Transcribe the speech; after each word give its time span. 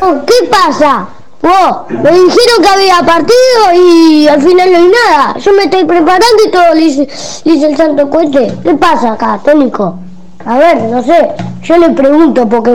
Oh, 0.00 0.14
¿Qué 0.26 0.48
pasa? 0.50 1.08
Vos, 1.40 1.90
me 1.90 2.10
dijeron 2.10 2.62
que 2.62 2.68
había 2.68 2.98
partido 3.06 3.72
y 3.74 4.26
al 4.28 4.42
final 4.42 4.72
no 4.72 4.78
hay 4.78 4.88
nada. 4.88 5.38
Yo 5.38 5.52
me 5.52 5.64
estoy 5.64 5.84
preparando 5.84 6.26
y 6.46 6.50
todo 6.50 6.74
le 6.74 6.80
dice, 6.80 7.08
el 7.44 7.76
santo 7.76 8.10
cohete. 8.10 8.52
¿Qué 8.62 8.74
pasa 8.74 9.12
acá, 9.12 9.40
Tónico? 9.44 9.96
A 10.44 10.58
ver, 10.58 10.82
no 10.82 11.02
sé, 11.02 11.32
yo 11.62 11.76
le 11.78 11.90
pregunto 11.90 12.48
porque 12.48 12.70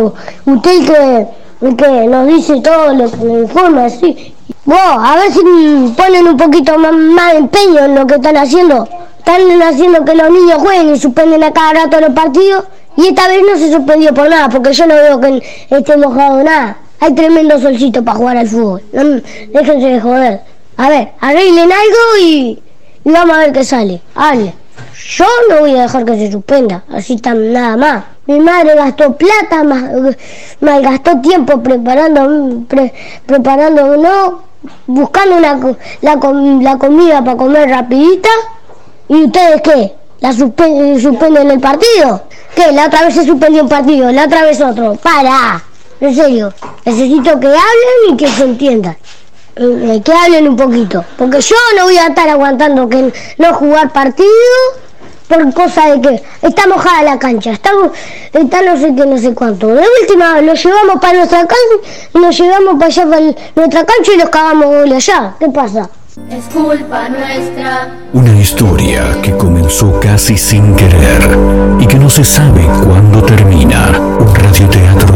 usted 0.45 0.85
que, 0.85 1.27
que 1.75 2.07
nos 2.07 2.27
dice 2.27 2.61
todo 2.61 2.93
lo 2.93 3.11
que 3.11 3.25
informa, 3.41 3.85
así. 3.85 4.33
Vos, 4.65 4.77
a 4.79 5.15
ver 5.15 5.31
si 5.31 5.93
ponen 5.97 6.27
un 6.27 6.37
poquito 6.37 6.77
más, 6.77 6.93
más 6.93 7.33
empeño 7.33 7.85
en 7.85 7.95
lo 7.95 8.07
que 8.07 8.15
están 8.15 8.37
haciendo. 8.37 8.87
Están 9.17 9.61
haciendo 9.61 10.03
que 10.05 10.15
los 10.15 10.29
niños 10.31 10.59
jueguen 10.59 10.95
y 10.95 10.99
suspenden 10.99 11.43
a 11.43 11.51
cada 11.51 11.73
rato 11.73 11.99
los 11.99 12.11
partidos. 12.11 12.65
Y 12.97 13.07
esta 13.07 13.27
vez 13.27 13.41
no 13.41 13.57
se 13.57 13.71
suspendió 13.71 14.13
por 14.13 14.29
nada, 14.29 14.49
porque 14.49 14.73
yo 14.73 14.87
no 14.87 14.95
veo 14.95 15.19
que 15.19 15.43
esté 15.69 15.97
mojado 15.97 16.43
nada. 16.43 16.77
Hay 17.01 17.15
tremendo 17.15 17.59
solcito 17.59 18.03
para 18.05 18.15
jugar 18.15 18.37
al 18.37 18.47
fútbol. 18.47 18.83
Déjense 18.91 19.87
de 19.87 19.99
joder. 19.99 20.41
A 20.77 20.87
ver, 20.87 21.11
arreglen 21.19 21.71
algo 21.71 22.17
y, 22.21 22.61
vamos 23.03 23.37
a 23.37 23.39
ver 23.39 23.51
qué 23.51 23.63
sale. 23.63 23.99
Hable. 24.13 24.53
Yo 25.17 25.25
no 25.49 25.61
voy 25.61 25.75
a 25.75 25.81
dejar 25.81 26.05
que 26.05 26.15
se 26.15 26.31
suspenda, 26.31 26.83
así 26.93 27.17
tan 27.17 27.51
nada 27.51 27.75
más. 27.75 28.03
Mi 28.27 28.39
madre 28.39 28.75
gastó 28.75 29.17
plata, 29.17 29.63
más, 29.63 30.83
gastó 30.83 31.19
tiempo 31.21 31.61
preparando, 31.63 32.65
pre, 32.67 32.93
preparando, 33.25 33.97
no, 33.97 34.43
buscando 34.85 35.37
una, 35.37 35.59
la, 36.01 36.19
la 36.61 36.77
comida 36.77 37.23
para 37.23 37.35
comer 37.35 37.67
rapidita. 37.67 38.29
¿Y 39.09 39.23
ustedes 39.23 39.61
qué? 39.63 39.95
¿La 40.19 40.33
suspenden 40.33 41.49
el 41.49 41.59
partido? 41.59 42.21
¿Qué? 42.55 42.71
La 42.71 42.85
otra 42.85 43.05
vez 43.05 43.15
se 43.15 43.25
suspendió 43.25 43.63
un 43.63 43.69
partido, 43.69 44.11
la 44.11 44.25
otra 44.25 44.43
vez 44.43 44.61
otro. 44.61 44.93
¡Para! 45.01 45.70
En 46.01 46.15
serio, 46.15 46.51
necesito 46.83 47.39
que 47.39 47.47
hablen 47.47 48.09
y 48.09 48.17
que 48.17 48.27
se 48.27 48.43
entiendan. 48.43 48.97
Eh, 49.55 50.01
que 50.03 50.11
hablen 50.11 50.49
un 50.49 50.55
poquito. 50.55 51.05
Porque 51.15 51.39
yo 51.41 51.55
no 51.77 51.83
voy 51.83 51.97
a 51.97 52.07
estar 52.07 52.27
aguantando 52.27 52.89
que 52.89 53.13
no 53.37 53.53
jugar 53.53 53.93
partido 53.93 54.29
por 55.27 55.53
cosa 55.53 55.91
de 55.91 56.01
que 56.01 56.23
está 56.41 56.67
mojada 56.67 57.03
la 57.03 57.19
cancha, 57.19 57.51
está, 57.51 57.71
está 58.33 58.61
no 58.63 58.77
sé 58.77 58.93
qué, 58.95 59.05
no 59.05 59.17
sé 59.17 59.33
cuánto. 59.33 59.67
De 59.67 59.83
última 60.01 60.41
lo 60.41 60.53
llevamos 60.55 60.95
para 60.99 61.19
nuestra 61.19 61.39
cancha 61.39 61.89
y 62.13 62.17
nos 62.17 62.37
llevamos 62.37 62.73
para 62.73 62.87
allá 62.87 63.05
para 63.05 63.21
nuestra 63.55 63.85
cancha 63.85 64.11
y 64.13 64.17
los 64.17 64.29
cagamos 64.29 64.89
de 64.89 64.95
allá. 64.95 65.35
¿Qué 65.39 65.49
pasa? 65.49 65.89
Es 66.29 66.43
culpa 66.53 67.07
nuestra. 67.07 67.89
Una 68.11 68.37
historia 68.37 69.21
que 69.21 69.37
comenzó 69.37 69.97
casi 70.01 70.37
sin 70.37 70.75
querer 70.75 71.21
y 71.79 71.85
que 71.85 71.95
no 71.95 72.09
se 72.09 72.25
sabe 72.25 72.65
cuándo 72.85 73.23
termina. 73.23 73.97
Un 74.19 74.35
radioteatro 74.35 75.15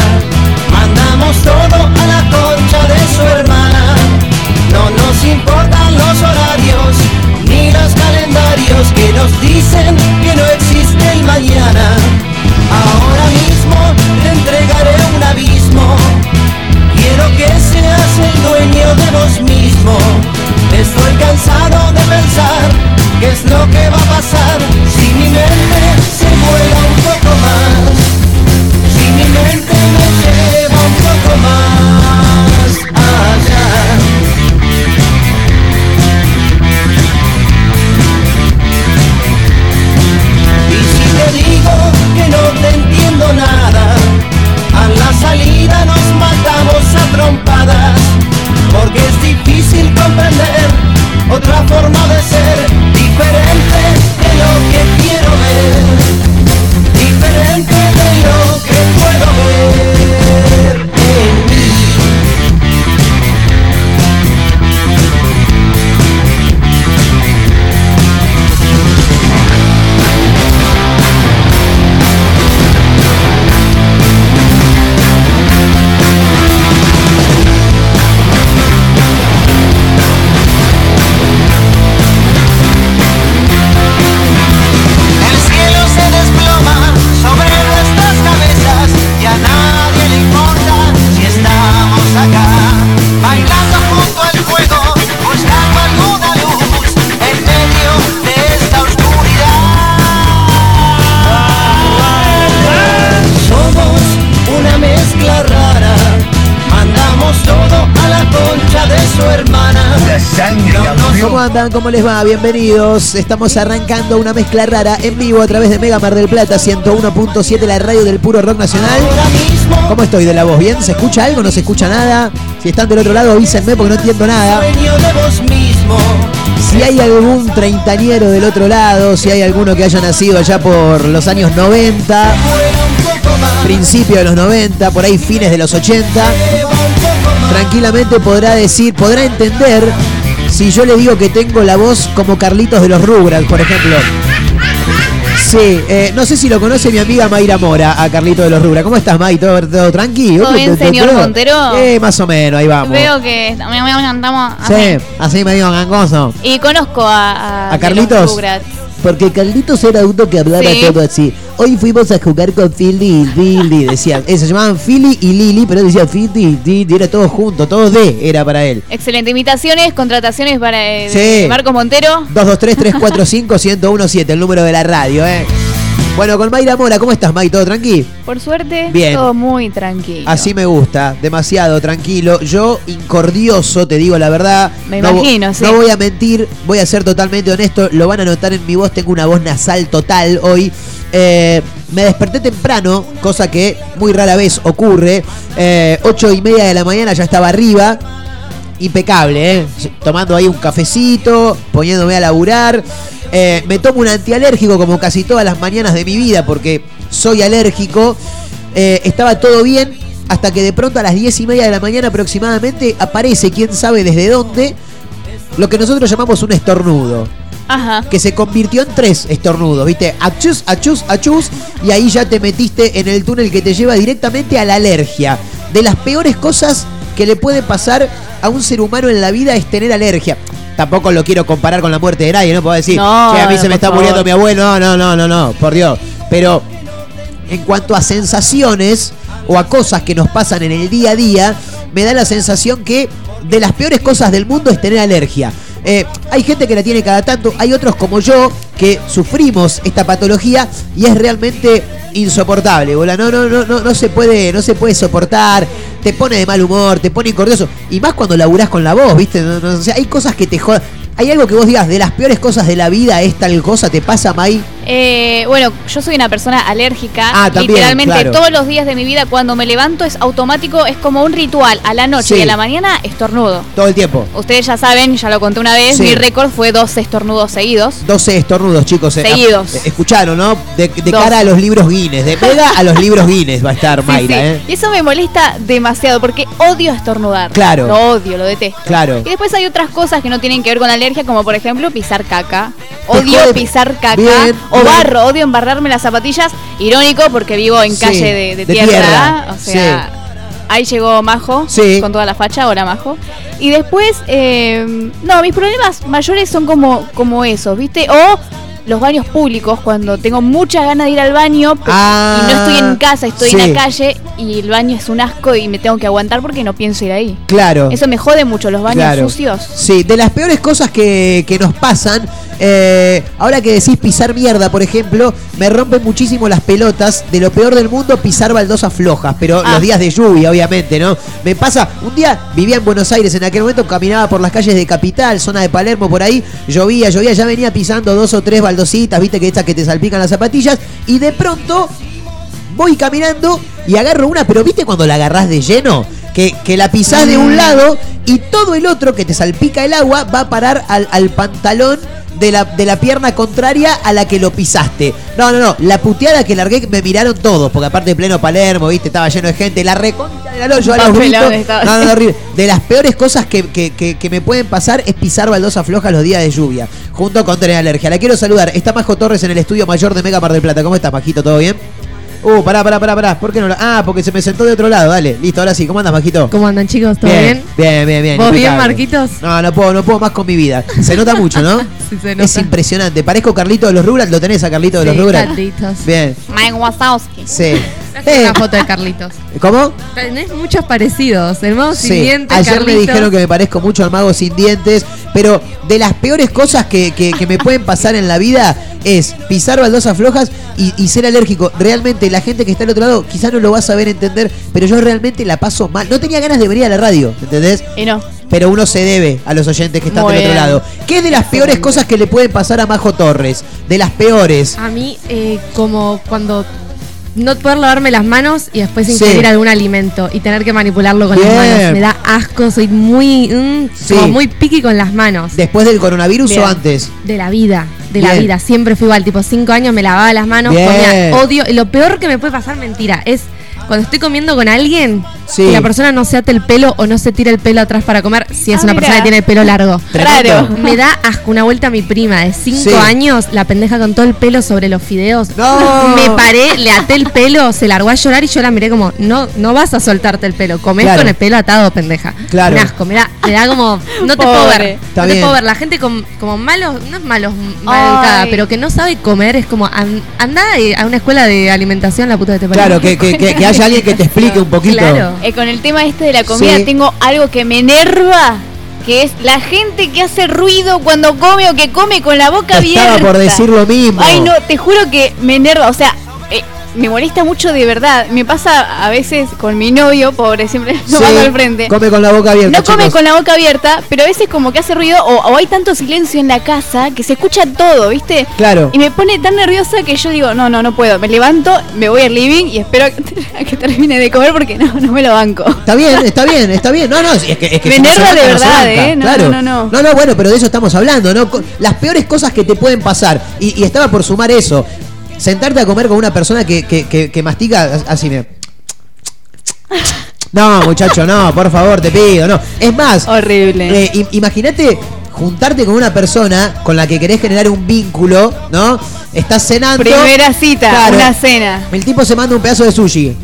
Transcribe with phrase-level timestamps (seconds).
[1.43, 3.95] todo a la concha de su hermana.
[4.71, 6.95] No nos importan los horarios
[7.45, 11.95] ni los calendarios que nos dicen que no existe el mañana.
[12.81, 13.79] Ahora mismo
[14.21, 15.95] te entregaré un abismo.
[16.95, 19.30] Quiero que seas el dueño de vos
[50.11, 50.67] comprender
[51.29, 52.57] otra forma de ser,
[52.93, 53.81] diferente
[54.19, 56.30] de lo que quiero ver,
[111.31, 111.71] ¿Cómo andan?
[111.71, 112.21] ¿Cómo les va?
[112.25, 113.15] Bienvenidos.
[113.15, 117.61] Estamos arrancando una mezcla rara en vivo a través de Mega Mar del Plata 101.7,
[117.65, 118.99] la radio del puro rock nacional.
[119.87, 120.59] ¿Cómo estoy de la voz?
[120.59, 120.83] ¿Bien?
[120.83, 121.41] ¿Se escucha algo?
[121.41, 122.31] ¿No se escucha nada?
[122.61, 124.59] Si están del otro lado, avísenme porque no entiendo nada.
[126.69, 131.05] Si hay algún treintañero del otro lado, si hay alguno que haya nacido allá por
[131.05, 135.57] los años 90, Vuela un poco más, principio de los 90, por ahí fines de
[135.57, 137.51] los 80, lleva un poco más.
[137.51, 139.93] tranquilamente podrá decir, podrá entender
[140.51, 143.95] si yo le digo que tengo la voz como Carlitos de los Rugrats, por ejemplo.
[145.47, 145.57] Sí,
[145.89, 148.83] eh, no sé si lo conoce mi amiga Mayra Mora, a Carlitos de los Rugrats.
[148.85, 149.37] ¿Cómo estás, May?
[149.37, 150.37] ¿Todo, todo tranqui?
[150.37, 151.75] ¿Todo bien, señor Montero?
[151.75, 152.89] Eh, más o menos, ahí vamos.
[152.91, 154.97] Veo que andamos Sí, así.
[155.19, 156.33] así medio gangoso.
[156.43, 158.21] Y conozco a, a, ¿A de Carlitos?
[158.21, 158.65] los Rugrats.
[159.01, 160.81] Porque Carlitos era uno que hablaba Sí.
[160.85, 161.33] todo así.
[161.57, 164.23] Hoy fuimos a jugar con Philly y Lily, decían.
[164.27, 167.89] Se llamaban Philly y Lily, pero él decía Philly y Lily, era todo junto, todo
[167.89, 168.83] D era para él.
[168.89, 169.31] Excelente.
[169.31, 171.09] Invitaciones, contrataciones para eh,
[171.43, 171.47] Sí.
[171.49, 172.25] Marcos Montero.
[172.33, 175.45] 223-345-1017, el número de la radio, ¿eh?
[176.17, 177.49] Bueno, con Mayra Mora, ¿cómo estás, May?
[177.49, 178.05] ¿Todo tranqui?
[178.25, 179.15] Por suerte, Bien.
[179.15, 180.29] todo muy tranquilo.
[180.29, 182.39] Así me gusta, demasiado tranquilo.
[182.41, 184.71] Yo, incordioso, te digo la verdad.
[184.89, 185.63] Me no, imagino, sí.
[185.63, 187.89] No voy a mentir, voy a ser totalmente honesto.
[187.93, 190.71] Lo van a notar en mi voz, tengo una voz nasal total hoy.
[191.13, 191.61] Eh,
[191.91, 195.23] me desperté temprano, cosa que muy rara vez ocurre.
[195.57, 197.97] Eh, ocho y media de la mañana ya estaba arriba.
[198.81, 199.65] Impecable, ¿eh?
[200.03, 202.83] Tomando ahí un cafecito, poniéndome a laburar.
[203.31, 207.41] Eh, me tomo un antialérgico como casi todas las mañanas de mi vida porque soy
[207.41, 208.17] alérgico.
[208.75, 209.97] Eh, estaba todo bien
[210.27, 213.73] hasta que de pronto a las diez y media de la mañana aproximadamente aparece, quién
[213.73, 214.75] sabe desde dónde,
[215.57, 217.27] lo que nosotros llamamos un estornudo
[217.67, 218.09] Ajá.
[218.09, 220.15] que se convirtió en tres estornudos, ¿viste?
[220.19, 221.49] Achus, achus, achus,
[221.85, 225.37] y ahí ya te metiste en el túnel que te lleva directamente a la alergia.
[225.73, 226.85] De las peores cosas
[227.15, 228.09] que le puede pasar
[228.41, 230.37] a un ser humano en la vida es tener alergia.
[230.77, 233.47] Tampoco lo quiero comparar con la muerte de nadie, no puedo decir, No, "Che, a
[233.47, 233.97] mí se me está favor.
[234.03, 235.99] muriendo mi abuelo, no, no, no, no, no, por Dios.
[236.29, 236.61] Pero
[237.49, 239.13] en cuanto a sensaciones
[239.47, 241.55] o a cosas que nos pasan en el día a día,
[241.93, 243.09] me da la sensación que
[243.43, 245.51] de las peores cosas del mundo es tener alergia.
[245.83, 250.05] Eh, hay gente que la tiene cada tanto, hay otros como yo que sufrimos esta
[250.05, 251.83] patología y es realmente
[252.13, 252.93] insoportable.
[252.93, 255.67] No, no, no, no, no se puede, no se puede soportar,
[256.03, 257.67] te pone de mal humor, te pone incordioso.
[257.89, 259.41] Y más cuando laburás con la voz, ¿viste?
[259.41, 260.81] No, no, o sea, hay cosas que te jodan.
[261.17, 263.89] Hay algo que vos digas, de las peores cosas de la vida es tal cosa,
[263.89, 264.63] ¿te pasa, Mai?
[264.85, 267.29] Eh, bueno, yo soy una persona alérgica.
[267.33, 268.31] Ah, también, Literalmente claro.
[268.31, 271.79] todos los días de mi vida cuando me levanto es automático, es como un ritual.
[271.83, 272.35] A la noche Sí.
[272.35, 273.63] y a la mañana estornudo.
[273.75, 274.25] Todo el tiempo.
[274.35, 276.03] Ustedes ya saben, ya lo conté una vez, Sí.
[276.03, 278.05] mi récord fue dos estornudos seguidos.
[278.07, 279.15] 12 estornudos, chicos.
[279.17, 279.23] eh.
[279.23, 279.75] Seguidos.
[279.75, 280.55] Eh, Escucharon, ¿no?
[280.77, 281.11] De, de 12.
[281.11, 282.25] cara a los libros Guinness.
[282.25, 284.41] De Mega a los libros Guinness va a estar Mayra, sí.
[284.43, 284.61] ¿eh?
[284.67, 287.51] Y eso me molesta demasiado porque odio estornudar.
[287.51, 287.87] Claro.
[287.87, 288.79] Lo odio, lo detesto.
[288.85, 289.19] Claro.
[289.19, 291.91] Y después hay otras cosas que no tienen que ver con alergia, como por ejemplo
[291.91, 292.71] pisar caca.
[292.77, 296.51] Te Odio pisar caca Bien, o barro, odio embarrarme las zapatillas.
[296.79, 300.09] Irónico porque vivo en calle de, de de tierra, tierra, O sea,
[300.69, 301.99] ahí llegó Majo Sí.
[302.01, 303.17] con toda la facha, hola Majo.
[303.59, 308.07] Y después, eh, no, mis problemas mayores son como, como esos, ¿viste?
[308.09, 308.39] O
[308.87, 312.77] los baños públicos, cuando tengo muchas ganas de ir al baño Ah, y no estoy
[312.89, 313.55] en casa, estoy sí.
[313.59, 316.63] en la calle y el baño es un asco y me tengo que aguantar porque
[316.63, 317.37] no pienso ir ahí.
[317.45, 317.89] Claro.
[317.91, 319.29] Eso me jode mucho, los baños Claro.
[319.29, 319.61] sucios.
[319.75, 322.27] Sí, de las peores cosas que, que nos pasan,
[322.63, 327.23] eh, ahora que decís pisar mierda, por ejemplo, me rompen muchísimo las pelotas.
[327.31, 329.71] De lo peor del mundo, pisar baldosas flojas, pero Ah.
[329.73, 331.17] los días de lluvia, obviamente, ¿no?
[331.43, 334.75] Me pasa, un día vivía en Buenos Aires, en aquel momento caminaba por las calles
[334.75, 338.61] de Capital, zona de Palermo, por ahí, llovía, llovía, ya venía pisando dos o tres
[338.61, 340.77] baldositas, viste que estas que te salpican las zapatillas,
[341.07, 341.89] y de pronto
[342.75, 346.05] voy caminando y agarro una, pero ¿viste cuando la agarrás de lleno?
[346.33, 347.41] Que, que la pisás de Mm.
[347.45, 351.07] un lado y todo el otro que te salpica el agua va a parar al,
[351.11, 351.99] al pantalón
[352.39, 355.13] de la, de la pierna contraria a la que lo pisaste.
[355.37, 355.75] No, no, no.
[355.79, 359.47] La puteada que largué me miraron todos, porque aparte de pleno Palermo, viste, estaba lleno
[359.47, 359.83] de gente.
[359.83, 361.41] La reconcha de la loya, yo a los gritos.
[361.85, 362.31] No, no, no.
[362.55, 366.11] De las peores cosas que, que- que- que me pueden pasar es pisar baldosas flojas
[366.11, 368.09] los días de lluvia, junto con tener alergia.
[368.09, 368.71] La quiero saludar.
[368.73, 370.83] Está Majo Torres en el estudio mayor de Mega Mar del Plata.
[370.83, 371.43] ¿Cómo estás, Majito?
[371.43, 371.75] ¿Todo bien?
[372.43, 373.39] Uh, pará, pará, pará, pará.
[373.39, 375.11] ¿Por qué no la- Ah, porque se me sentó de otro lado.
[375.11, 375.85] Dale, listo, ahora sí.
[375.85, 376.49] ¿Cómo andas, Majito?
[376.49, 377.17] ¿Cómo andan chicos?
[377.19, 377.63] ¿Todo bien?
[377.77, 378.37] Bien, bien, bien.
[378.37, 378.75] ¿Vos bien.
[378.77, 379.29] Marquitos?
[379.41, 380.83] No, no puedo, no puedo más con mi vida.
[381.01, 381.79] Se nota mucho, ¿no?
[382.09, 382.59] Sí, se Es nota.
[382.59, 383.23] impresionante.
[383.23, 384.31] Parezco Carlito de los Rugrats.
[384.31, 385.47] ¿Lo tenés a Carlito de los Rugrats?
[385.47, 386.05] Carlitos.
[386.05, 387.43] Bien, Mike Wazowski.
[387.45, 387.73] sí.
[388.11, 389.33] Traje Eh, una foto de Carlitos.
[389.59, 389.91] ¿Cómo?
[390.15, 391.61] Tenés muchos parecidos.
[391.63, 392.93] El modo sin dientes, ayer Carlitos.
[392.95, 396.85] me dijeron que me parezco mucho al mago sin dientes, pero de las peores cosas
[396.87, 401.07] que, que- que me pueden pasar en la vida es pisar baldosas flojas y, y
[401.07, 401.71] ser alérgico.
[401.79, 404.51] Realmente la gente que está al otro lado quizás no lo va a saber entender,
[404.73, 406.07] pero yo realmente la paso mal.
[406.09, 407.83] No tenía ganas de venir a la radio, ¿entendés?
[407.95, 408.21] Y no.
[408.49, 410.63] Pero uno se debe a los oyentes que están Muy del otro bien.
[410.63, 410.83] lado.
[411.07, 413.63] ¿Qué es de las peores cosas que le pueden pasar a Majo Torres?
[413.87, 414.77] De las peores.
[414.77, 416.65] A mí, eh, como cuando
[417.35, 419.13] no poder lavarme las manos y después Sí.
[419.13, 421.47] ingerir algún alimento y tener que manipularlo con Bien.
[421.47, 421.93] las manos.
[421.93, 424.13] Me da asco, soy muy, mm, Sí.
[424.15, 425.55] como muy piqui con las manos.
[425.55, 426.63] ¿Después del coronavirus Bien.
[426.63, 427.09] o antes?
[427.23, 428.59] De la vida, de la vida.
[428.59, 431.63] Siempre fui igual, tipo cinco años me lavaba las manos, comía odio.
[431.69, 433.41] Y lo peor que me puede pasar, mentira, es
[433.91, 435.63] cuando estoy comiendo con alguien, Sí.
[435.65, 438.05] que la persona no se ate el pelo o no se tira el pelo atrás
[438.05, 439.01] para comer, si es Ah, una mira.
[439.01, 439.99] persona que tiene el pelo largo.
[440.13, 440.69] Raro.
[440.81, 442.95] Me da asco una vuelta a mi prima de 5 Sí.
[442.95, 445.57] años, la pendeja con todo el pelo sobre los fideos.
[445.57, 446.15] No.
[446.15, 449.11] Me paré, le até el pelo, se largó a llorar y yo la miré como,
[449.19, 451.19] no, no vas a soltarte el pelo, comés Claro.
[451.23, 452.33] con el pelo atado, pendeja.
[452.49, 452.77] Claro.
[452.77, 454.77] Un asco, me da, me da como, no te puedo Pobre.
[454.77, 454.99] ver.
[455.03, 455.37] Está no bien.
[455.39, 455.63] te puedo ver.
[455.63, 459.65] La gente con, como malos, no es malos, mal pero que no sabe comer, es
[459.65, 460.61] como, an- anda
[460.97, 462.85] a una escuela de alimentación, la puta de te parió.
[462.85, 464.97] Claro, que, que- que- que haya alguien que te explique un poquito.
[464.97, 465.33] Claro.
[465.43, 466.85] Eh, con el tema este de la comida Sí.
[466.85, 468.57] tengo algo que me enerva.
[469.05, 472.77] que es la gente que hace ruido cuando come o que come con la boca
[472.77, 473.15] abierta.
[473.15, 474.21] Estaba por decir lo mismo.
[474.23, 476.15] Ay, no, te juro que me enerva, o sea,
[476.95, 478.27] me molesta mucho de verdad.
[478.31, 481.87] Me pasa a veces con mi novio, pobre, siempre lo Sí, mando al frente.
[481.87, 482.77] Come con la boca abierta.
[482.77, 483.13] No come chicos.
[483.13, 485.95] con la boca abierta, pero a veces como que hace ruido o, o hay tanto
[485.95, 488.45] silencio en la casa que se escucha todo, ¿viste?
[488.57, 488.89] Claro.
[488.93, 491.19] Y me pone tan nerviosa que yo digo, no, no, no puedo.
[491.19, 493.05] Me levanto, me voy al living y espero
[493.59, 495.63] a que termine de comer porque no, no me lo banco.
[495.67, 497.09] Está bien, está bien, está bien.
[497.09, 499.15] No, no, es que, es que Me si no enerva de no verdad, ¿eh?
[499.15, 499.49] No, claro.
[499.49, 499.89] no, no, no.
[499.91, 501.49] No, no, bueno, pero de eso estamos hablando, ¿no?
[501.79, 503.41] Las peores cosas que te pueden pasar.
[503.59, 504.85] Y, y estaba por sumar eso.
[505.41, 508.45] Sentarte a comer con una persona que, que, que, que mastica así, mira.
[510.51, 512.59] No, muchacho, no, por favor, te pido, no.
[512.79, 514.03] Es más, Horrible.
[514.05, 514.99] eh, im- imagínate
[515.31, 518.99] juntarte con una persona con la que querés generar un vínculo, ¿no?
[519.33, 520.03] Estás cenando.
[520.03, 521.15] Primera cita, Claro.
[521.15, 521.87] una cena.
[521.91, 523.35] El tipo se manda un pedazo de sushi.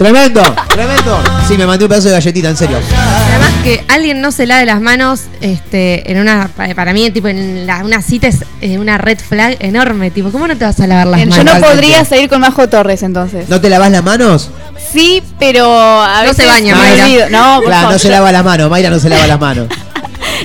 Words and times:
Tremendo, 0.00 0.42
tremendo. 0.70 1.22
Sí, 1.46 1.58
me 1.58 1.66
mandé 1.66 1.84
un 1.84 1.90
pedazo 1.90 2.08
de 2.08 2.14
galletita, 2.14 2.48
en 2.48 2.56
serio. 2.56 2.78
Además 2.78 3.50
que 3.62 3.84
alguien 3.88 4.22
no 4.22 4.32
se 4.32 4.46
lave 4.46 4.64
las 4.64 4.80
manos, 4.80 5.24
este, 5.42 6.10
en 6.10 6.18
una, 6.18 6.48
pa- 6.48 6.74
para 6.74 6.94
mí, 6.94 7.10
tipo, 7.10 7.28
en 7.28 7.66
la- 7.66 7.84
una 7.84 8.00
cita 8.00 8.26
es 8.28 8.38
eh, 8.62 8.78
una 8.78 8.96
red 8.96 9.18
flag 9.18 9.58
enorme, 9.60 10.10
tipo, 10.10 10.30
¿cómo 10.32 10.48
no 10.48 10.56
te 10.56 10.64
vas 10.64 10.80
a 10.80 10.86
lavar 10.86 11.06
las 11.08 11.20
Yo 11.20 11.26
manos? 11.26 11.36
no 11.44 11.52
Totalmente. 11.52 11.74
podría 11.76 12.04
salir 12.06 12.30
con 12.30 12.40
Majo 12.40 12.66
Torres 12.70 13.02
entonces. 13.02 13.46
¿No 13.50 13.60
te 13.60 13.68
lavas 13.68 13.90
las 13.90 14.02
manos? 14.02 14.48
Sí, 14.90 15.22
pero 15.38 15.70
a 16.02 16.20
No 16.22 16.28
veces 16.30 16.36
se 16.36 16.46
baña, 16.46 16.74
me 16.76 16.80
Mayra. 16.82 17.04
olvido. 17.04 17.28
No, 17.28 17.56
por 17.56 17.64
Claro, 17.66 17.80
favor, 17.82 17.92
no 17.92 17.98
se 17.98 18.08
yo- 18.08 18.12
lava 18.14 18.32
las 18.32 18.44
manos. 18.44 18.70
Mayra 18.70 18.88
no 18.88 18.98
se 18.98 19.08
lava 19.10 19.26
las 19.26 19.38
manos. 19.40 19.66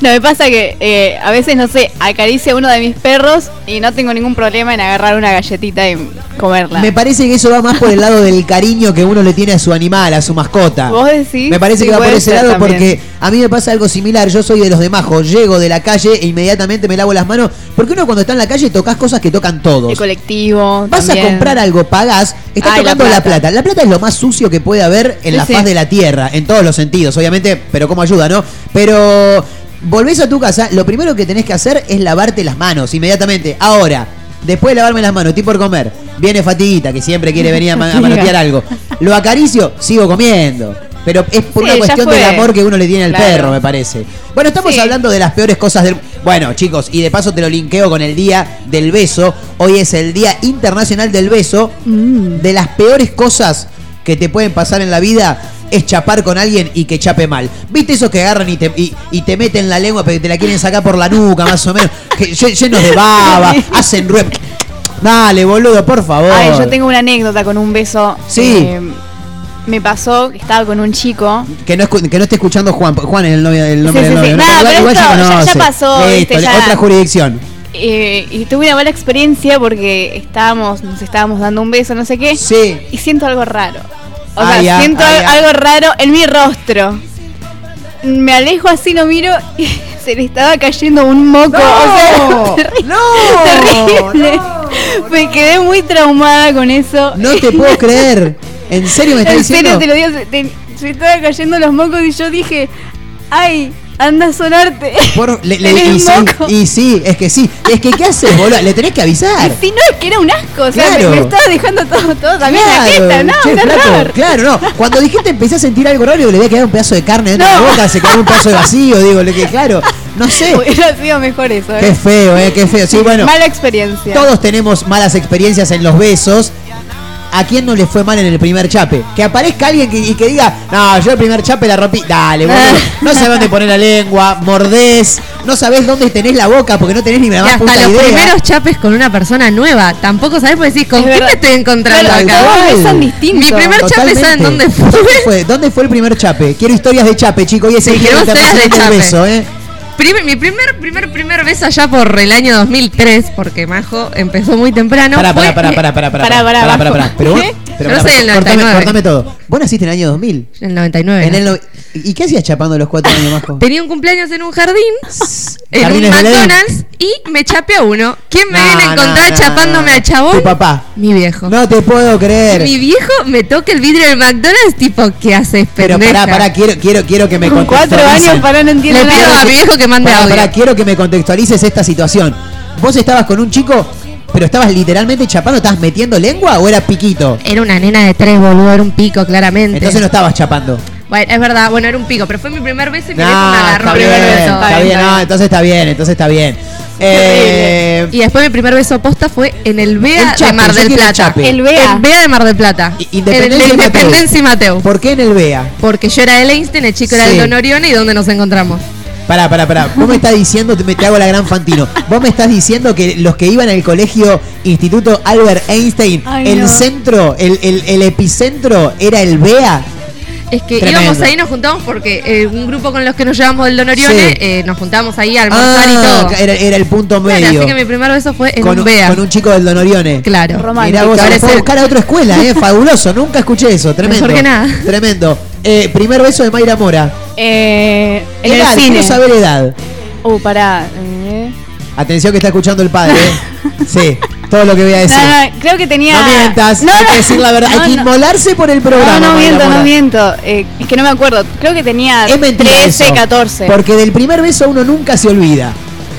No, 0.01 0.09
me 0.09 0.21
pasa 0.21 0.45
que 0.47 0.75
eh, 0.79 1.17
a 1.23 1.31
veces, 1.31 1.55
no 1.55 1.67
sé, 1.67 1.91
acaricia 1.99 2.55
uno 2.55 2.67
de 2.69 2.79
mis 2.79 2.95
perros 2.95 3.45
y 3.67 3.79
no 3.79 3.93
tengo 3.93 4.13
ningún 4.13 4.35
problema 4.35 4.73
en 4.73 4.81
agarrar 4.81 5.15
una 5.17 5.31
galletita 5.31 5.89
y 5.89 5.97
comerla. 6.37 6.79
Me 6.81 6.91
parece 6.91 7.27
que 7.27 7.35
eso 7.35 7.49
va 7.49 7.61
más 7.61 7.77
por 7.77 7.89
el 7.89 7.99
lado 8.01 8.21
del 8.21 8.45
cariño 8.45 8.93
que 8.93 9.05
uno 9.05 9.23
le 9.23 9.33
tiene 9.33 9.53
a 9.53 9.59
su 9.59 9.71
animal, 9.73 10.13
a 10.13 10.21
su 10.21 10.33
mascota. 10.33 10.89
¿Vos 10.91 11.09
decís? 11.09 11.49
Me 11.49 11.59
parece 11.59 11.79
Sí, 11.83 11.85
que 11.85 11.91
va 11.91 11.97
por 11.97 12.07
ese 12.13 12.33
lado 12.33 12.51
también. 12.51 12.71
porque 12.73 12.99
a 13.19 13.31
mí 13.31 13.39
me 13.39 13.49
pasa 13.49 13.71
algo 13.71 13.87
similar. 13.87 14.27
Yo 14.29 14.43
soy 14.43 14.59
de 14.59 14.69
los 14.69 14.79
de 14.79 14.89
Majo. 14.89 15.21
Llego 15.21 15.59
de 15.59 15.69
la 15.69 15.81
calle 15.81 16.13
e 16.21 16.27
inmediatamente 16.27 16.87
me 16.87 16.97
lavo 16.97 17.13
las 17.13 17.25
manos. 17.25 17.51
Porque 17.75 17.93
uno 17.93 18.05
cuando 18.05 18.21
está 18.21 18.33
en 18.33 18.39
la 18.39 18.47
calle 18.47 18.69
tocas 18.69 18.95
cosas 18.97 19.19
que 19.19 19.31
tocan 19.31 19.61
todos. 19.61 19.91
El 19.91 19.97
colectivo. 19.97 20.87
Vas 20.89 21.09
a 21.09 21.15
comprar 21.21 21.57
algo, 21.57 21.83
pagás, 21.85 22.35
estás 22.53 22.73
Ay, 22.73 22.79
tocando 22.81 23.03
la 23.05 23.09
plata. 23.09 23.23
plata. 23.23 23.51
la 23.51 23.63
plata. 23.63 23.81
es 23.81 23.87
lo 23.89 23.99
más 23.99 24.13
sucio 24.15 24.49
que 24.49 24.59
puede 24.61 24.83
haber 24.83 25.19
en 25.23 25.31
Sí, 25.31 25.37
la 25.37 25.45
sí. 25.45 25.53
faz 25.53 25.65
de 25.65 25.73
la 25.73 25.87
tierra, 25.89 26.29
en 26.31 26.45
todos 26.45 26.63
los 26.63 26.75
sentidos, 26.75 27.15
obviamente, 27.17 27.61
pero 27.71 27.87
como 27.87 28.01
ayuda, 28.01 28.27
¿no? 28.29 28.43
Pero 28.73 29.43
volvés 29.81 30.19
a 30.19 30.29
tu 30.29 30.39
casa, 30.39 30.69
lo 30.71 30.85
primero 30.85 31.15
que 31.15 31.25
tenés 31.25 31.45
que 31.45 31.53
hacer 31.53 31.83
es 31.87 31.99
lavarte 31.99 32.43
las 32.43 32.57
manos 32.57 32.93
inmediatamente. 32.93 33.55
Ahora, 33.59 34.07
después 34.45 34.71
de 34.71 34.75
lavarme 34.75 35.01
las 35.01 35.13
manos, 35.13 35.29
estoy 35.29 35.43
por 35.43 35.57
comer, 35.57 35.91
viene 36.17 36.43
Fatiguita, 36.43 36.91
que 36.93 37.01
siempre 37.01 37.33
quiere 37.33 37.51
venir 37.51 37.71
a, 37.71 37.75
ma- 37.75 37.85
a 37.87 37.91
Fatiga. 37.93 38.09
manotear 38.09 38.35
algo. 38.35 38.63
Lo 38.99 39.15
acaricio, 39.15 39.73
sigo 39.79 40.07
comiendo. 40.07 40.75
Pero 41.05 41.23
es 41.31 41.43
por 41.45 41.63
Sí, 41.63 41.69
una 41.69 41.77
cuestión 41.77 42.09
del 42.09 42.23
amor 42.23 42.51
que 42.51 42.63
uno 42.63 42.77
le 42.77 42.87
tiene 42.87 43.03
al 43.03 43.11
Claro. 43.13 43.25
perro, 43.35 43.51
me 43.51 43.61
parece. 43.61 44.03
Bueno, 44.33 44.47
estamos 44.47 44.73
Sí. 44.73 44.79
hablando 44.79 45.11
de 45.11 45.19
las 45.19 45.33
peores 45.33 45.55
cosas 45.55 45.83
del. 45.83 45.95
Bueno, 46.23 46.51
chicos, 46.53 46.89
y 46.91 47.03
de 47.03 47.11
paso 47.11 47.31
te 47.31 47.41
lo 47.41 47.47
linkeo 47.49 47.91
con 47.91 48.01
el 48.01 48.15
día 48.15 48.61
del 48.65 48.91
beso. 48.91 49.31
Hoy 49.59 49.77
es 49.77 49.93
el 49.93 50.13
Día 50.13 50.35
Internacional 50.41 51.11
del 51.11 51.29
Beso. 51.29 51.69
Mm. 51.85 52.37
De 52.37 52.53
las 52.53 52.69
peores 52.69 53.11
cosas 53.11 53.67
que 54.05 54.15
te 54.15 54.29
pueden 54.29 54.53
pasar 54.53 54.81
en 54.81 54.89
la 54.89 55.01
vida 55.01 55.41
es 55.71 55.85
chapar 55.85 56.23
con 56.23 56.37
alguien 56.37 56.71
y 56.75 56.85
que 56.85 56.97
chape 56.99 57.27
mal. 57.27 57.49
¿Viste 57.69 57.93
esos 57.93 58.09
que 58.09 58.21
agarran 58.21 58.47
y 58.47 58.55
te, 58.55 58.71
y, 58.77 58.93
y 59.11 59.21
te 59.23 59.35
meten 59.35 59.67
la 59.67 59.79
lengua 59.79 60.03
pero 60.05 60.21
te 60.21 60.29
la 60.29 60.37
quieren 60.37 60.59
sacar 60.59 60.81
por 60.83 60.97
la 60.97 61.09
nuca, 61.09 61.43
más 61.45 61.65
o 61.67 61.73
menos? 61.73 61.89
Que, 62.17 62.27
llenos 62.55 62.81
de 62.81 62.91
baba, 62.93 63.53
hacen 63.73 64.07
ruido. 64.07 64.25
Dale, 65.01 65.43
boludo, 65.43 65.85
por 65.85 66.05
favor. 66.05 66.31
Ay, 66.31 66.51
yo 66.57 66.67
tengo 66.69 66.87
una 66.87 66.99
anécdota 66.99 67.43
con 67.43 67.57
un 67.57 67.73
beso. 67.73 68.15
Sí. 68.27 68.57
Eh, 68.65 68.79
me 69.67 69.81
pasó 69.81 70.29
que 70.29 70.37
estaba 70.37 70.63
con 70.65 70.79
un 70.79 70.93
chico. 70.93 71.45
Que 71.65 71.75
no, 71.75 71.83
escu- 71.85 72.07
que 72.07 72.17
no 72.17 72.23
esté 72.23 72.35
escuchando 72.35 72.71
Juan. 72.71 72.95
Juan 72.95 73.25
es 73.25 73.33
el, 73.33 73.43
novio, 73.43 73.65
el 73.65 73.83
nombre 73.83 74.03
Sí, 74.03 74.09
del 74.09 74.17
sí, 74.17 74.23
sí. 74.23 74.31
novio. 74.31 74.37
Nah, 74.37 74.59
Igual- 74.61 74.95
pero 74.95 75.45
ya- 75.45 75.59
pasó, 75.59 75.97
Listo, 76.07 76.15
viste, 76.17 76.41
ya. 76.41 76.57
Otra 76.59 76.75
jurisdicción. 76.75 77.39
Eh, 77.79 78.27
y 78.31 78.45
tuve 78.45 78.67
una 78.67 78.75
mala 78.75 78.89
experiencia 78.89 79.59
porque 79.59 80.15
estábamos, 80.17 80.83
nos 80.83 81.01
estábamos 81.01 81.39
dando 81.39 81.61
un 81.61 81.71
beso, 81.71 81.95
no 81.95 82.05
sé 82.05 82.17
qué. 82.17 82.35
Sí. 82.35 82.77
Y 82.91 82.97
siento 82.97 83.25
algo 83.25 83.45
raro. 83.45 83.79
O 84.35 84.41
Ah, 84.41 84.59
sea, 84.61 84.79
siento 84.81 85.03
ah, 85.03 85.31
algo 85.33 85.53
raro 85.53 85.87
en 85.97 86.11
mi 86.11 86.25
rostro. 86.25 86.99
Me 88.03 88.33
alejo 88.33 88.67
así, 88.67 88.93
lo 88.93 89.05
miro 89.05 89.33
y 89.57 89.65
se 90.03 90.15
le 90.15 90.25
estaba 90.25 90.57
cayendo 90.57 91.05
un 91.05 91.27
moco. 91.27 91.57
o 91.57 91.97
sea, 91.97 92.55
terri- 92.55 92.83
¡No! 92.83 92.97
terrible. 93.43 94.39
Me 95.09 95.29
quedé 95.31 95.59
muy 95.59 95.81
traumada 95.81 96.53
con 96.53 96.69
eso. 96.69 97.13
No 97.17 97.33
te 97.35 97.51
puedo 97.51 97.77
creer. 97.77 98.35
¿En 98.69 98.87
serio 98.87 99.15
me 99.15 99.21
estás 99.21 99.35
En 99.35 99.39
diciendo? 99.41 99.69
serio 99.69 99.79
te 99.79 99.87
lo 99.87 99.93
digo, 99.93 100.09
se, 100.19 100.25
te- 100.25 100.51
se 100.77 100.89
estaban 100.89 101.21
cayendo 101.21 101.59
los 101.59 101.71
mocos 101.71 102.01
y 102.01 102.11
yo 102.11 102.29
dije, 102.29 102.67
ay, 103.29 103.71
anda 103.97 104.27
a 104.27 104.33
sonarte. 104.33 104.93
Por- 105.15 105.39
le- 105.45 105.59
le- 105.59 105.71
y, 105.85 105.99
sí, 105.99 106.11
y 106.47 106.67
sí, 106.67 107.01
es 107.05 107.17
que 107.17 107.29
sí. 107.29 107.49
Es 107.71 107.79
que, 107.79 107.91
¿qué 107.91 108.05
haces, 108.05 108.35
boludo? 108.37 108.61
Le 108.61 108.73
tenés 108.73 108.91
que 108.93 109.01
avisar. 109.01 109.51
Si 109.59 109.71
no 109.71 109.77
es 109.91 109.97
que 109.97 110.07
era 110.07 110.19
un 110.19 110.29
asco, 110.29 110.63
o 110.63 110.71
sea, 110.71 110.83
Claro. 110.89 111.09
me, 111.09 111.15
me 111.17 111.21
estaba 111.23 111.43
dejando 111.49 111.85
todo, 111.85 112.15
todo 112.15 112.37
también 112.37 112.63
la 112.65 112.83
jeta, 112.85 113.23
no, 113.23 113.33
che, 113.43 113.53
un 113.53 114.11
claro, 114.13 114.43
no. 114.43 114.59
Cuando 114.77 114.99
dijiste 115.01 115.29
empecé 115.29 115.55
a 115.55 115.59
sentir 115.59 115.87
algo 115.87 116.05
raro, 116.05 116.29
le 116.31 116.37
voy 116.37 116.45
a 116.45 116.49
quedar 116.49 116.65
un 116.65 116.71
pedazo 116.71 116.95
de 116.95 117.03
carne 117.03 117.31
dentro 117.31 117.47
de 117.47 117.53
la 117.53 117.61
boca, 117.61 117.87
se 117.89 118.01
quedó 118.01 118.19
un 118.19 118.25
pedazo 118.25 118.49
de 118.49 118.55
vacío, 118.55 118.99
digo, 118.99 119.23
le 119.23 119.33
que 119.33 119.45
claro, 119.47 119.81
no 120.17 120.29
sé. 120.29 120.55
Hubiera 120.57 120.95
sido 120.95 121.19
mejor 121.19 121.51
eso, 121.51 121.73
Qué 121.79 121.89
¿eh? 121.89 121.95
feo, 121.95 122.37
eh, 122.37 122.51
qué 122.53 122.67
feo. 122.67 122.87
Sí, 122.87 122.97
bueno, 122.97 123.25
Mala 123.25 123.45
experiencia. 123.45 124.13
todos 124.13 124.39
tenemos 124.41 124.87
malas 124.87 125.15
experiencias 125.15 125.71
en 125.71 125.83
los 125.83 125.97
besos. 125.97 126.51
¿A 127.37 127.45
quién 127.45 127.65
no 127.65 127.75
le 127.75 127.85
fue 127.85 128.03
mal 128.03 128.17
en 128.17 128.25
el 128.27 128.39
primer 128.39 128.69
chape? 128.69 129.03
Que 129.15 129.23
aparezca 129.23 129.67
alguien 129.67 129.89
que, 129.89 129.97
y 129.99 130.13
que 130.15 130.27
diga, 130.27 130.53
no, 130.71 130.99
yo 130.99 131.11
el 131.11 131.17
primer 131.17 131.43
chape 131.43 131.67
la 131.67 131.75
rompí. 131.75 132.01
Dale, 132.07 132.45
boludo. 132.47 132.61
No 133.01 133.13
sabes 133.13 133.29
dónde 133.29 133.49
poner 133.49 133.67
la 133.67 133.77
lengua, 133.77 134.39
mordés, 134.41 135.19
no 135.45 135.55
sabés 135.55 135.85
dónde 135.85 136.09
tenés 136.09 136.35
la 136.35 136.47
boca 136.47 136.77
porque 136.77 136.93
no 136.93 137.03
tenés 137.03 137.19
ni 137.19 137.29
la 137.29 137.37
Y 137.37 137.41
más 137.41 137.51
hasta 137.53 137.57
puta 137.65 137.75
los 137.75 137.89
idea. 137.91 138.03
primeros 138.03 138.41
chapes 138.41 138.77
con 138.77 138.93
una 138.93 139.11
persona 139.11 139.51
nueva. 139.51 139.93
Tampoco 139.95 140.39
sabés 140.39 140.55
porque 140.55 140.71
decís, 140.71 140.87
¿con 140.87 140.99
Es 140.99 141.05
quién 141.05 141.19
verdad. 141.19 141.27
me 141.27 141.33
estoy 141.33 141.59
encontrando 141.59 142.03
Claro, 142.09 142.23
acá? 142.25 142.39
todos 142.39 142.55
Igual. 142.57 142.75
besan 142.77 142.99
distinto. 143.01 143.45
Mi 143.45 143.51
primer 143.51 143.79
chape. 143.85 144.15
¿saben 144.15 144.43
dónde 144.43 144.69
fue? 144.69 144.89
¿Dónde 144.91 145.09
fue? 145.23 145.43
¿Dónde 145.43 145.71
fue 145.71 145.83
el 145.83 145.89
primer 145.89 146.17
chape? 146.17 146.55
Quiero 146.57 146.73
historias 146.73 147.05
de 147.05 147.15
chape, 147.15 147.45
chicos. 147.45 147.71
Y 147.71 147.75
es 147.75 147.87
el 147.87 147.99
Sí, 147.99 148.03
historias 148.05 148.27
de 148.53 148.69
chape. 148.69 148.97
beso, 148.97 149.25
¿eh? 149.25 149.45
Primer- 149.97 150.23
mi 150.25 150.35
primer, 150.35 150.77
primer, 150.79 151.11
primer 151.11 151.45
beso 151.45 151.65
allá 151.65 151.87
por 151.87 152.19
el 152.19 152.31
año 152.31 152.55
2003, 152.57 153.27
porque 153.35 153.65
Majo 153.65 154.11
empezó 154.15 154.57
muy 154.57 154.71
temprano. 154.71 155.15
Pará, 155.15 155.33
pará, 155.33 155.53
pará, 155.55 155.73
pará, 155.73 155.93
pará, 155.93 156.11
pará, 156.11 156.23
Pará, 156.23 156.43
pará, 156.43 156.61
pará, 156.61 156.77
pará, 156.77 156.91
pará. 156.91 157.13
Pero 157.17 157.35
pero 157.77 157.89
pará, 157.89 158.01
soy 158.01 158.11
del 158.11 158.33
cortame, 158.35 158.55
99. 158.63 158.75
cortame 158.75 159.01
todo. 159.01 159.35
Vos 159.47 159.59
naciste 159.59 159.85
en 159.85 159.89
el 159.91 159.97
año 159.97 160.07
2000. 160.11 160.47
En 160.61 160.69
el 160.69 160.75
99. 160.75 161.25
En 161.27 161.35
el 161.35 161.45
¿no? 161.45 161.51
no- 161.53 161.57
¿Y 161.93 162.13
qué 162.13 162.25
hacías 162.25 162.43
chapando 162.43 162.77
los 162.77 162.89
cuatro 162.89 163.09
años, 163.11 163.31
Majo? 163.31 163.57
Tenía 163.57 163.81
un 163.81 163.87
cumpleaños 163.87 164.29
en 164.31 164.41
un 164.43 164.51
jardín, 164.51 164.75
en 165.71 165.91
un. 165.93 166.01
McDonald's, 166.09 166.83
y 166.99 167.09
me 167.31 167.43
chapé 167.45 167.75
a 167.75 167.83
uno. 167.83 168.17
¿Quién 168.29 168.49
me 168.51 168.59
No, 168.59 168.65
viene 168.65 168.81
a 168.81 168.85
encontrar 168.93 169.29
no, 169.31 169.37
no, 169.37 169.37
chapándome 169.37 169.89
no. 169.91 169.95
al 169.95 170.03
chabón? 170.03 170.31
Tu 170.37 170.43
papá. 170.43 170.83
Mi 170.97 171.13
viejo. 171.13 171.49
No 171.49 171.67
te 171.69 171.81
puedo 171.81 172.19
creer. 172.19 172.63
Mi 172.63 172.77
viejo 172.79 173.11
me 173.27 173.43
toca 173.43 173.71
el 173.71 173.79
vidrio 173.79 174.07
del 174.09 174.17
McDonald's, 174.17 174.75
tipo, 174.77 175.09
¿qué 175.21 175.35
haces, 175.35 175.67
Pero 175.73 175.97
pendeja? 175.97 176.25
pará, 176.25 176.31
pará, 176.37 176.53
quiero, 176.53 176.73
quiero, 176.81 177.05
quiero 177.05 177.29
que 177.29 177.39
me 177.39 177.49
Con 177.49 177.65
cuatro 177.65 177.97
años 178.05 178.39
para 178.41 178.61
no 178.63 178.71
entiendo 178.71 179.01
Le 179.01 179.11
pido 179.11 179.21
nada. 179.29 179.41
a 179.41 179.45
mi 179.45 179.51
viejo 179.51 179.77
que 179.77 179.84
mande 179.87 180.11
audio. 180.13 180.29
pará, 180.35 180.51
quiero 180.51 180.75
que 180.75 180.85
me 180.85 180.95
contextualices 180.95 181.61
esta 181.63 181.83
situación. 181.83 182.33
Vos 182.81 182.95
estabas 182.95 183.25
con 183.25 183.39
un 183.39 183.49
chico, 183.49 183.85
pero 184.33 184.45
estabas 184.45 184.71
literalmente 184.73 185.25
chapando, 185.27 185.57
¿estabas 185.57 185.79
metiendo 185.79 186.19
lengua 186.19 186.59
o 186.59 186.67
era 186.67 186.81
piquito? 186.81 187.37
Era 187.43 187.61
una 187.61 187.79
nena 187.79 188.05
de 188.05 188.13
tres, 188.13 188.39
boludo, 188.39 188.71
era 188.73 188.83
un 188.83 188.91
pico, 188.91 189.25
claramente. 189.25 189.77
Entonces 189.77 189.99
no 190.01 190.07
estabas 190.07 190.33
chapando. 190.33 190.77
Bueno, 191.07 191.31
es 191.31 191.39
verdad, 191.39 191.69
bueno, 191.69 191.87
era 191.87 191.97
un 191.97 192.05
pico, 192.05 192.25
pero 192.25 192.39
fue 192.39 192.49
mi 192.49 192.59
primer 192.59 192.89
beso 192.89 193.11
y 193.11 193.15
mi 193.15 193.23
No, 193.23 193.29
me 193.51 193.57
agarró. 193.57 193.89
está 193.89 193.91
el 193.91 193.97
bien, 193.99 194.09
primer 194.11 194.29
beso. 194.31 194.43
está 194.43 194.55
Está 194.55 194.79
bien, 194.81 194.87
bien, 194.97 194.99
no, 195.07 195.19
entonces 195.19 195.45
está 195.45 195.61
bien, 195.61 195.87
entonces 195.87 196.11
está 196.13 196.27
bien. 196.27 196.57
Eh, 196.99 198.07
Y 198.11 198.19
después 198.19 198.43
mi 198.43 198.49
primer 198.49 198.73
beso 198.73 198.99
posta 198.99 199.29
fue 199.29 199.53
en 199.65 199.79
el 199.79 199.99
BEA 199.99 200.31
El 200.31 200.35
chape, 200.35 200.45
de 200.51 200.53
Mar 200.57 200.73
del 200.73 200.87
el 200.87 200.93
Plata. 200.93 201.33
El 201.37 201.61
BEA. 201.61 201.93
El 201.93 201.99
BEA 201.99 202.21
de 202.21 202.27
Mar 202.27 202.43
del 202.43 202.55
Plata. 202.55 202.93
I- 202.97 203.07
Independencia 203.19 203.65
el. 203.65 203.71
Independencia 203.73 204.39
y 204.39 204.41
Mateo. 204.41 204.79
¿Por 204.79 204.99
qué 204.99 205.11
en 205.11 205.19
el 205.19 205.33
BEA? 205.33 205.69
Porque 205.81 206.09
yo 206.09 206.23
era 206.23 206.37
del 206.39 206.49
Einstein, 206.49 206.85
el 206.85 206.93
chico 206.93 207.15
era 207.15 207.27
del 207.27 207.37
Don 207.37 207.53
Orione 207.53 207.89
y 207.89 207.93
donde 207.93 208.13
nos 208.13 208.27
encontramos. 208.27 208.79
Pará, 209.27 209.49
pará, 209.49 209.67
pará. 209.67 209.89
Vos 209.95 210.07
me 210.07 210.15
estás 210.17 210.35
diciendo, 210.35 210.77
te, 210.77 210.83
me- 210.83 210.93
te 210.93 211.05
hago 211.05 211.17
la 211.17 211.25
gran 211.25 211.47
Fantino. 211.47 211.87
Vos 212.09 212.21
me 212.21 212.29
estás 212.29 212.47
diciendo 212.47 212.93
que 212.93 213.15
los 213.17 213.35
que 213.35 213.47
iban 213.47 213.69
al 213.69 213.83
colegio 213.83 214.39
Instituto 214.63 215.19
Albert 215.23 215.67
Einstein, 215.67 216.21
Ay, 216.25 216.47
el 216.49 216.61
no. 216.61 216.67
centro, 216.67 217.35
el, 217.39 217.57
el- 217.63 217.83
el 217.87 218.01
epicentro 218.03 218.93
era 218.99 219.21
el 219.21 219.39
BEA. 219.39 219.83
Es 220.51 220.61
que 220.61 220.77
Tremendo. 220.79 221.01
íbamos 221.01 221.21
ahí, 221.21 221.35
nos 221.35 221.49
juntamos 221.49 221.81
porque 221.83 222.21
eh, 222.25 222.45
un 222.47 222.67
grupo 222.67 222.91
con 222.91 223.03
los 223.03 223.15
que 223.15 223.25
nos 223.25 223.35
llevamos 223.35 223.65
del 223.65 223.77
Don 223.77 223.89
Orione, 223.89 224.29
Sí. 224.29 224.37
eh, 224.39 224.63
nos 224.65 224.77
juntamos 224.77 225.17
ahí 225.17 225.35
a 225.37 225.43
almorzar 225.43 225.87
y 225.89 225.95
Ah, 225.95 226.27
todo. 226.29 226.37
era, 226.37 226.53
era 226.53 226.77
el 226.77 226.85
punto 226.85 227.21
Claro, 227.21 227.41
medio. 227.41 227.59
así 227.61 227.67
que 227.67 227.73
mi 227.73 227.83
primer 227.85 228.11
beso 228.11 228.33
fue 228.33 228.53
en 228.55 228.61
con, 228.61 228.77
un 228.77 228.85
BEA. 228.85 229.07
con 229.09 229.19
un 229.21 229.29
chico 229.29 229.49
del 229.49 229.65
Don 229.65 229.77
Orione. 229.77 230.21
Claro. 230.21 230.59
Romántico. 230.59 230.97
Mirá 230.99 231.05
vos, 231.09 231.19
Ahora 231.19 231.29
se 231.31 231.35
es 231.37 231.41
fue 231.41 231.51
a 231.51 231.55
buscar 231.55 231.77
a 231.79 231.85
otra 231.85 231.99
escuela, 231.99 232.43
¿eh? 232.43 232.53
Fabuloso, 232.53 233.11
nunca 233.13 233.39
escuché 233.39 233.73
eso. 233.73 233.93
Tremendo. 233.95 234.27
Mejor 234.27 234.37
que 234.37 234.43
nada. 234.43 234.67
Tremendo. 234.85 235.37
Eh, 235.63 235.89
primer 235.91 236.21
beso 236.21 236.43
de 236.43 236.51
Mayra 236.51 236.75
Mora. 236.75 237.11
Eh, 237.35 238.23
en 238.43 238.53
edad, 238.53 238.73
el 238.73 238.79
cine. 238.79 238.99
quiero 238.99 239.07
saber 239.07 239.31
edad. 239.31 239.73
Uh, 240.23 240.39
pará. 240.39 240.85
eh. 240.95 241.51
Atención 241.97 242.31
que 242.31 242.37
está 242.37 242.49
escuchando 242.49 242.83
el 242.83 242.89
padre, 242.89 243.13
¿eh? 243.15 243.69
Sí, 243.87 244.17
todo 244.49 244.65
lo 244.65 244.75
que 244.75 244.83
voy 244.83 244.93
a 244.93 244.99
decir. 244.99 245.17
No, 245.17 245.45
no, 245.45 245.59
creo 245.59 245.77
que 245.77 245.87
tenía. 245.87 246.19
No 246.19 246.27
mientas, 246.27 246.83
No, 246.83 246.93
hay 246.93 247.05
que 247.05 247.15
decir 247.17 247.39
la 247.39 247.51
verdad. 247.51 247.69
Hay 247.71 247.91
que 247.91 247.99
inmolarse 247.99 248.55
por 248.55 248.69
el 248.69 248.81
programa. 248.81 249.19
No, 249.19 249.33
no 249.33 249.39
miento, 249.39 249.69
no 249.69 249.83
miento. 249.83 250.35
Eh, 250.43 250.65
es 250.79 250.87
que 250.87 250.95
no 250.95 251.03
me 251.03 251.09
acuerdo. 251.09 251.43
Creo 251.59 251.73
que 251.73 251.83
tenía 251.83 252.25
Es 252.25 252.39
mentira 252.39 252.69
13, 252.69 253.03
eso, 253.05 253.13
14. 253.13 253.65
Porque 253.65 253.95
del 253.95 254.11
primer 254.11 254.41
beso 254.41 254.69
uno 254.69 254.83
nunca 254.83 255.17
se 255.17 255.29
olvida. 255.29 255.73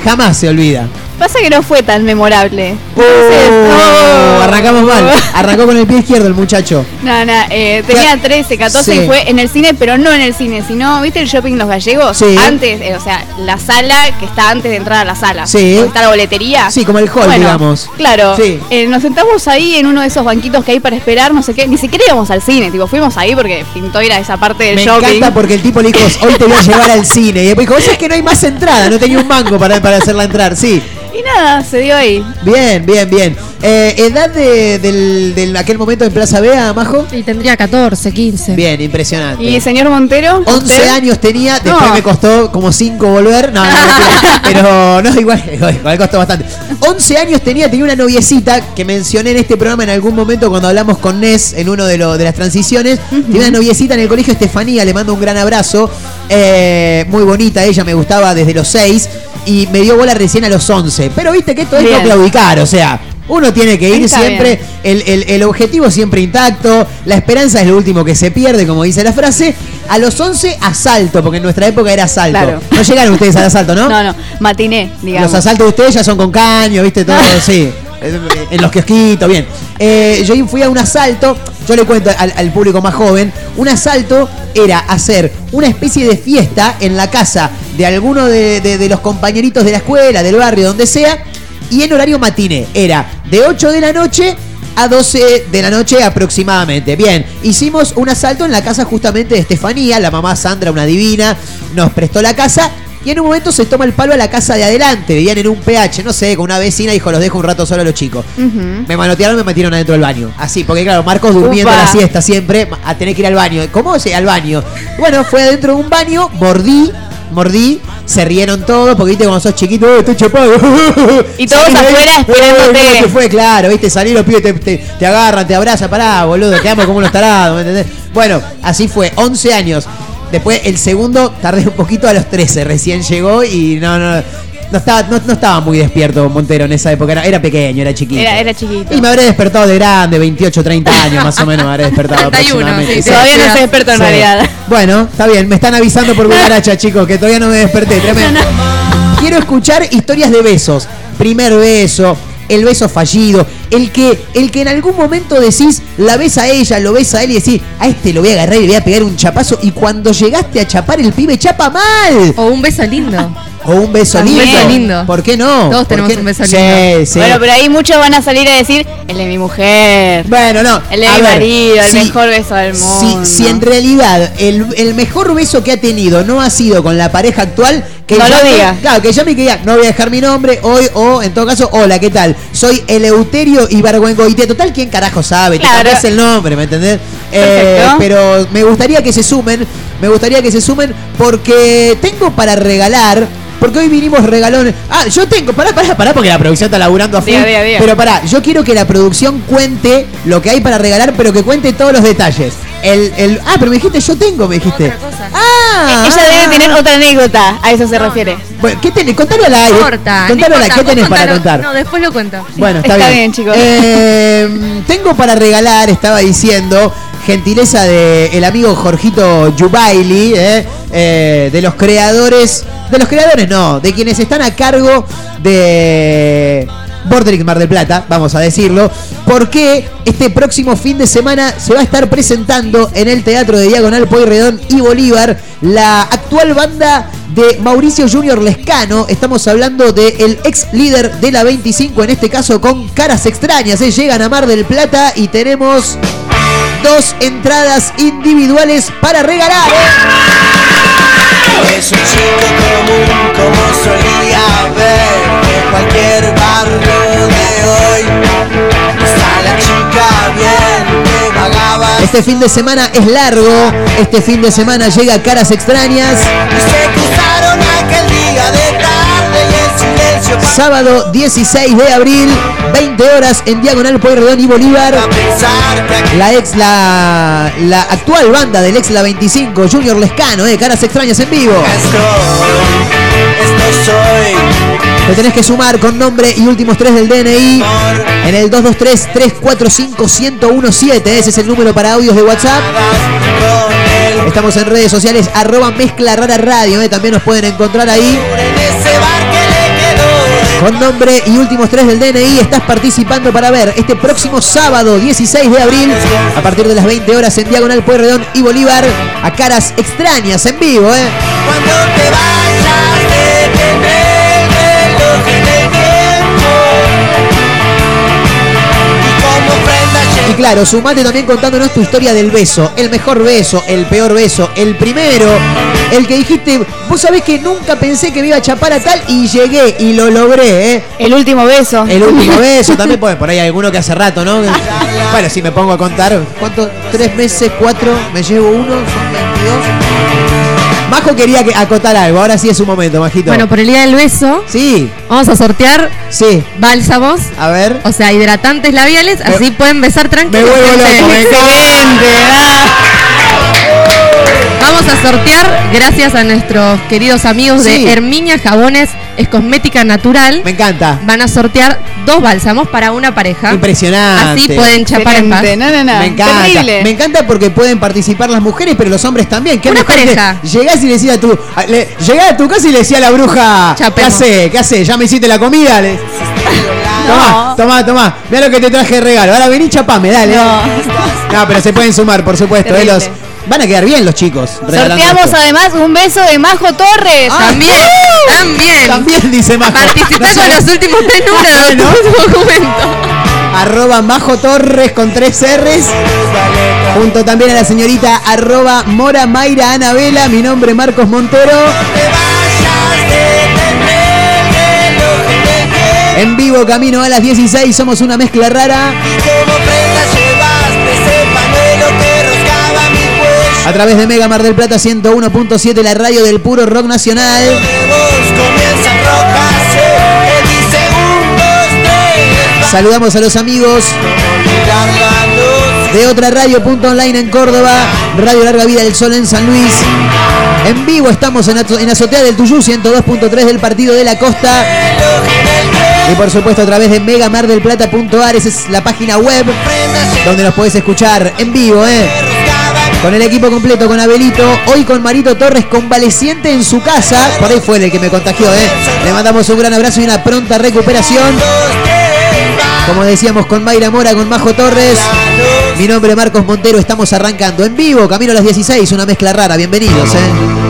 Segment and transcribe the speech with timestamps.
[0.04, 0.86] Jamás se olvida.
[1.18, 2.76] Pasa que no fue tan memorable.
[2.94, 4.42] Oh, Entonces, oh.
[4.42, 5.10] arrancamos mal.
[5.34, 6.84] Arrancó con el pie izquierdo el muchacho.
[7.02, 8.20] No, no, eh, tenía Claro.
[8.22, 9.00] 13, 14 Sí.
[9.00, 11.68] y fue en el cine, pero no en el cine, sino, ¿viste el shopping Los
[11.68, 12.18] Gallegos?
[12.18, 12.36] Sí.
[12.46, 15.46] Antes, eh, o sea, la sala que está antes de entrar a la sala.
[15.46, 15.78] Sí.
[15.78, 16.70] Está la boletería.
[16.70, 17.88] Sí, como el hall, Bueno, digamos.
[17.96, 18.36] Claro.
[18.36, 18.60] Sí.
[18.70, 21.54] Eh, nos sentamos ahí en uno de esos banquitos que hay para esperar, no sé
[21.54, 21.66] qué.
[21.66, 24.76] Ni siquiera íbamos al cine, tipo, fuimos ahí porque pintó ir a esa parte del
[24.76, 25.06] Me shopping.
[25.08, 27.42] encanta porque el tipo le dijo, hoy te voy a llevar al cine.
[27.42, 29.80] Y después dijo, oye, es que no hay más entrada, no tenía un mango para,
[29.80, 30.54] para hacerla entrar.
[30.56, 30.82] Sí,
[31.18, 32.22] Y nada, se dio ahí.
[32.42, 33.36] bien, bien, bien.
[33.62, 37.06] Eh, ¿Edad de, del, del aquel momento en Plaza Bea, Majo?
[37.10, 38.54] Y tendría 14, 15.
[38.54, 39.42] Bien, impresionante.
[39.42, 40.42] ¿Y señor Montero?
[40.44, 40.88] 11 ¿Usted?
[40.90, 41.94] años tenía, después No.
[41.94, 43.52] me costó como 5 volver.
[43.52, 43.70] No, no,
[44.42, 45.42] pero no, igual,
[45.78, 46.44] igual costó bastante.
[46.80, 50.68] 11 años tenía, tenía una noviecita que mencioné en este programa en algún momento cuando
[50.68, 53.00] hablamos con Nes en uno de, lo- de las transiciones.
[53.10, 55.90] Tenía una noviecita en el colegio Estefanía, le mando un gran abrazo.
[56.28, 59.08] Eh, muy bonita ella, me gustaba desde los 6
[59.46, 61.10] y me dio bola recién a los 11.
[61.14, 63.00] Pero viste que esto es no claudicar, o sea.
[63.28, 67.76] Uno tiene que ir siempre, el, el- el objetivo siempre intacto, la esperanza es lo
[67.76, 69.52] último que se pierde, como dice la frase.
[69.88, 72.38] A los 11, asalto, porque en nuestra época era asalto.
[72.38, 72.60] Claro.
[72.70, 73.88] No llegaron ustedes al asalto, ¿no?
[73.88, 75.32] No, no, matiné, digamos.
[75.32, 77.04] Los asaltos de ustedes ya son con caño, ¿viste?
[77.04, 77.68] Todo, sí.
[78.02, 79.46] Eh, En los kiosquitos, bien.
[79.78, 81.36] Eh, yo fui a un asalto,
[81.66, 86.76] yo le cuento al, público más joven, un asalto era hacer una especie de fiesta
[86.80, 90.68] en la casa de alguno de, de- de los compañeritos de la escuela, del barrio,
[90.68, 91.18] donde sea,
[91.70, 92.66] y en horario matiné.
[92.74, 94.36] Era de 8 de la noche
[94.76, 96.96] a 12 de la noche aproximadamente.
[96.96, 101.36] Bien, hicimos un asalto en la casa justamente de Estefanía, la mamá Sandra, una divina,
[101.74, 102.70] nos prestó la casa
[103.06, 105.46] y en un momento se toma el palo a la casa de adelante, vivían en
[105.48, 107.94] un PH, no sé, con una vecina, dijo, los dejo un rato solo a los
[107.94, 108.24] chicos.
[108.36, 110.30] Me manotearon, me metieron adentro del baño.
[110.36, 111.84] Así, porque claro, Marcos durmiendo Upa.
[111.84, 113.62] la siesta siempre, a tener que ir al baño.
[113.72, 113.98] ¿Cómo?
[113.98, 114.62] Sí, al baño.
[114.98, 116.90] Bueno, fue adentro de un baño, mordí,
[117.30, 120.52] mordí, se rieron todos, porque viste cuando sos chiquito, "Eh, estoy chapado.
[121.38, 122.78] Y todos Salí afuera "Eh, esperándote".
[122.80, 123.28] ¿cómo te fue?
[123.28, 126.98] Claro, viste, salí los pibes, te, te- te agarran, te abrazan, pará, boludo, quedamos como
[126.98, 127.86] unos tarados, ¿me entendés?
[128.12, 129.86] Bueno, así fue, 11 años.
[130.32, 134.22] Después el segundo tardé un poquito a los 13, recién llegó y no, no,
[134.72, 137.94] no estaba, no, no estaba muy despierto Montero en esa época, era, era pequeño, era
[137.94, 138.20] chiquito.
[138.20, 138.94] Era, era chiquito.
[138.94, 142.30] Y me habré despertado de grande, 28, 30 años más o menos me habré despertado
[142.30, 143.02] 31, aproximadamente.
[143.02, 144.50] sí, Todavía no soy experto en realidad.
[144.68, 148.40] Bueno, está bien, me están avisando por cucaracha, chicos, que todavía no me desperté, tremendo.
[149.20, 150.88] Quiero escuchar historias de besos.
[151.18, 152.16] Primer beso,
[152.48, 156.78] el beso fallido, el que, el que en algún momento decís, la ves a ella,
[156.78, 158.76] lo ves a él y decís, a este lo voy a agarrar y le voy
[158.76, 159.58] a pegar un chapazo.
[159.62, 162.34] Y cuando llegaste a chapar, el pibe chapa mal.
[162.36, 163.34] O un beso lindo.
[163.66, 164.40] O un beso Un lindo.
[164.44, 165.04] beso lindo.
[165.06, 165.70] ¿Por qué no?
[165.70, 167.06] Todos ¿Por tenemos qué un beso Sí, lindo.
[167.06, 167.18] sí.
[167.18, 170.24] Bueno, pero ahí muchos van a salir a decir, el de mi mujer.
[170.28, 170.80] Bueno, no.
[170.90, 173.24] El de a mi ver, marido, el si- mejor beso del Si, mundo.
[173.24, 177.10] si en realidad el, el mejor beso que ha tenido no ha sido con la
[177.10, 178.76] pareja actual, que No lo diga.
[178.80, 181.34] Claro, que llame y que diga, no voy a dejar mi nombre hoy o en
[181.34, 182.36] todo caso, hola, ¿qué tal?
[182.52, 184.46] Soy Eleuterio Ibargüengoitia.
[184.46, 185.56] Total, ¿quién carajo sabe?
[185.58, 185.78] Te Claro.
[185.78, 187.00] cambiás el nombre, ¿me entendés?
[187.32, 189.66] Eh, pero me gustaría que se sumen,
[190.00, 193.26] me gustaría que se sumen porque tengo para regalar.
[193.60, 194.74] Porque hoy vinimos regalones.
[194.90, 195.52] Ah, yo tengo.
[195.52, 197.32] Pará, pará, pará, porque la producción está laburando a full.
[197.78, 201.42] Pero pará, yo quiero que la producción cuente lo que hay para regalar, pero que
[201.42, 202.54] cuente todos los detalles.
[202.82, 204.84] El, el, ah, pero me dijiste, yo tengo, me dijiste.
[204.86, 205.30] Otra cosa.
[205.32, 206.76] Ah, Ella ah, debe tener ah.
[206.78, 208.36] otra anécdota, a eso se refiere.
[208.60, 209.14] Bueno, ¿qué tenés?
[209.16, 209.70] Contalo al No aire.
[209.78, 210.24] importa.
[210.28, 210.74] Contalo no al aire.
[210.74, 211.60] importa, ¿Qué tenés para contar?
[211.62, 212.46] No, después lo cuento.
[212.56, 213.18] Bueno, está, Está bien.
[213.18, 213.54] bien, chicos.
[213.58, 216.92] Eh, tengo para regalar, estaba diciendo,
[217.26, 223.80] gentileza de el amigo Jorgito Yubaili, eh, eh, de los creadores, de los creadores no,
[223.80, 225.06] de quienes están a cargo
[225.42, 226.68] de
[227.08, 228.90] Borderic Mar del Plata, vamos a decirlo,
[229.24, 233.68] porque este próximo fin de semana se va a estar presentando en el Teatro de
[233.68, 239.06] Diagonal Pueyrredón y Bolívar la actual banda de Mauricio Junior Lescano.
[239.08, 243.80] Estamos hablando del ex líder de la 25, en este caso con caras extrañas.
[243.80, 243.90] ¿eh?
[243.90, 245.98] Llegan a Mar del Plata y tenemos
[246.82, 249.68] dos entradas individuales para regalar.
[249.70, 250.55] ¿eh?
[251.76, 254.44] Es un chico común como solía
[254.76, 255.16] ver
[255.46, 258.02] de cualquier barrio de hoy.
[259.04, 263.72] Está la chica bien que vagaba Este fin de semana es largo.
[263.98, 266.18] Este fin de semana llega Caras Extrañas.
[266.20, 268.65] Y se cruzaron aquel día de
[270.54, 272.28] Sábado 16 de abril,
[272.72, 274.94] 20 horas en Diagonal Pueyrredón y Bolívar.
[276.18, 277.46] La ex, la,
[277.90, 281.54] actual banda del ex La 25, Junior Lescano, eh, Caras Extrañas en vivo.
[285.06, 287.62] Te tenés que sumar con nombre y últimos tres del DNI
[288.26, 291.06] en el 223-345-1017.
[291.06, 292.60] Ese es el número para audios de WhatsApp.
[294.26, 296.82] Estamos en redes sociales, arroba mezcla rara radio.
[296.82, 298.18] eh, También nos pueden encontrar ahí.
[300.60, 305.50] Con nombre y últimos tres del DNI estás participando para ver este próximo sábado 16
[305.50, 305.92] de abril
[306.36, 308.84] a partir de las 20 horas en Diagonal Pueyrredón y Bolívar
[309.22, 311.08] a caras extrañas en vivo, ¿eh?
[311.46, 312.45] Cuando te vayas,
[320.36, 324.76] claro, sumate también contándonos tu historia del beso, el mejor beso, el peor beso, el
[324.76, 325.26] primero,
[325.90, 329.02] el que dijiste, vos sabés que nunca pensé que me iba a chapar a tal
[329.08, 330.84] y llegué y lo logré, ¿eh?
[330.98, 331.84] El último beso.
[331.88, 334.42] El último beso también, pues por ahí hay alguno que hace rato, ¿no?
[335.12, 336.70] Bueno, si me pongo a contar, ¿cuánto?
[336.92, 337.50] ¿Tres meses?
[337.58, 337.92] ¿Cuatro?
[338.12, 338.66] ¿Me llevo uno?
[338.66, 339.85] ¿Son 22?
[340.90, 343.28] Majo quería que acotar algo, ahora sí es su momento, Majito.
[343.30, 346.42] Bueno, por el día del beso, Sí, vamos a sortear sí.
[346.58, 347.80] bálsamos, A ver.
[347.84, 350.48] o sea, hidratantes labiales, así pueden besar Me tranquilos.
[350.48, 350.92] vuelvo gente.
[351.00, 352.06] loco, me Excelente.
[354.66, 357.84] Vamos a sortear, gracias a nuestros queridos amigos Sí.
[357.84, 360.42] de Herminia Jabones, es cosmética natural.
[360.44, 360.98] Me encanta.
[361.04, 363.52] Van a sortear dos bálsamos para una pareja.
[363.52, 364.42] Impresionante.
[364.42, 365.42] Así pueden chapar en paz.
[365.56, 365.98] No, no, no.
[366.00, 366.42] Me encanta.
[366.42, 366.82] Terrible.
[366.82, 369.60] Me encanta porque pueden participar las mujeres, pero los hombres también.
[369.60, 370.40] ¿Qué Una pareja.
[370.42, 371.38] Llegás y le decís a tu.
[371.68, 373.74] le- llegás a tu casa y le decía a la bruja.
[373.76, 374.50] ¿Qué hace?
[374.50, 374.84] ¿Qué hace?
[374.84, 375.80] ¿Ya me hiciste la comida?
[375.80, 375.96] Le-
[377.06, 378.14] Tomá, tomá, tomá.
[378.30, 379.32] Mira lo que te traje de regalo.
[379.32, 380.34] Ahora vení chapame, dale.
[380.34, 380.60] No.
[381.32, 382.74] No, pero se pueden sumar, por supuesto.
[382.76, 383.08] eh, los-
[383.48, 384.50] Van a quedar bien los chicos.
[384.60, 385.36] Sorteamos esto.
[385.36, 387.28] además un beso de Majo Torres.
[387.30, 387.76] Ah, También,
[388.38, 388.86] también.
[388.88, 389.72] También dice Majo.
[389.72, 391.84] Participá No con los últimos tres números de ¿no?
[391.90, 392.96] tu documento.
[393.54, 395.86] Arroba Majo Torres con tres R's.
[396.98, 400.28] Junto también a la señorita arroba Mora Mayra Anabela.
[400.28, 401.52] Mi nombre es Marcos Montero.
[406.18, 407.76] En vivo, camino a las 16.
[407.76, 408.92] Somos una mezcla rara.
[413.66, 417.42] A través de Mega Mar del Plata 101.7, la radio del puro rock nacional.
[422.70, 423.84] Saludamos a los amigos
[425.92, 427.72] de otra radio punto online en Córdoba,
[428.18, 429.72] Radio Larga Vida del Sol en San Luis.
[430.66, 434.64] En vivo estamos en, Azo- en Azotea del Tuyú 102.3 del Partido de la Costa.
[436.12, 439.46] Y por supuesto a través de megamardelplata.ar, esa es la página web
[440.24, 442.08] donde nos podés escuchar en vivo, ¿eh?
[443.06, 444.42] Con el equipo completo, con Abelito,
[444.74, 447.16] hoy con Marito Torres convaleciente en su casa.
[447.38, 448.68] Por ahí fue el que me contagió, ¿eh?
[449.04, 451.36] Le mandamos un gran abrazo y una pronta recuperación.
[452.88, 454.98] Como decíamos, con Mayra Mora, con Majo Torres.
[455.78, 459.32] Mi nombre es Marcos Montero, estamos arrancando en vivo, camino a las 16, una mezcla
[459.32, 459.56] rara.
[459.56, 460.65] Bienvenidos, ¿eh?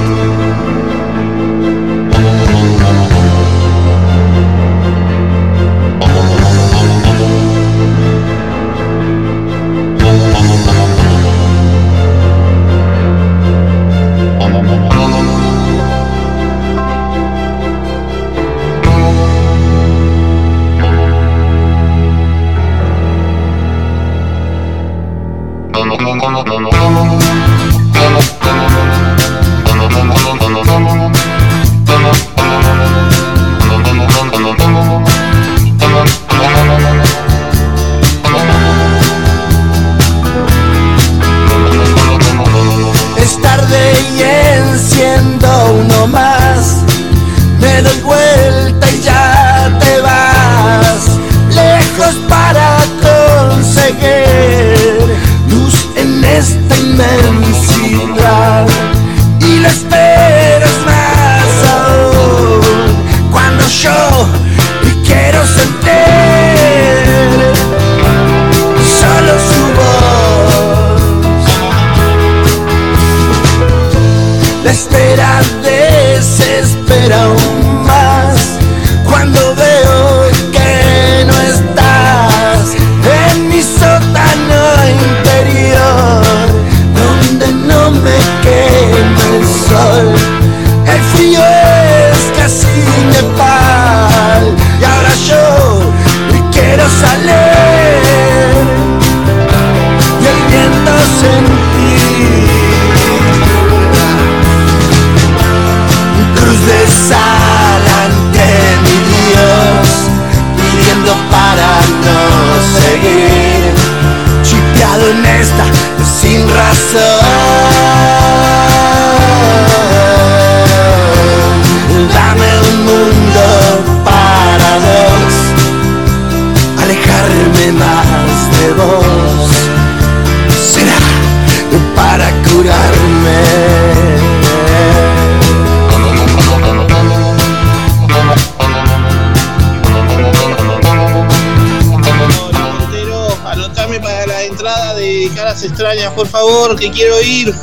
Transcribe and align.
Quiero 146.96 147.20
ir. 147.20 147.54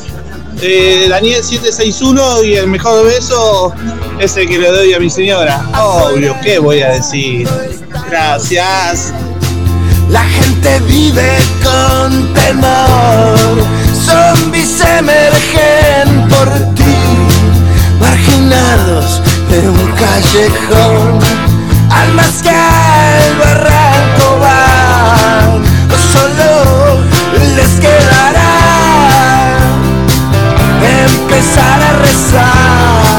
Eh, 0.62 1.08
Daniel 1.10 1.44
761 1.44 2.44
y 2.44 2.54
el 2.54 2.68
mejor 2.68 3.06
beso 3.06 3.74
es 4.20 4.38
el 4.38 4.48
que 4.48 4.60
le 4.60 4.70
doy 4.70 4.94
a 4.94 5.00
mi 5.00 5.10
señora. 5.10 5.66
Obvio, 5.74 6.36
¿qué 6.44 6.60
voy 6.60 6.82
a 6.82 6.90
decir? 6.90 7.48
Gracias. 8.10 9.12
La 10.10 10.24
gente 10.24 10.80
vive 10.88 11.32
con 11.64 12.34
temor, 12.36 13.66
zombies 14.06 14.80
emergen 15.00 16.28
por 16.30 16.50
ti, 16.76 16.96
marginados 18.00 19.22
de 19.50 19.70
un 19.70 19.92
callejón, 19.94 21.20
almas 21.90 22.44
que 22.44 22.50
al 22.50 23.38
barranco 23.40 24.40
van, 24.40 25.64
solo 26.14 27.00
les 27.56 27.80
quedará 27.80 28.43
empezar 31.54 31.82
a 31.82 31.98
rezar. 32.02 33.13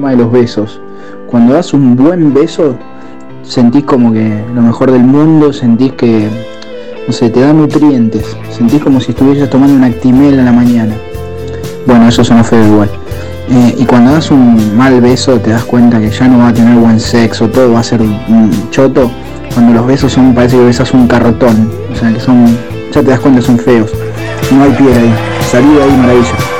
Tema 0.00 0.10
de 0.12 0.16
los 0.16 0.32
besos. 0.32 0.80
Cuando 1.26 1.52
das 1.52 1.74
un 1.74 1.94
buen 1.94 2.32
beso, 2.32 2.74
sentís 3.42 3.84
como 3.84 4.10
que 4.10 4.42
lo 4.54 4.62
mejor 4.62 4.90
del 4.90 5.04
mundo, 5.04 5.52
sentís 5.52 5.92
que, 5.92 6.26
no 7.06 7.12
sé, 7.12 7.28
te 7.28 7.40
da 7.40 7.52
nutrientes. 7.52 8.34
Sentís 8.48 8.82
como 8.82 8.98
si 8.98 9.10
estuvieras 9.10 9.50
tomando 9.50 9.74
una 9.74 9.88
actimel 9.88 10.40
a 10.40 10.44
la 10.44 10.52
mañana. 10.52 10.94
Bueno, 11.86 12.08
eso 12.08 12.24
suena 12.24 12.42
feo 12.42 12.64
igual. 12.64 12.88
Eh, 13.50 13.74
y 13.76 13.84
cuando 13.84 14.12
das 14.12 14.30
un 14.30 14.74
mal 14.74 15.02
beso 15.02 15.38
te 15.38 15.50
das 15.50 15.64
cuenta 15.64 16.00
que 16.00 16.08
ya 16.08 16.28
no 16.28 16.38
va 16.38 16.48
a 16.48 16.54
tener 16.54 16.78
buen 16.78 16.98
sexo, 16.98 17.48
todo 17.48 17.74
va 17.74 17.80
a 17.80 17.82
ser 17.82 18.00
un 18.00 18.50
choto. 18.70 19.10
Cuando 19.52 19.74
los 19.74 19.86
besos 19.86 20.12
son, 20.12 20.34
parece 20.34 20.56
que 20.56 20.64
besas 20.64 20.94
un 20.94 21.06
cartón. 21.06 21.70
O 21.92 21.94
sea, 21.94 22.10
que 22.10 22.20
son, 22.20 22.46
ya 22.90 23.02
te 23.02 23.10
das 23.10 23.20
cuenta 23.20 23.42
son 23.42 23.58
feos. 23.58 23.90
No 24.50 24.62
hay 24.62 24.72
piel 24.72 24.96
ahí. 24.96 25.14
Salí 25.50 25.74
de 25.74 25.82
ahí, 25.82 25.96
maravilla. 25.98 26.59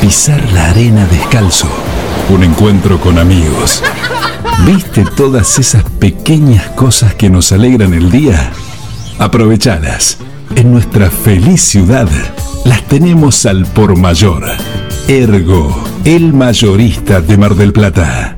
Pisar 0.00 0.40
la 0.52 0.70
arena 0.70 1.06
descalzo. 1.06 1.68
Un 2.28 2.44
encuentro 2.44 3.00
con 3.00 3.18
amigos. 3.18 3.82
¿Viste 4.64 5.04
todas 5.16 5.58
esas 5.58 5.82
pequeñas 5.82 6.68
cosas 6.70 7.14
que 7.14 7.28
nos 7.28 7.50
alegran 7.50 7.92
el 7.94 8.08
día? 8.08 8.52
Aprovechalas. 9.18 10.18
En 10.54 10.70
nuestra 10.70 11.10
feliz 11.10 11.62
ciudad 11.62 12.08
las 12.64 12.86
tenemos 12.86 13.44
al 13.44 13.66
por 13.66 13.96
mayor. 13.96 14.44
Ergo, 15.08 15.76
el 16.04 16.32
mayorista 16.32 17.20
de 17.20 17.36
Mar 17.36 17.56
del 17.56 17.72
Plata. 17.72 18.37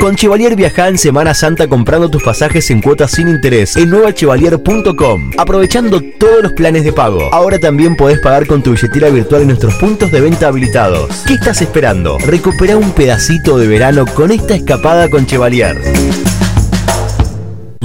Con 0.00 0.14
Chevalier 0.14 0.54
viaja 0.54 0.88
en 0.88 0.96
Semana 0.96 1.34
Santa 1.34 1.66
comprando 1.66 2.08
tus 2.08 2.22
pasajes 2.22 2.70
en 2.70 2.80
cuotas 2.80 3.10
sin 3.10 3.28
interés 3.28 3.76
en 3.76 3.90
nuevachevalier.com, 3.90 5.32
aprovechando 5.36 6.00
todos 6.18 6.42
los 6.42 6.52
planes 6.52 6.84
de 6.84 6.92
pago. 6.92 7.28
Ahora 7.32 7.58
también 7.58 7.96
podés 7.96 8.20
pagar 8.20 8.46
con 8.46 8.62
tu 8.62 8.72
billetera 8.72 9.08
virtual 9.08 9.42
en 9.42 9.48
nuestros 9.48 9.74
puntos 9.74 10.12
de 10.12 10.20
venta 10.20 10.48
habilitados. 10.48 11.24
¿Qué 11.26 11.34
estás 11.34 11.62
esperando? 11.62 12.16
Recupera 12.18 12.76
un 12.76 12.92
pedacito 12.92 13.58
de 13.58 13.66
verano 13.66 14.04
con 14.06 14.30
esta 14.30 14.54
escapada 14.54 15.10
con 15.10 15.26
Chevalier. 15.26 15.76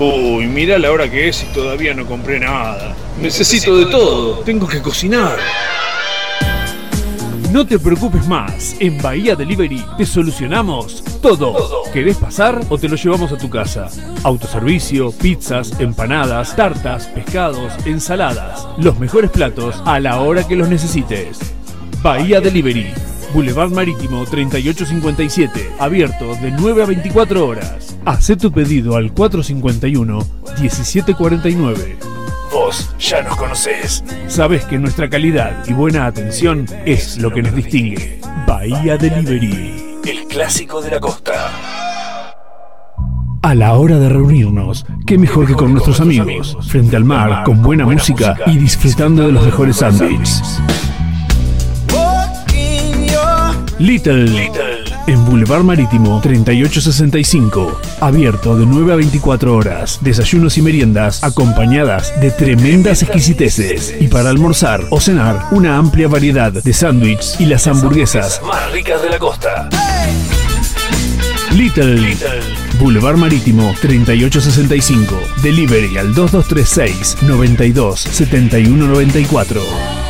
Uy, 0.00 0.46
mira 0.46 0.78
la 0.78 0.90
hora 0.90 1.10
que 1.10 1.28
es 1.28 1.42
y 1.42 1.46
todavía 1.52 1.92
no 1.92 2.06
compré 2.06 2.40
nada. 2.40 2.96
Necesito 3.20 3.76
de 3.76 3.84
todo. 3.84 4.38
Tengo 4.38 4.66
que 4.66 4.80
cocinar. 4.80 5.36
No 7.52 7.66
te 7.66 7.78
preocupes 7.78 8.26
más, 8.26 8.76
en 8.78 8.96
Bahía 9.02 9.36
Delivery 9.36 9.84
te 9.98 10.06
solucionamos 10.06 11.04
todo. 11.20 11.82
¿Querés 11.92 12.16
pasar 12.16 12.60
o 12.70 12.78
te 12.78 12.88
lo 12.88 12.96
llevamos 12.96 13.30
a 13.32 13.36
tu 13.36 13.50
casa? 13.50 13.88
Autoservicio, 14.22 15.12
pizzas, 15.12 15.78
empanadas, 15.78 16.56
tartas, 16.56 17.06
pescados, 17.08 17.74
ensaladas. 17.84 18.68
Los 18.78 18.98
mejores 18.98 19.30
platos 19.30 19.82
a 19.84 20.00
la 20.00 20.20
hora 20.20 20.48
que 20.48 20.56
los 20.56 20.70
necesites. 20.70 21.40
Bahía 22.02 22.40
Delivery, 22.40 22.94
Boulevard 23.32 23.70
Marítimo 23.70 24.24
3857, 24.24 25.70
abierto 25.78 26.34
de 26.36 26.50
9 26.50 26.82
a 26.82 26.86
24 26.86 27.46
horas. 27.46 27.96
Haz 28.04 28.32
tu 28.38 28.52
pedido 28.52 28.96
al 28.96 29.14
451-1749. 29.14 31.96
Vos 32.52 32.94
ya 32.98 33.22
nos 33.22 33.36
conocés. 33.36 34.02
Sabes 34.26 34.64
que 34.64 34.78
nuestra 34.78 35.08
calidad 35.08 35.64
y 35.68 35.72
buena 35.72 36.06
atención 36.06 36.66
es 36.84 37.18
lo 37.18 37.32
que 37.32 37.42
nos 37.42 37.54
distingue. 37.54 38.20
Bahía 38.46 38.96
Delivery, 38.96 40.00
el 40.04 40.26
clásico 40.26 40.82
de 40.82 40.90
la 40.90 41.00
costa. 41.00 41.50
A 43.42 43.54
la 43.54 43.74
hora 43.74 43.98
de 43.98 44.08
reunirnos, 44.08 44.84
qué 45.06 45.16
mejor 45.16 45.46
que 45.46 45.54
con 45.54 45.72
nuestros 45.72 46.00
amigos, 46.00 46.58
frente 46.68 46.96
al 46.96 47.04
mar, 47.04 47.44
con 47.44 47.62
buena 47.62 47.86
música 47.86 48.36
y 48.46 48.58
disfrutando 48.58 49.26
de 49.26 49.32
los 49.32 49.44
mejores 49.44 49.76
sándwiches. 49.76 50.60
Little, 53.80 54.52
en 55.06 55.24
Boulevard 55.24 55.62
Marítimo 55.62 56.20
3865, 56.20 57.80
abierto 58.00 58.54
de 58.54 58.66
9 58.66 58.92
a 58.92 58.96
24 58.96 59.56
horas, 59.56 60.00
desayunos 60.02 60.58
y 60.58 60.62
meriendas 60.62 61.24
acompañadas 61.24 62.12
de 62.20 62.30
tremendas 62.30 63.02
exquisiteces. 63.02 63.94
Y 63.98 64.08
para 64.08 64.28
almorzar 64.28 64.84
o 64.90 65.00
cenar 65.00 65.46
una 65.52 65.78
amplia 65.78 66.08
variedad 66.08 66.52
de 66.52 66.72
sándwiches 66.74 67.40
y 67.40 67.46
las 67.46 67.66
hamburguesas 67.66 68.42
más 68.46 68.70
ricas 68.70 69.02
de 69.02 69.08
la 69.08 69.18
costa. 69.18 69.70
Little, 71.56 72.16
Boulevard 72.78 73.16
Marítimo 73.16 73.74
3865, 73.80 75.18
delivery 75.42 75.96
al 75.96 76.12
2236 76.12 77.22
92 77.22 77.98
7194. 77.98 80.09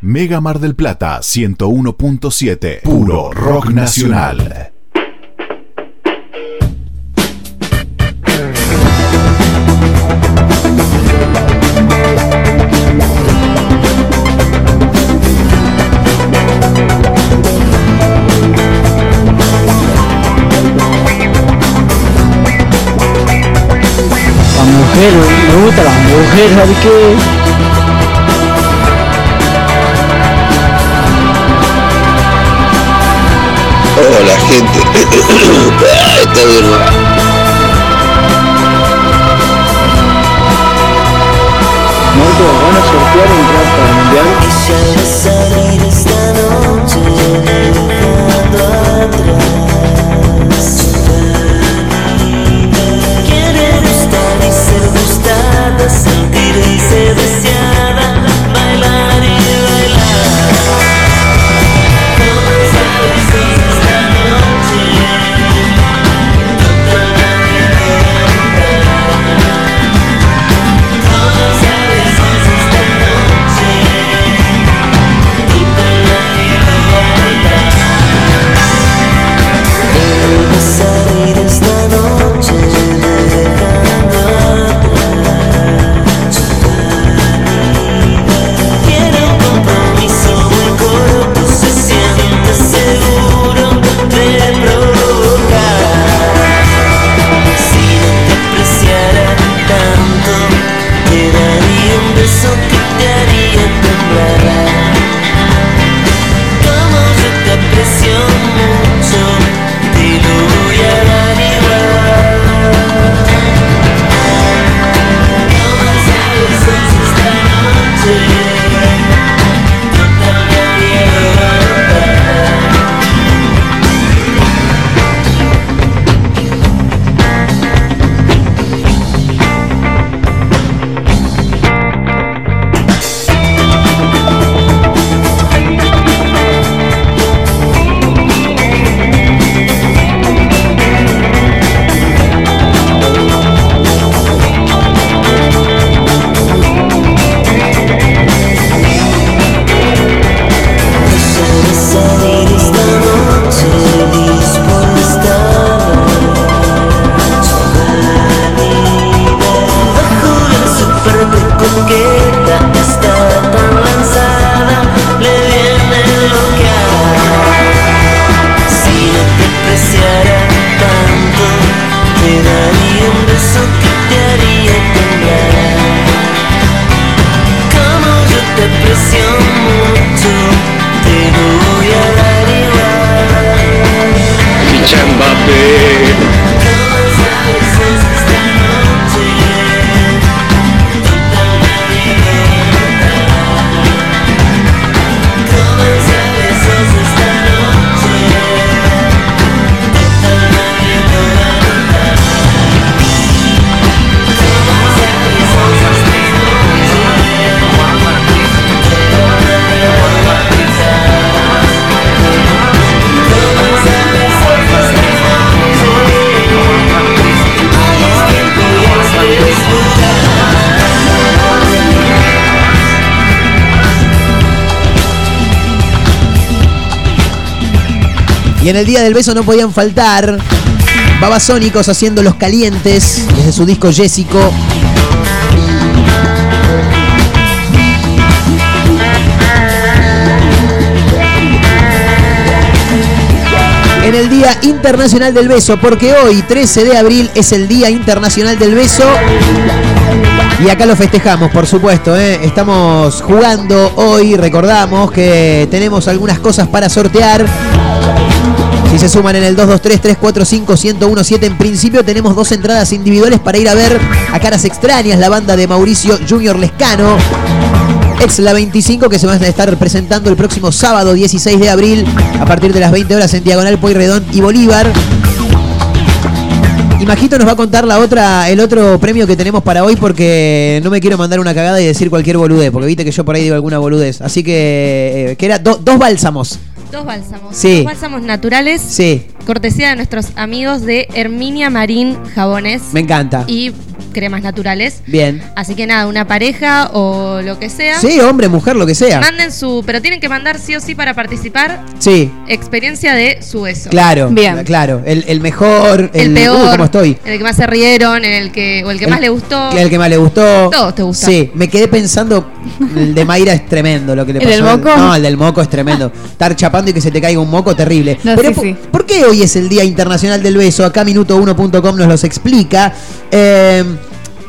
Mega 0.00 0.40
Mar 0.40 0.60
del 0.60 0.76
Plata 0.76 1.18
101.7. 1.18 2.82
Puro 2.82 3.32
rock 3.32 3.70
nacional. 3.70 4.70
La 24.56 24.64
mujer, 24.64 25.12
me 25.48 25.64
gusta 25.64 25.82
la 25.82 25.90
mujer, 25.90 26.50
¿sabes 26.54 26.78
qué? 26.78 27.37
Hola 34.20 34.36
gente. 34.48 34.78
Está 35.12 35.34
¿van 42.64 42.76
a 42.76 42.82
sortear 42.82 43.30
entradas 43.30 43.70
para 43.76 43.88
el 43.88 43.94
mundial? 43.94 44.28
Quisiera 44.42 45.04
salir 45.06 45.80
esta 45.86 46.20
noche 46.34 46.98
dejando 47.44 48.58
atrás 49.08 49.48
Quiere 53.26 53.66
gustar 53.80 54.36
y 54.40 54.50
ser 54.52 54.84
gustada, 54.90 55.84
sentirse 55.88 57.00
deseada, 57.14 57.47
En 228.68 228.76
el 228.76 228.84
día 228.84 229.00
del 229.00 229.14
beso 229.14 229.34
no 229.34 229.44
podían 229.44 229.72
faltar 229.72 230.38
Babasónicos 231.22 231.88
haciendo 231.88 232.22
los 232.22 232.34
calientes 232.34 233.24
desde 233.34 233.50
su 233.50 233.64
disco 233.64 233.90
Jessico. 233.90 234.52
En 244.04 244.14
el 244.14 244.28
Día 244.28 244.58
Internacional 244.60 245.32
del 245.32 245.48
Beso, 245.48 245.78
porque 245.78 246.12
hoy, 246.12 246.42
13 246.42 246.84
de 246.84 246.98
abril, 246.98 247.30
es 247.34 247.52
el 247.52 247.68
Día 247.68 247.88
Internacional 247.88 248.58
del 248.58 248.74
Beso. 248.74 249.08
Y 250.60 250.68
acá 250.68 250.86
lo 250.86 250.96
festejamos, 250.96 251.52
por 251.52 251.66
supuesto. 251.66 252.16
¿eh? 252.16 252.40
Estamos 252.42 253.22
jugando 253.22 253.92
hoy, 253.94 254.34
recordamos 254.36 255.12
que 255.12 255.68
tenemos 255.70 256.08
algunas 256.08 256.40
cosas 256.40 256.66
para 256.66 256.88
sortear. 256.88 257.46
Si 258.90 258.98
se 258.98 259.08
suman 259.08 259.36
en 259.36 259.44
el 259.44 259.56
223-345-1017, 259.56 261.44
en 261.44 261.56
principio 261.56 262.04
tenemos 262.04 262.34
dos 262.34 262.50
entradas 262.50 262.92
individuales 262.92 263.38
para 263.38 263.58
ir 263.58 263.68
a 263.68 263.74
ver 263.74 264.00
a 264.32 264.40
Caras 264.40 264.64
Extrañas, 264.64 265.20
la 265.20 265.28
banda 265.28 265.54
de 265.54 265.68
Mauricio 265.68 266.18
Junior 266.28 266.58
Lescano. 266.58 267.16
Ex 268.20 268.40
La 268.40 268.52
25 268.52 269.08
que 269.08 269.20
se 269.20 269.28
van 269.28 269.40
a 269.40 269.46
estar 269.46 269.76
presentando 269.76 270.28
el 270.28 270.36
próximo 270.36 270.72
sábado 270.72 271.12
16 271.12 271.60
de 271.60 271.70
abril 271.70 272.04
a 272.40 272.44
partir 272.46 272.72
de 272.72 272.80
las 272.80 272.90
20 272.90 273.14
horas 273.14 273.32
en 273.34 273.44
Diagonal 273.44 273.78
Pueyrredón 273.78 274.24
y 274.32 274.40
Bolívar. 274.40 274.92
Y 277.00 277.06
Majito 277.06 277.38
nos 277.38 277.46
va 277.46 277.52
a 277.52 277.56
contar 277.56 277.84
la 277.86 277.98
otra, 278.00 278.48
el 278.50 278.58
otro 278.58 278.98
premio 278.98 279.26
que 279.26 279.36
tenemos 279.36 279.62
para 279.62 279.84
hoy 279.84 279.94
porque 279.94 280.80
no 280.82 280.90
me 280.90 281.00
quiero 281.00 281.16
mandar 281.16 281.38
una 281.38 281.54
cagada 281.54 281.80
y 281.80 281.86
decir 281.86 282.10
cualquier 282.10 282.36
boludez, 282.38 282.72
porque 282.72 282.86
viste 282.88 283.04
que 283.04 283.12
yo 283.12 283.24
por 283.24 283.36
ahí 283.36 283.42
digo 283.44 283.54
alguna 283.54 283.78
boludez. 283.78 284.20
Así 284.20 284.42
que, 284.42 285.30
eh, 285.32 285.36
que 285.36 285.46
era 285.46 285.58
do- 285.60 285.76
dos 285.80 285.96
bálsamos. 285.98 286.58
Dos 286.90 287.04
bálsamos. 287.04 287.54
Sí. 287.56 287.76
Dos 287.76 287.84
bálsamos 287.84 288.22
naturales. 288.22 288.80
Sí, 288.82 289.26
Cortesía 289.46 289.90
de 289.90 289.96
nuestros 289.96 290.26
amigos 290.36 290.82
de 290.82 291.06
Herminia 291.14 291.70
Marín 291.70 292.16
Jabones. 292.34 292.82
me 292.92 293.00
encanta. 293.00 293.44
Y 293.46 293.72
cremas 294.12 294.42
naturales. 294.42 295.00
Bien. 295.06 295.42
Así 295.56 295.74
que 295.74 295.86
nada, 295.86 296.06
una 296.06 296.26
pareja 296.26 296.90
o 296.92 297.40
lo 297.42 297.58
que 297.58 297.68
sea. 297.70 298.00
Sí, 298.00 298.20
hombre, 298.20 298.48
mujer, 298.48 298.76
lo 298.76 298.86
que 298.86 298.94
sea. 298.94 299.20
Manden 299.20 299.52
su. 299.52 299.82
Pero 299.86 300.00
tienen 300.02 300.20
que 300.20 300.28
mandar 300.28 300.58
sí 300.58 300.74
o 300.76 300.80
sí 300.80 300.94
para 300.94 301.14
participar. 301.14 301.84
Sí, 301.98 302.30
Experiencia 302.48 303.14
de 303.14 303.40
su 303.42 303.62
beso. 303.62 303.90
claro. 303.90 304.30
Claro. 304.64 305.02
El, 305.04 305.24
el 305.28 305.40
mejor, 305.40 306.10
el, 306.14 306.28
El 306.28 306.34
peor. 306.34 306.72
¿Cómo 306.72 306.84
estoy? 306.84 307.16
El 307.24 307.38
que 307.38 307.44
más 307.44 307.56
se 307.56 307.66
rieron, 307.66 308.24
en 308.24 308.32
el 308.32 308.50
que. 308.52 308.82
O 308.84 308.90
el 308.90 308.98
que 308.98 309.04
El- 309.04 309.10
más 309.10 309.20
le 309.20 309.28
gustó. 309.28 309.70
El 309.76 309.90
que 309.90 309.98
más 309.98 310.08
le 310.10 310.16
gustó. 310.16 310.70
Todos 310.70 310.94
te 310.94 311.02
gustan. 311.02 311.30
Sí, 311.30 311.50
me 311.54 311.68
quedé 311.68 311.88
pensando, 311.88 312.50
el 312.96 313.14
de 313.14 313.24
Mayra 313.24 313.52
es 313.52 313.66
tremendo 313.66 314.14
lo 314.16 314.24
que 314.26 314.32
le 314.32 314.38
¿El 314.40 314.44
pasó. 314.44 314.54
del 314.56 314.62
moco? 314.84 314.96
No, 314.96 315.14
el 315.14 315.22
del 315.22 315.36
moco 315.36 315.60
es 315.62 315.68
tremendo. 315.68 316.10
Estar 316.30 316.54
chapando 316.56 316.90
y 316.90 316.94
que 316.94 317.00
se 317.00 317.10
te 317.10 317.20
caiga 317.20 317.40
un 317.40 317.50
moco, 317.50 317.74
terrible. 317.76 318.18
No, 318.24 318.34
Pero 318.36 318.48
sí, 318.50 318.54
¿por, 318.54 318.64
sí. 318.64 318.76
por 318.90 319.06
qué 319.06 319.24
hoy 319.24 319.42
es 319.42 319.56
el 319.56 319.68
Día 319.68 319.84
Internacional 319.84 320.42
del 320.42 320.56
Beso? 320.56 320.84
Acá 320.84 321.04
minuto1.com 321.04 321.96
nos 321.96 322.08
los 322.08 322.24
explica. 322.24 322.92
Eh, 323.30 323.84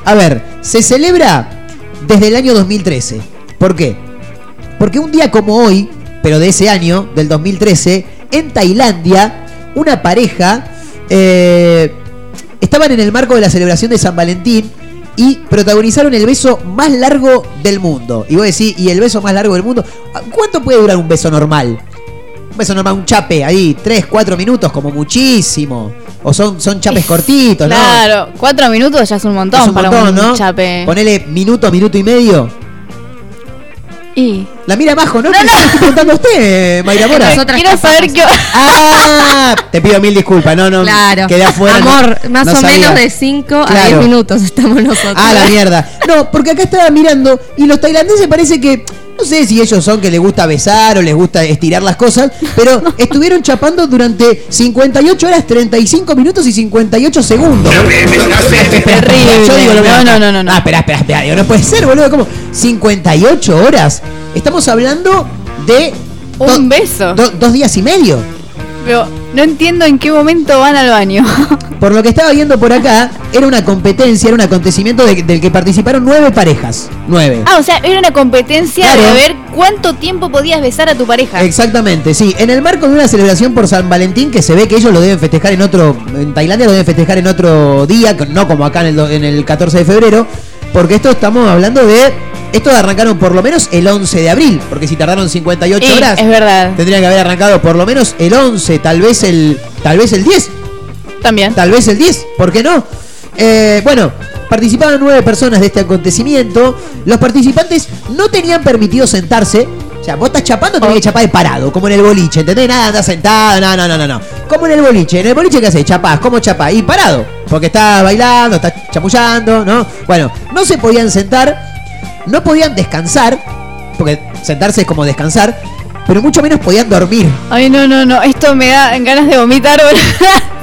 a 0.06 0.14
ver, 0.16 0.42
se 0.62 0.82
celebra 0.82 1.68
desde 2.08 2.28
el 2.28 2.36
año 2.36 2.54
2013. 2.54 3.22
¿Por 3.58 3.76
qué? 3.76 3.96
Porque 4.78 5.00
un 5.00 5.12
día 5.12 5.30
como 5.30 5.58
hoy, 5.58 5.90
pero 6.24 6.40
de 6.40 6.50
ese 6.50 6.70
año, 6.70 7.10
del 7.16 7.28
2013, 7.28 8.06
en 8.32 8.52
Tailandia, 8.52 9.46
una 9.76 10.02
pareja 10.02 10.66
eh, 11.10 11.92
estaban 12.62 12.92
en 12.92 13.00
el 13.00 13.12
marco 13.12 13.36
de 13.36 13.42
la 13.42 13.50
celebración 13.50 13.92
de 13.92 13.98
San 13.98 14.16
Valentín 14.16 14.72
y 15.16 15.36
protagonizaron 15.50 16.14
el 16.14 16.26
beso 16.26 16.60
más 16.66 16.92
largo 16.92 17.44
del 17.62 17.80
mundo. 17.80 18.26
Y 18.30 18.36
vos 18.36 18.46
decís, 18.46 18.76
¿y 18.78 18.90
el 18.90 19.00
beso 19.02 19.22
más 19.22 19.34
largo 19.34 19.54
del 19.54 19.64
mundo? 19.64 19.84
¿Cuánto 20.32 20.64
puede 20.64 20.80
durar 20.80 20.96
un 20.96 21.10
beso 21.10 21.30
normal? 21.30 21.80
Beso 22.60 22.76
normal, 22.76 22.93
un 22.93 23.05
chape 23.05 23.43
ahí, 23.45 23.78
3, 23.82 24.07
4 24.07 24.36
minutos 24.36 24.70
como 24.70 24.91
muchísimo. 24.91 25.93
O 26.24 26.34
son, 26.34 26.60
son 26.60 26.82
chapes 26.82 27.05
cortitos, 27.05 27.70
¿no? 27.70 27.74
Claro, 27.74 28.34
cuatro 28.38 28.70
minutos 28.70 29.07
ya 29.07 29.16
es 29.16 29.24
un 29.24 29.34
montón 29.34 29.62
Es 29.62 29.68
un 29.70 29.74
para 29.74 29.89
montón, 29.89 30.10
un 30.10 30.16
¿no? 30.32 30.36
chape. 30.36 30.84
Ponele 30.86 31.26
minuto, 31.30 31.72
minuto 31.72 31.97
y 31.97 32.03
medio. 32.03 32.49
Y. 34.14 34.45
La 34.70 34.76
mira 34.76 34.93
Majo, 34.93 35.20
¿no? 35.20 35.32
No, 35.32 35.43
no. 35.43 35.51
estoy 35.51 35.80
preguntando 35.80 36.13
a 36.13 36.15
usted, 36.17 36.86
Mayra 36.86 37.07
Mora. 37.07 37.36
Quiero 37.55 37.76
saber 37.76 38.13
qué. 38.13 38.22
Ah, 38.53 39.55
te 39.72 39.82
pido 39.82 39.99
mil 39.99 40.13
disculpas, 40.13 40.55
no, 40.55 40.70
no. 40.70 40.84
Claro. 40.84 41.26
Quedé 41.26 41.43
afuera. 41.43 41.80
no- 41.80 41.89
Amor, 41.89 42.30
más 42.30 42.45
no 42.45 42.51
o 42.51 42.55
sabía. 42.55 42.78
menos 42.78 42.93
de 42.95 43.09
5 43.09 43.55
a 43.55 43.65
Claro. 43.65 43.88
10 43.97 43.99
minutos 44.07 44.43
estamos 44.43 44.84
nosotros. 44.84 45.15
Ah, 45.17 45.34
la 45.34 45.45
mierda. 45.49 45.89
No, 46.07 46.30
porque 46.30 46.51
acá 46.51 46.61
estaba 46.61 46.88
mirando 46.91 47.39
y 47.57 47.65
los 47.65 47.82
tailandeses 47.82 48.28
parece 48.28 48.61
que. 48.61 48.86
No 49.17 49.26
sé 49.26 49.45
si 49.47 49.59
ellos 49.59 49.84
son 49.84 49.99
que 49.99 50.09
les 50.11 50.20
gusta 50.20 50.45
besar 50.45 50.97
o 50.99 51.01
les 51.01 51.13
gusta 51.15 51.43
estirar 51.43 51.82
las 51.84 51.95
cosas, 51.95 52.32
pero 52.55 52.82
estuvieron 52.99 53.41
chapando 53.41 53.88
durante 53.88 54.45
58 54.49 55.28
horas, 55.28 55.47
35 55.47 56.15
minutos 56.15 56.45
y 56.45 56.53
58 56.53 57.24
segundos. 57.24 57.74
Terrible. 57.74 59.47
Yo 59.47 59.57
digo 59.57 59.74
lo 59.74 59.82
mismo. 59.82 59.97
No, 59.97 60.03
no, 60.05 60.20
no, 60.20 60.32
no, 60.32 60.43
no. 60.43 60.51
Ah, 60.53 60.57
espera, 60.59 60.80
espera, 60.80 60.99
espera. 60.99 61.22
Digo, 61.22 61.36
no 61.36 61.43
puede 61.45 61.63
ser, 61.63 61.88
boludo. 61.88 62.09
¿Cómo? 62.11 62.28
58 62.51 63.57
horas. 63.57 64.01
Estamos 64.36 64.68
hablando 64.68 65.28
de. 65.66 65.94
Un 66.40 66.70
beso. 66.70 67.14
do- 67.16 67.32
dos 67.32 67.52
días 67.54 67.76
y 67.78 67.82
medio. 67.82 68.18
Pero 68.86 69.06
no 69.34 69.44
entiendo 69.44 69.86
en 69.86 70.00
qué 70.00 70.10
momento 70.12 70.58
van 70.60 70.76
al 70.76 70.90
baño. 70.90 71.26
Por 71.82 71.94
lo 71.94 72.02
que 72.04 72.10
estaba 72.10 72.32
viendo 72.32 72.60
por 72.60 72.74
acá, 72.74 73.10
era 73.32 73.48
una 73.48 73.64
competencia, 73.64 74.28
era 74.28 74.36
un 74.36 74.42
acontecimiento 74.42 75.06
de- 75.06 75.24
del 75.24 75.40
que 75.40 75.50
participaron 75.52 76.04
nueve 76.04 76.30
parejas. 76.32 76.90
Nueve. 77.08 77.44
Ah, 77.46 77.58
o 77.60 77.64
sea, 77.64 77.78
era 77.78 78.00
una 78.00 78.12
competencia 78.12 78.86
Claro. 78.86 79.02
de 79.02 79.14
ver 79.14 79.36
cuánto 79.56 79.94
tiempo 79.96 80.30
podías 80.30 80.62
besar 80.62 80.90
a 80.90 80.96
tu 80.96 81.06
pareja. 81.06 81.42
Exactamente, 81.42 82.14
sí. 82.14 82.36
En 82.38 82.50
el 82.50 82.62
marco 82.62 82.88
de 82.88 82.96
una 82.96 83.08
celebración 83.08 83.54
por 83.54 83.68
San 83.68 83.88
Valentín, 83.90 84.30
que 84.32 84.42
se 84.42 84.56
ve 84.56 84.68
que 84.68 84.76
ellos 84.76 84.92
lo 84.94 85.00
deben 85.02 85.20
festejar 85.20 85.54
en 85.54 85.62
otro. 85.62 85.96
En 86.18 86.34
Tailandia 86.34 86.66
lo 86.66 86.72
deben 86.74 86.86
festejar 86.86 87.18
en 87.18 87.28
otro 87.28 87.86
día, 87.86 88.16
no 88.30 88.46
como 88.48 88.66
acá 88.66 88.82
en 88.82 88.88
el, 88.88 88.96
do- 88.98 89.10
en 89.10 89.24
el 89.24 89.46
14 89.46 89.80
de 89.80 89.86
febrero. 89.86 90.28
Porque 90.74 90.96
esto 90.96 91.12
estamos 91.12 91.48
hablando 91.50 91.86
de. 91.86 92.14
Esto 92.52 92.72
arrancaron 92.72 93.18
por 93.20 93.34
lo 93.36 93.43
menos 93.43 93.70
el 93.72 93.88
11 93.88 94.22
de 94.22 94.30
abril. 94.30 94.62
Porque 94.70 94.88
si 94.88 94.95
tardaron 94.95 95.30
58 95.30 95.86
Sí, 95.88 95.93
horas. 95.97 96.20
es 96.20 96.28
verdad. 96.28 96.72
Tendrían 96.76 97.02
que 97.02 97.08
haber 97.08 97.20
arrancado 97.20 97.62
por 97.62 97.76
lo 97.76 97.86
menos 97.86 98.16
el 98.20 98.34
11, 98.34 98.80
tal 98.80 99.02
vez 99.02 99.24
el. 99.24 99.60
Tal 99.84 99.97
vez 99.97 100.14
el 100.14 100.24
10. 100.24 100.50
También. 101.22 101.54
Tal 101.54 101.70
vez 101.72 101.88
el 101.88 101.97
10, 101.97 102.26
¿por 102.38 102.52
qué 102.52 102.64
no? 102.64 102.84
Eh, 103.38 103.82
bueno, 103.84 104.12
participaban 104.50 105.00
nueve 105.00 105.22
personas 105.22 105.60
de 105.60 105.68
este 105.68 105.82
acontecimiento. 105.82 106.78
Los 107.06 107.18
participantes 107.18 107.88
no 108.16 108.30
tenían 108.30 108.64
permitido 108.64 109.06
sentarse. 109.06 109.68
O 110.00 110.04
sea, 110.04 110.16
vos 110.16 110.28
estás 110.30 110.43
chapando, 110.45 110.80
tenés 110.80 110.95
que 110.95 111.02
chapar 111.02 111.24
de 111.24 111.28
parado, 111.28 111.74
como 111.74 111.88
en 111.88 111.93
el 111.95 112.02
boliche, 112.02 112.39
¿entendés? 112.39 112.70
Nada, 112.70 112.88
andás 112.88 113.06
sentado, 113.06 113.60
no, 113.60 113.76
no, 113.76 113.86
no, 113.86 113.97
no, 113.97 114.08
no. 114.08 114.22
Como 114.47 114.66
en 114.66 114.72
el 114.74 114.82
boliche. 114.82 115.20
En 115.20 115.28
el 115.28 115.34
boliche, 115.36 115.60
¿qué 115.60 115.68
haces? 115.68 115.84
Chapás, 115.84 116.20
¿cómo 116.22 116.39
chapás? 116.39 116.74
Y 116.74 116.82
parado. 116.84 117.26
Porque 117.50 117.66
estás 117.66 118.02
bailando, 118.02 118.56
estás 118.56 118.74
chamullando, 118.91 119.66
¿no? 119.66 119.86
Bueno, 120.08 120.32
no 120.54 120.64
se 120.66 120.78
podían 120.78 121.12
sentar, 121.12 121.79
no 122.28 122.43
podían 122.43 122.76
descansar, 122.76 123.38
porque 123.97 124.20
sentarse 124.43 124.82
es 124.82 124.88
como 124.88 125.05
descansar, 125.05 125.59
pero 126.07 126.22
mucho 126.22 126.41
menos 126.41 126.59
podían 126.59 126.89
dormir. 126.89 127.30
Ay, 127.49 127.70
no, 127.70 127.88
no, 127.88 128.05
no. 128.05 128.22
Esto 128.22 128.55
me 128.55 128.70
da 128.70 128.97
ganas 128.99 129.28
de 129.28 129.38
vomitar. 129.38 129.80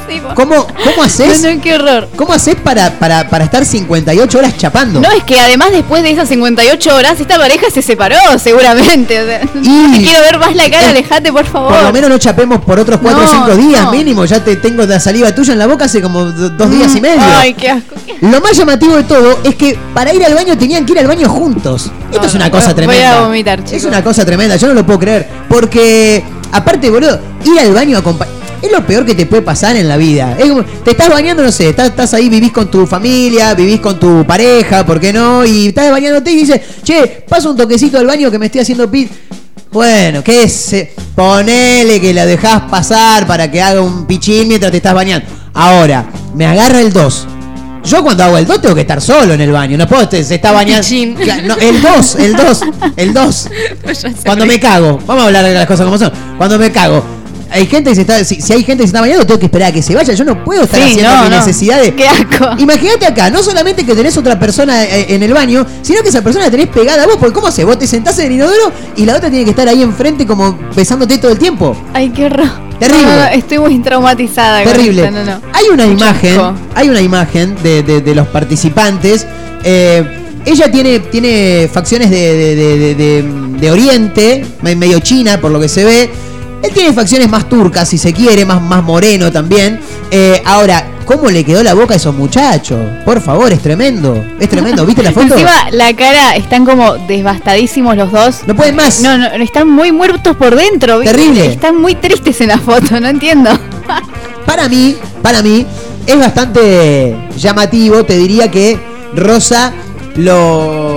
Sí. 0.08 0.20
¿Cómo, 0.34 0.66
cómo 0.66 1.02
haces? 1.02 1.42
No, 1.42 1.54
no, 1.54 1.60
qué 1.60 1.74
horror. 1.74 2.08
¿Cómo 2.16 2.32
haces 2.32 2.56
para, 2.56 2.90
para, 2.98 3.28
para 3.28 3.44
estar 3.44 3.64
58 3.64 4.38
horas 4.38 4.56
chapando? 4.56 5.00
No, 5.00 5.10
es 5.10 5.24
que 5.24 5.38
además 5.40 5.70
después 5.72 6.02
de 6.02 6.10
esas 6.10 6.28
58 6.28 6.94
horas, 6.94 7.18
esta 7.20 7.36
pareja 7.38 7.66
se 7.70 7.82
separó, 7.82 8.16
seguramente. 8.38 9.20
O 9.20 9.26
sea, 9.26 9.40
te 9.52 10.02
quiero 10.02 10.20
ver 10.22 10.38
más 10.38 10.54
la 10.54 10.70
cara, 10.70 10.90
alejate, 10.90 11.32
por 11.32 11.44
favor. 11.46 11.72
Por 11.74 11.82
lo 11.82 11.92
menos 11.92 12.10
no 12.10 12.18
chapemos 12.18 12.60
por 12.64 12.78
otros 12.78 13.00
4 13.02 13.18
o 13.18 13.22
No, 13.22 13.28
5 13.28 13.56
días 13.56 13.84
no. 13.84 13.92
mínimo. 13.92 14.24
Ya 14.24 14.42
te 14.42 14.56
tengo 14.56 14.84
la 14.84 15.00
saliva 15.00 15.34
tuya 15.34 15.52
en 15.52 15.58
la 15.58 15.66
boca 15.66 15.86
hace 15.86 16.00
como 16.02 16.24
do- 16.24 16.50
dos 16.50 16.70
días 16.70 16.94
y 16.94 17.00
medio. 17.00 17.22
Ay, 17.38 17.54
qué 17.54 17.70
asco. 17.70 17.94
Lo 18.20 18.40
más 18.40 18.56
llamativo 18.56 18.96
de 18.96 19.04
todo 19.04 19.38
es 19.44 19.54
que 19.56 19.78
para 19.92 20.12
ir 20.14 20.24
al 20.24 20.34
baño 20.34 20.56
tenían 20.56 20.86
que 20.86 20.92
ir 20.92 20.98
al 21.00 21.06
baño 21.06 21.28
juntos. 21.28 21.90
Esto 22.12 22.26
es 22.26 22.34
una 22.34 22.50
cosa 22.50 22.66
voy- 22.66 22.74
tremenda. 22.74 23.12
Voy 23.14 23.22
a 23.24 23.26
vomitar, 23.26 23.58
chicos. 23.60 23.72
Es 23.74 23.84
una 23.84 24.02
cosa 24.02 24.24
tremenda, 24.24 24.56
yo 24.56 24.68
no 24.68 24.74
lo 24.74 24.86
puedo 24.86 24.98
creer. 25.00 25.26
Porque, 25.48 26.22
aparte, 26.52 26.88
boludo, 26.90 27.18
ir 27.44 27.58
al 27.60 27.72
baño 27.72 27.98
acompañado. 27.98 28.35
Es 28.62 28.72
lo 28.72 28.84
peor 28.86 29.04
que 29.04 29.14
te 29.14 29.26
puede 29.26 29.42
pasar 29.42 29.76
en 29.76 29.88
la 29.88 29.96
vida. 29.96 30.36
Es 30.38 30.46
como, 30.46 30.64
te 30.64 30.90
estás 30.92 31.08
bañando, 31.08 31.42
no 31.42 31.52
sé, 31.52 31.68
estás, 31.70 31.88
estás 31.90 32.14
ahí, 32.14 32.28
vivís 32.28 32.52
con 32.52 32.70
tu 32.70 32.86
familia, 32.86 33.54
vivís 33.54 33.80
con 33.80 33.98
tu 34.00 34.24
pareja, 34.26 34.84
¿por 34.86 34.98
qué 34.98 35.12
no? 35.12 35.44
Y 35.44 35.68
estás 35.68 35.90
bañándote 35.90 36.30
y 36.32 36.36
dices, 36.36 36.60
che, 36.82 37.24
pasa 37.28 37.50
un 37.50 37.56
toquecito 37.56 37.98
al 37.98 38.06
baño 38.06 38.30
que 38.30 38.38
me 38.38 38.46
estoy 38.46 38.62
haciendo 38.62 38.90
pis. 38.90 39.08
Bueno, 39.72 40.22
¿qué 40.24 40.44
es? 40.44 40.72
Eh, 40.72 40.92
Ponele 41.14 42.00
que 42.00 42.12
la 42.14 42.24
dejás 42.26 42.62
pasar 42.70 43.26
para 43.26 43.50
que 43.50 43.60
haga 43.60 43.80
un 43.80 44.06
pichín 44.06 44.48
mientras 44.48 44.70
te 44.70 44.78
estás 44.78 44.94
bañando. 44.94 45.26
Ahora, 45.54 46.06
me 46.34 46.46
agarra 46.46 46.80
el 46.80 46.92
2. 46.92 47.26
Yo 47.84 48.02
cuando 48.02 48.24
hago 48.24 48.36
el 48.36 48.46
2 48.46 48.60
tengo 48.62 48.74
que 48.74 48.80
estar 48.82 49.00
solo 49.00 49.34
en 49.34 49.40
el 49.40 49.52
baño. 49.52 49.78
No 49.78 49.86
puedo, 49.86 50.08
te- 50.08 50.24
se 50.24 50.34
está 50.36 50.50
bañando. 50.52 50.82
No, 51.46 51.54
el 51.56 51.80
2, 51.80 52.14
el 52.16 52.36
2, 52.36 52.60
el 52.96 53.14
2. 53.14 53.48
Cuando 54.24 54.44
me 54.46 54.58
cago, 54.58 54.98
vamos 55.06 55.22
a 55.22 55.26
hablar 55.26 55.44
de 55.44 55.54
las 55.54 55.66
cosas 55.66 55.84
como 55.86 55.96
son. 55.98 56.12
Cuando 56.36 56.58
me 56.58 56.70
cago, 56.72 57.04
hay 57.50 57.66
gente 57.66 57.90
que 57.90 57.94
se 57.96 58.00
está, 58.02 58.24
si, 58.24 58.40
si 58.40 58.52
hay 58.52 58.62
gente 58.64 58.82
que 58.82 58.88
se 58.88 58.90
está 58.90 59.00
bañando, 59.00 59.24
tengo 59.26 59.38
que 59.40 59.46
esperar 59.46 59.70
a 59.70 59.72
que 59.72 59.82
se 59.82 59.94
vaya. 59.94 60.12
Yo 60.14 60.24
no 60.24 60.42
puedo 60.44 60.64
estar 60.64 60.80
Sí, 60.80 60.90
haciendo 60.90 61.14
no, 61.14 61.22
mi 61.24 61.30
no. 61.30 61.36
necesidad 61.36 61.80
de. 61.80 61.94
Qué 61.94 62.08
asco. 62.08 62.46
Imagínate 62.58 63.06
acá, 63.06 63.30
no 63.30 63.42
solamente 63.42 63.84
que 63.86 63.94
tenés 63.94 64.16
otra 64.16 64.38
persona 64.38 64.84
eh, 64.84 65.06
en 65.14 65.22
el 65.22 65.32
baño, 65.32 65.64
sino 65.82 66.02
que 66.02 66.08
esa 66.08 66.22
persona 66.22 66.46
la 66.46 66.50
tenés 66.50 66.68
pegada 66.68 67.04
a 67.04 67.06
vos. 67.06 67.16
Porque 67.18 67.34
¿cómo 67.34 67.46
haces? 67.48 67.64
Vos 67.64 67.78
te 67.78 67.86
sentás 67.86 68.18
en 68.18 68.26
el 68.26 68.32
inodoro 68.32 68.72
y 68.96 69.04
la 69.04 69.16
otra 69.16 69.30
tiene 69.30 69.44
que 69.44 69.50
estar 69.50 69.68
ahí 69.68 69.82
enfrente 69.82 70.26
como 70.26 70.58
besándote 70.74 71.18
todo 71.18 71.32
el 71.32 71.38
tiempo. 71.38 71.76
Ay, 71.94 72.10
qué 72.10 72.26
horror. 72.26 72.48
Terrible. 72.78 73.04
No, 73.06 73.24
estoy 73.28 73.58
muy 73.58 73.78
traumatizada. 73.78 74.62
Terrible. 74.64 75.04
esto, 75.04 75.16
no, 75.16 75.24
no. 75.24 75.40
Hay 75.54 75.66
una 75.72 75.86
imagen, 75.86 76.40
hay 76.74 76.88
una 76.90 77.00
imagen 77.00 77.56
de, 77.62 77.82
de- 77.82 78.00
de 78.02 78.14
los 78.14 78.26
participantes. 78.28 79.26
Eh, 79.64 80.04
ella 80.44 80.70
tiene, 80.70 81.00
tiene 81.00 81.68
facciones 81.72 82.10
de, 82.10 82.16
de- 82.34 82.94
de- 82.94 83.22
de- 83.60 83.70
Oriente, 83.70 84.44
me- 84.62 84.76
medio 84.76 85.00
china 85.00 85.40
por 85.40 85.50
lo 85.50 85.58
que 85.60 85.68
se 85.68 85.84
ve. 85.84 86.10
Él 86.66 86.72
tiene 86.72 86.92
facciones 86.92 87.28
más 87.28 87.48
turcas, 87.48 87.88
si 87.88 87.96
se 87.96 88.12
quiere, 88.12 88.44
más, 88.44 88.60
más 88.60 88.82
moreno 88.82 89.30
también. 89.30 89.78
Eh, 90.10 90.42
ahora, 90.44 90.84
¿cómo 91.04 91.30
le 91.30 91.44
quedó 91.44 91.62
la 91.62 91.74
boca 91.74 91.94
a 91.94 91.96
esos 91.96 92.12
muchachos? 92.12 92.78
Por 93.04 93.20
favor, 93.20 93.52
es 93.52 93.60
tremendo. 93.62 94.24
Es 94.40 94.48
tremendo. 94.48 94.84
¿Viste 94.84 95.02
la 95.04 95.12
foto? 95.12 95.34
Encima, 95.34 95.70
la 95.70 95.94
cara, 95.94 96.34
están 96.34 96.64
como 96.64 96.96
devastadísimos 96.96 97.96
los 97.96 98.10
dos. 98.10 98.40
No 98.48 98.56
pueden 98.56 98.74
más. 98.74 99.00
No, 99.00 99.16
no, 99.16 99.26
están 99.26 99.68
muy 99.68 99.92
muertos 99.92 100.36
por 100.36 100.56
dentro. 100.56 101.00
Terrible. 101.00 101.46
Están 101.46 101.80
muy 101.80 101.94
tristes 101.94 102.40
en 102.40 102.48
la 102.48 102.58
foto, 102.58 102.98
no 102.98 103.08
entiendo. 103.08 103.50
Para 104.44 104.68
mí, 104.68 104.96
para 105.22 105.42
mí, 105.42 105.66
es 106.06 106.18
bastante 106.18 107.16
llamativo, 107.36 108.04
te 108.04 108.16
diría 108.16 108.48
que 108.50 108.78
Rosa 109.14 109.72
lo. 110.16 110.95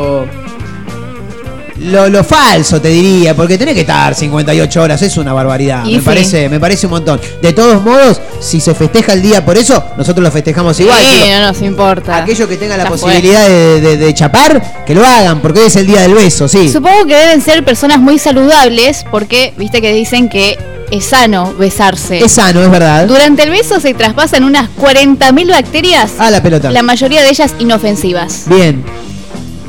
Lo, 1.82 2.10
lo 2.10 2.24
falso, 2.24 2.82
te 2.82 2.90
diría, 2.90 3.36
porque 3.36 3.58
tenés 3.58 3.74
que 3.74 3.82
estar 3.82 4.14
58 4.14 4.82
horas, 4.82 5.02
es 5.02 5.16
una 5.18 5.34
barbaridad. 5.34 5.86
Y 5.86 5.94
me 5.94 6.00
sí. 6.00 6.06
parece, 6.06 6.50
me 6.50 6.60
parece 6.60 6.88
un 6.88 6.92
montón. 6.92 7.20
De 7.42 7.54
todos 7.54 7.82
modos, 7.84 8.20
si 8.42 8.60
se 8.60 8.74
festeja 8.76 9.14
el 9.14 9.22
día 9.22 9.44
por 9.46 9.58
eso, 9.58 9.84
nosotros 9.98 10.24
lo 10.24 10.32
festejamos 10.32 10.80
igual. 10.80 10.98
Sí, 11.02 11.30
no 11.30 11.48
nos 11.48 11.62
importa. 11.62 12.18
aquellos 12.18 12.48
que 12.50 12.58
tengan 12.58 12.78
la 12.78 12.86
posibilidad 12.88 13.48
de, 13.48 13.82
de- 13.82 13.98
de 13.98 14.14
chapar, 14.14 14.84
que 14.86 14.94
lo 14.94 15.06
hagan, 15.06 15.42
porque 15.42 15.62
hoy 15.62 15.68
es 15.68 15.76
el 15.78 15.88
día 15.88 16.02
del 16.02 16.14
beso, 16.14 16.48
sí. 16.48 16.70
Supongo 16.72 17.06
que 17.06 17.16
deben 17.16 17.42
ser 17.42 17.64
personas 17.64 18.00
muy 18.00 18.20
saludables, 18.20 19.06
porque 19.10 19.54
viste 19.58 19.82
que 19.82 19.94
dicen 19.94 20.28
que 20.30 20.58
es 20.92 21.06
sano 21.06 21.54
besarse. 21.54 22.20
Es 22.20 22.32
sano, 22.34 22.62
es 22.64 22.70
verdad. 22.72 23.08
Durante 23.08 23.44
el 23.44 23.52
beso 23.52 23.80
se 23.80 23.94
traspasan 23.94 24.44
unas 24.44 24.70
40.000 24.82 25.50
bacterias, 25.52 26.12
Ah, 26.18 26.30
la 26.32 26.42
pelota. 26.42 26.72
la 26.72 26.82
mayoría 26.84 27.22
de 27.22 27.30
ellas 27.30 27.54
inofensivas. 27.60 28.44
Bien. 28.48 28.84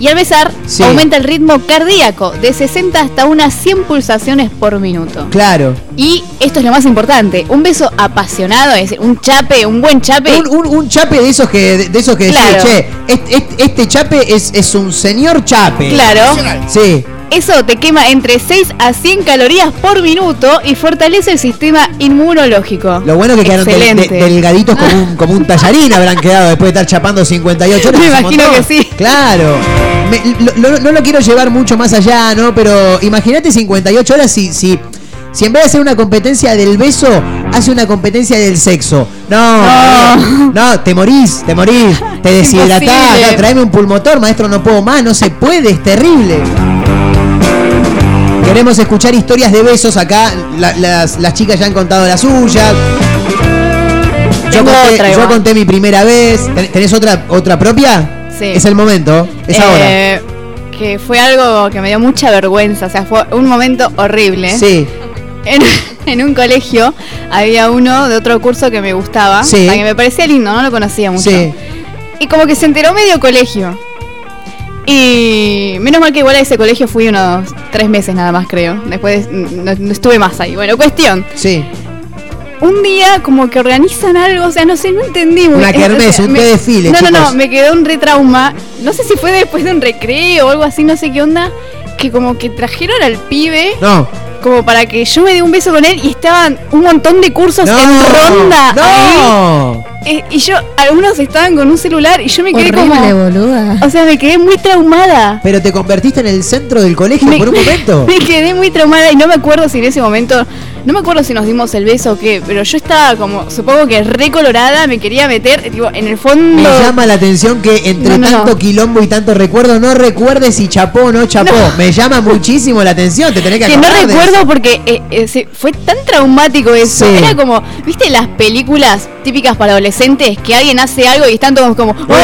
Y 0.00 0.08
al 0.08 0.14
besar, 0.16 0.50
Sí. 0.66 0.82
aumenta 0.82 1.16
el 1.18 1.24
ritmo 1.24 1.60
cardíaco 1.66 2.30
de 2.32 2.52
60 2.52 3.00
hasta 3.02 3.26
unas 3.26 3.54
100 3.54 3.84
pulsaciones 3.84 4.50
por 4.50 4.80
minuto. 4.80 5.26
Claro. 5.30 5.74
Y 5.96 6.24
esto 6.40 6.58
es 6.60 6.64
lo 6.64 6.70
más 6.72 6.84
importante, 6.86 7.44
un 7.50 7.62
beso 7.62 7.90
apasionado, 7.98 8.74
es 8.74 8.82
decir, 8.90 9.00
un 9.00 9.20
chape, 9.20 9.66
un 9.66 9.80
buen 9.82 10.00
chape. 10.00 10.40
Un, 10.40 10.48
un- 10.48 10.66
un 10.66 10.88
chape 10.88 11.20
de 11.20 11.28
esos 11.28 11.48
que, 11.50 11.88
de, 11.90 11.98
esos 11.98 12.16
que 12.16 12.24
decís, 12.24 12.40
Claro. 12.40 12.62
che, 12.64 12.86
este, 13.06 13.36
este- 13.36 13.62
este 13.64 13.88
chape 13.88 14.34
es, 14.34 14.50
es 14.54 14.74
un 14.74 14.90
señor 14.92 15.44
chape. 15.44 15.90
Claro. 15.90 16.20
Sí. 16.66 17.04
Eso 17.30 17.64
te 17.64 17.76
quema 17.76 18.08
entre 18.08 18.38
6 18.40 18.74
a 18.78 18.92
100 18.92 19.22
calorías 19.22 19.70
por 19.80 20.02
minuto 20.02 20.60
y 20.64 20.74
fortalece 20.74 21.30
el 21.32 21.38
sistema 21.38 21.88
inmunológico. 22.00 23.02
Lo 23.06 23.16
bueno 23.16 23.36
que 23.36 23.44
quedaron 23.44 23.64
del- 23.66 23.78
de- 23.80 23.90
Excelente. 23.90 24.14
delgaditos 24.24 24.76
como 24.76 25.02
un, 25.02 25.16
como 25.16 25.32
un 25.34 25.44
tallarín 25.46 25.92
habrán 25.92 26.18
quedado 26.18 26.48
después 26.48 26.72
de 26.74 26.80
estar 26.80 26.86
chapando 26.86 27.24
58 27.24 27.88
horas. 27.88 28.00
Me 28.00 28.06
imagino 28.08 28.44
que 28.52 28.62
sí. 28.64 28.84
Claro. 28.96 29.56
Me- 30.10 30.36
lo- 30.60 30.70
lo- 30.70 30.80
no 30.80 30.92
lo 30.92 31.02
quiero 31.02 31.20
llevar 31.20 31.50
mucho 31.50 31.76
más 31.76 31.92
allá, 31.92 32.34
¿no? 32.34 32.52
Pero 32.54 32.98
imagínate 33.02 33.52
58 33.52 34.14
horas 34.14 34.30
si, 34.30 34.52
si 34.52 34.78
Si 35.32 35.44
en 35.44 35.52
vez 35.52 35.62
de 35.62 35.66
hacer 35.68 35.80
una 35.80 35.94
competencia 35.94 36.56
del 36.56 36.76
beso, 36.76 37.06
hace 37.52 37.70
una 37.70 37.86
competencia 37.86 38.36
del 38.36 38.58
sexo. 38.58 39.06
No, 39.28 39.62
no, 40.16 40.52
no, 40.52 40.80
te 40.80 40.92
morís, 40.92 41.44
te 41.46 41.54
morís, 41.54 41.96
te 42.20 42.32
deshidratás. 42.38 43.20
No, 43.30 43.36
tráeme 43.36 43.62
un 43.62 43.70
pulmotor, 43.70 44.18
maestro, 44.18 44.48
no 44.48 44.60
puedo 44.60 44.82
más, 44.82 45.04
no 45.04 45.14
se 45.14 45.30
puede, 45.30 45.70
es 45.70 45.82
terrible. 45.84 46.38
Queremos 48.50 48.78
escuchar 48.78 49.14
historias 49.14 49.52
de 49.52 49.62
besos 49.62 49.96
acá. 49.96 50.32
la- 50.58 50.72
las, 50.76 51.18
las 51.20 51.34
chicas 51.34 51.58
ya 51.60 51.66
han 51.66 51.72
contado 51.72 52.06
las 52.06 52.20
suyas. 52.20 52.74
Yo 54.46 54.50
Tengo 54.50 54.72
conté, 54.72 54.94
otra 54.94 55.06
yo 55.06 55.12
igual. 55.12 55.28
conté 55.28 55.54
mi 55.54 55.64
primera 55.64 56.02
vez. 56.04 56.52
¿Ten- 56.54 56.68
¿Tenés 56.72 56.92
otra, 56.92 57.24
otra 57.28 57.58
propia? 57.58 58.28
Sí. 58.36 58.46
Es 58.46 58.64
el 58.64 58.74
momento, 58.74 59.28
es 59.46 59.58
ahora. 59.60 59.78
Eh, 59.90 60.22
Que 60.76 60.98
fue 60.98 61.18
algo 61.20 61.70
que 61.70 61.80
me 61.80 61.88
dio 61.88 62.00
mucha 62.00 62.30
vergüenza. 62.30 62.86
O 62.86 62.90
sea, 62.90 63.04
fue 63.04 63.22
un 63.32 63.46
momento 63.46 63.90
horrible. 63.96 64.58
Sí. 64.58 64.86
En, 65.44 65.62
en 66.06 66.22
un 66.24 66.34
colegio 66.34 66.92
había 67.30 67.70
uno 67.70 68.08
de 68.08 68.16
otro 68.16 68.40
curso 68.40 68.70
que 68.70 68.80
me 68.80 68.92
gustaba. 68.94 69.44
Sí. 69.44 69.56
o 69.56 69.64
sea, 69.66 69.74
que 69.74 69.84
me 69.84 69.94
parecía 69.94 70.26
lindo, 70.26 70.52
no 70.52 70.62
lo 70.62 70.70
conocía 70.72 71.10
mucho. 71.12 71.30
Sí. 71.30 71.52
Y 72.18 72.26
como 72.26 72.46
que 72.46 72.54
se 72.56 72.66
enteró 72.66 72.92
medio 72.92 73.20
colegio. 73.20 73.78
Y 74.92 75.78
menos 75.78 76.00
mal 76.00 76.12
que 76.12 76.18
igual 76.18 76.34
a 76.34 76.40
ese 76.40 76.58
colegio 76.58 76.88
fui 76.88 77.06
unos 77.06 77.48
tres 77.70 77.88
meses 77.88 78.12
nada 78.14 78.32
más, 78.32 78.48
creo. 78.48 78.74
Después 78.86 79.28
no, 79.30 79.72
no 79.78 79.92
estuve 79.92 80.18
más 80.18 80.40
ahí. 80.40 80.56
Bueno, 80.56 80.76
cuestión. 80.76 81.24
Sí. 81.36 81.64
Un 82.60 82.82
día 82.82 83.20
como 83.22 83.48
que 83.48 83.60
organizan 83.60 84.16
algo, 84.16 84.46
o 84.46 84.50
sea, 84.50 84.64
no 84.64 84.76
sé, 84.76 84.90
no 84.92 85.02
entendí 85.02 85.46
Una 85.46 85.72
kermés, 85.72 86.08
O 86.08 86.12
sea, 86.12 86.24
un 86.26 86.32
me- 86.32 86.42
desfile, 86.42 86.90
No, 86.90 87.00
no, 87.02 87.10
no, 87.10 87.32
me 87.34 87.48
quedó 87.48 87.72
un 87.72 87.84
retrauma. 87.84 88.52
No 88.82 88.92
sé 88.92 89.04
si 89.04 89.14
fue 89.16 89.30
después 89.32 89.62
de 89.64 89.70
un 89.70 89.80
recreo 89.80 90.48
o 90.48 90.50
algo 90.50 90.64
así, 90.64 90.82
no 90.82 90.96
sé 90.96 91.12
qué 91.12 91.22
onda. 91.22 91.50
Que 91.96 92.10
como 92.10 92.36
que 92.36 92.50
trajeron 92.50 93.00
al 93.02 93.16
pibe 93.16 93.76
No. 93.80 94.08
como 94.42 94.64
para 94.64 94.86
que 94.86 95.04
yo 95.04 95.22
me 95.22 95.34
dé 95.34 95.42
un 95.42 95.50
beso 95.52 95.70
con 95.72 95.84
él 95.84 96.00
y 96.02 96.08
estaban 96.10 96.58
un 96.72 96.80
montón 96.80 97.20
de 97.20 97.32
cursos 97.32 97.66
No, 97.66 97.78
en 97.78 97.88
ronda. 97.88 98.72
no. 98.74 98.82
ahí. 99.72 99.79
Eh, 100.06 100.24
y 100.30 100.38
yo, 100.38 100.54
algunos 100.78 101.18
estaban 101.18 101.54
con 101.56 101.70
un 101.70 101.76
celular 101.76 102.20
y 102.22 102.28
yo 102.28 102.42
me 102.42 102.52
quedé 102.52 102.70
Horrible, 102.70 102.88
como. 103.10 103.24
boluda. 103.24 103.78
O 103.84 103.90
sea, 103.90 104.04
me 104.04 104.16
quedé 104.18 104.38
muy 104.38 104.56
traumada. 104.56 105.40
Pero 105.42 105.60
te 105.60 105.72
convertiste 105.72 106.20
en 106.20 106.26
el 106.26 106.42
centro 106.42 106.80
del 106.82 106.96
colegio 106.96 107.28
Me- 107.28 107.36
por 107.38 107.50
un 107.50 107.54
momento. 107.54 108.04
Me 108.08 108.18
quedé 108.18 108.54
muy 108.54 108.70
traumada 108.70 109.12
y 109.12 109.16
no 109.16 109.26
me 109.28 109.34
acuerdo 109.34 109.68
si 109.68 109.78
en 109.78 109.84
ese 109.84 110.00
momento, 110.00 110.46
no 110.84 110.92
me 110.92 110.98
acuerdo 111.00 111.22
si 111.22 111.34
nos 111.34 111.46
dimos 111.46 111.74
el 111.74 111.84
beso 111.84 112.12
o 112.12 112.18
qué, 112.18 112.42
pero 112.46 112.62
yo 112.62 112.76
estaba 112.76 113.16
como, 113.16 113.50
supongo 113.50 113.86
que 113.86 114.02
recolorada, 114.02 114.86
me 114.86 114.98
quería 114.98 115.28
meter, 115.28 115.70
tipo, 115.70 115.88
en 115.92 116.06
el 116.08 116.18
fondo. 116.18 116.62
Me 116.62 116.78
llama 116.84 117.06
la 117.06 117.14
atención 117.14 117.60
que 117.62 117.88
entre 117.90 118.18
No, 118.18 118.18
no, 118.18 118.30
tanto 118.30 118.52
no. 118.52 118.58
quilombo 118.58 119.02
y 119.02 119.06
tanto 119.06 119.34
recuerdo 119.34 119.78
no 119.80 119.94
recuerdes 119.94 120.54
si 120.56 120.68
chapó 120.68 121.00
o 121.04 121.12
no 121.12 121.26
chapó. 121.26 121.54
Me 121.78 121.92
llama 121.92 122.20
muchísimo 122.20 122.82
la 122.82 122.90
atención, 122.90 123.32
te 123.34 123.40
tenés 123.42 123.58
que 123.58 123.66
que 123.66 123.76
no 123.76 123.82
acordar 123.86 124.06
de 124.06 124.12
recuerdo 124.14 124.36
eso. 124.38 124.46
porque 124.46 124.80
eh, 124.86 125.02
eh, 125.10 125.48
fue 125.52 125.72
tan 125.72 125.96
traumático 126.04 126.74
eso. 126.74 127.06
Sí. 127.06 127.12
Era 127.18 127.34
como, 127.34 127.62
¿viste 127.84 128.08
las 128.10 128.26
películas 128.28 129.08
típicas 129.24 129.56
para 129.56 129.72
adolescentes 129.72 130.38
que 130.38 130.54
alguien 130.54 130.80
hace 130.80 131.06
algo 131.06 131.28
y 131.28 131.34
están 131.34 131.54
todos 131.54 131.76
como, 131.76 131.92
¡Oh, 131.92 132.14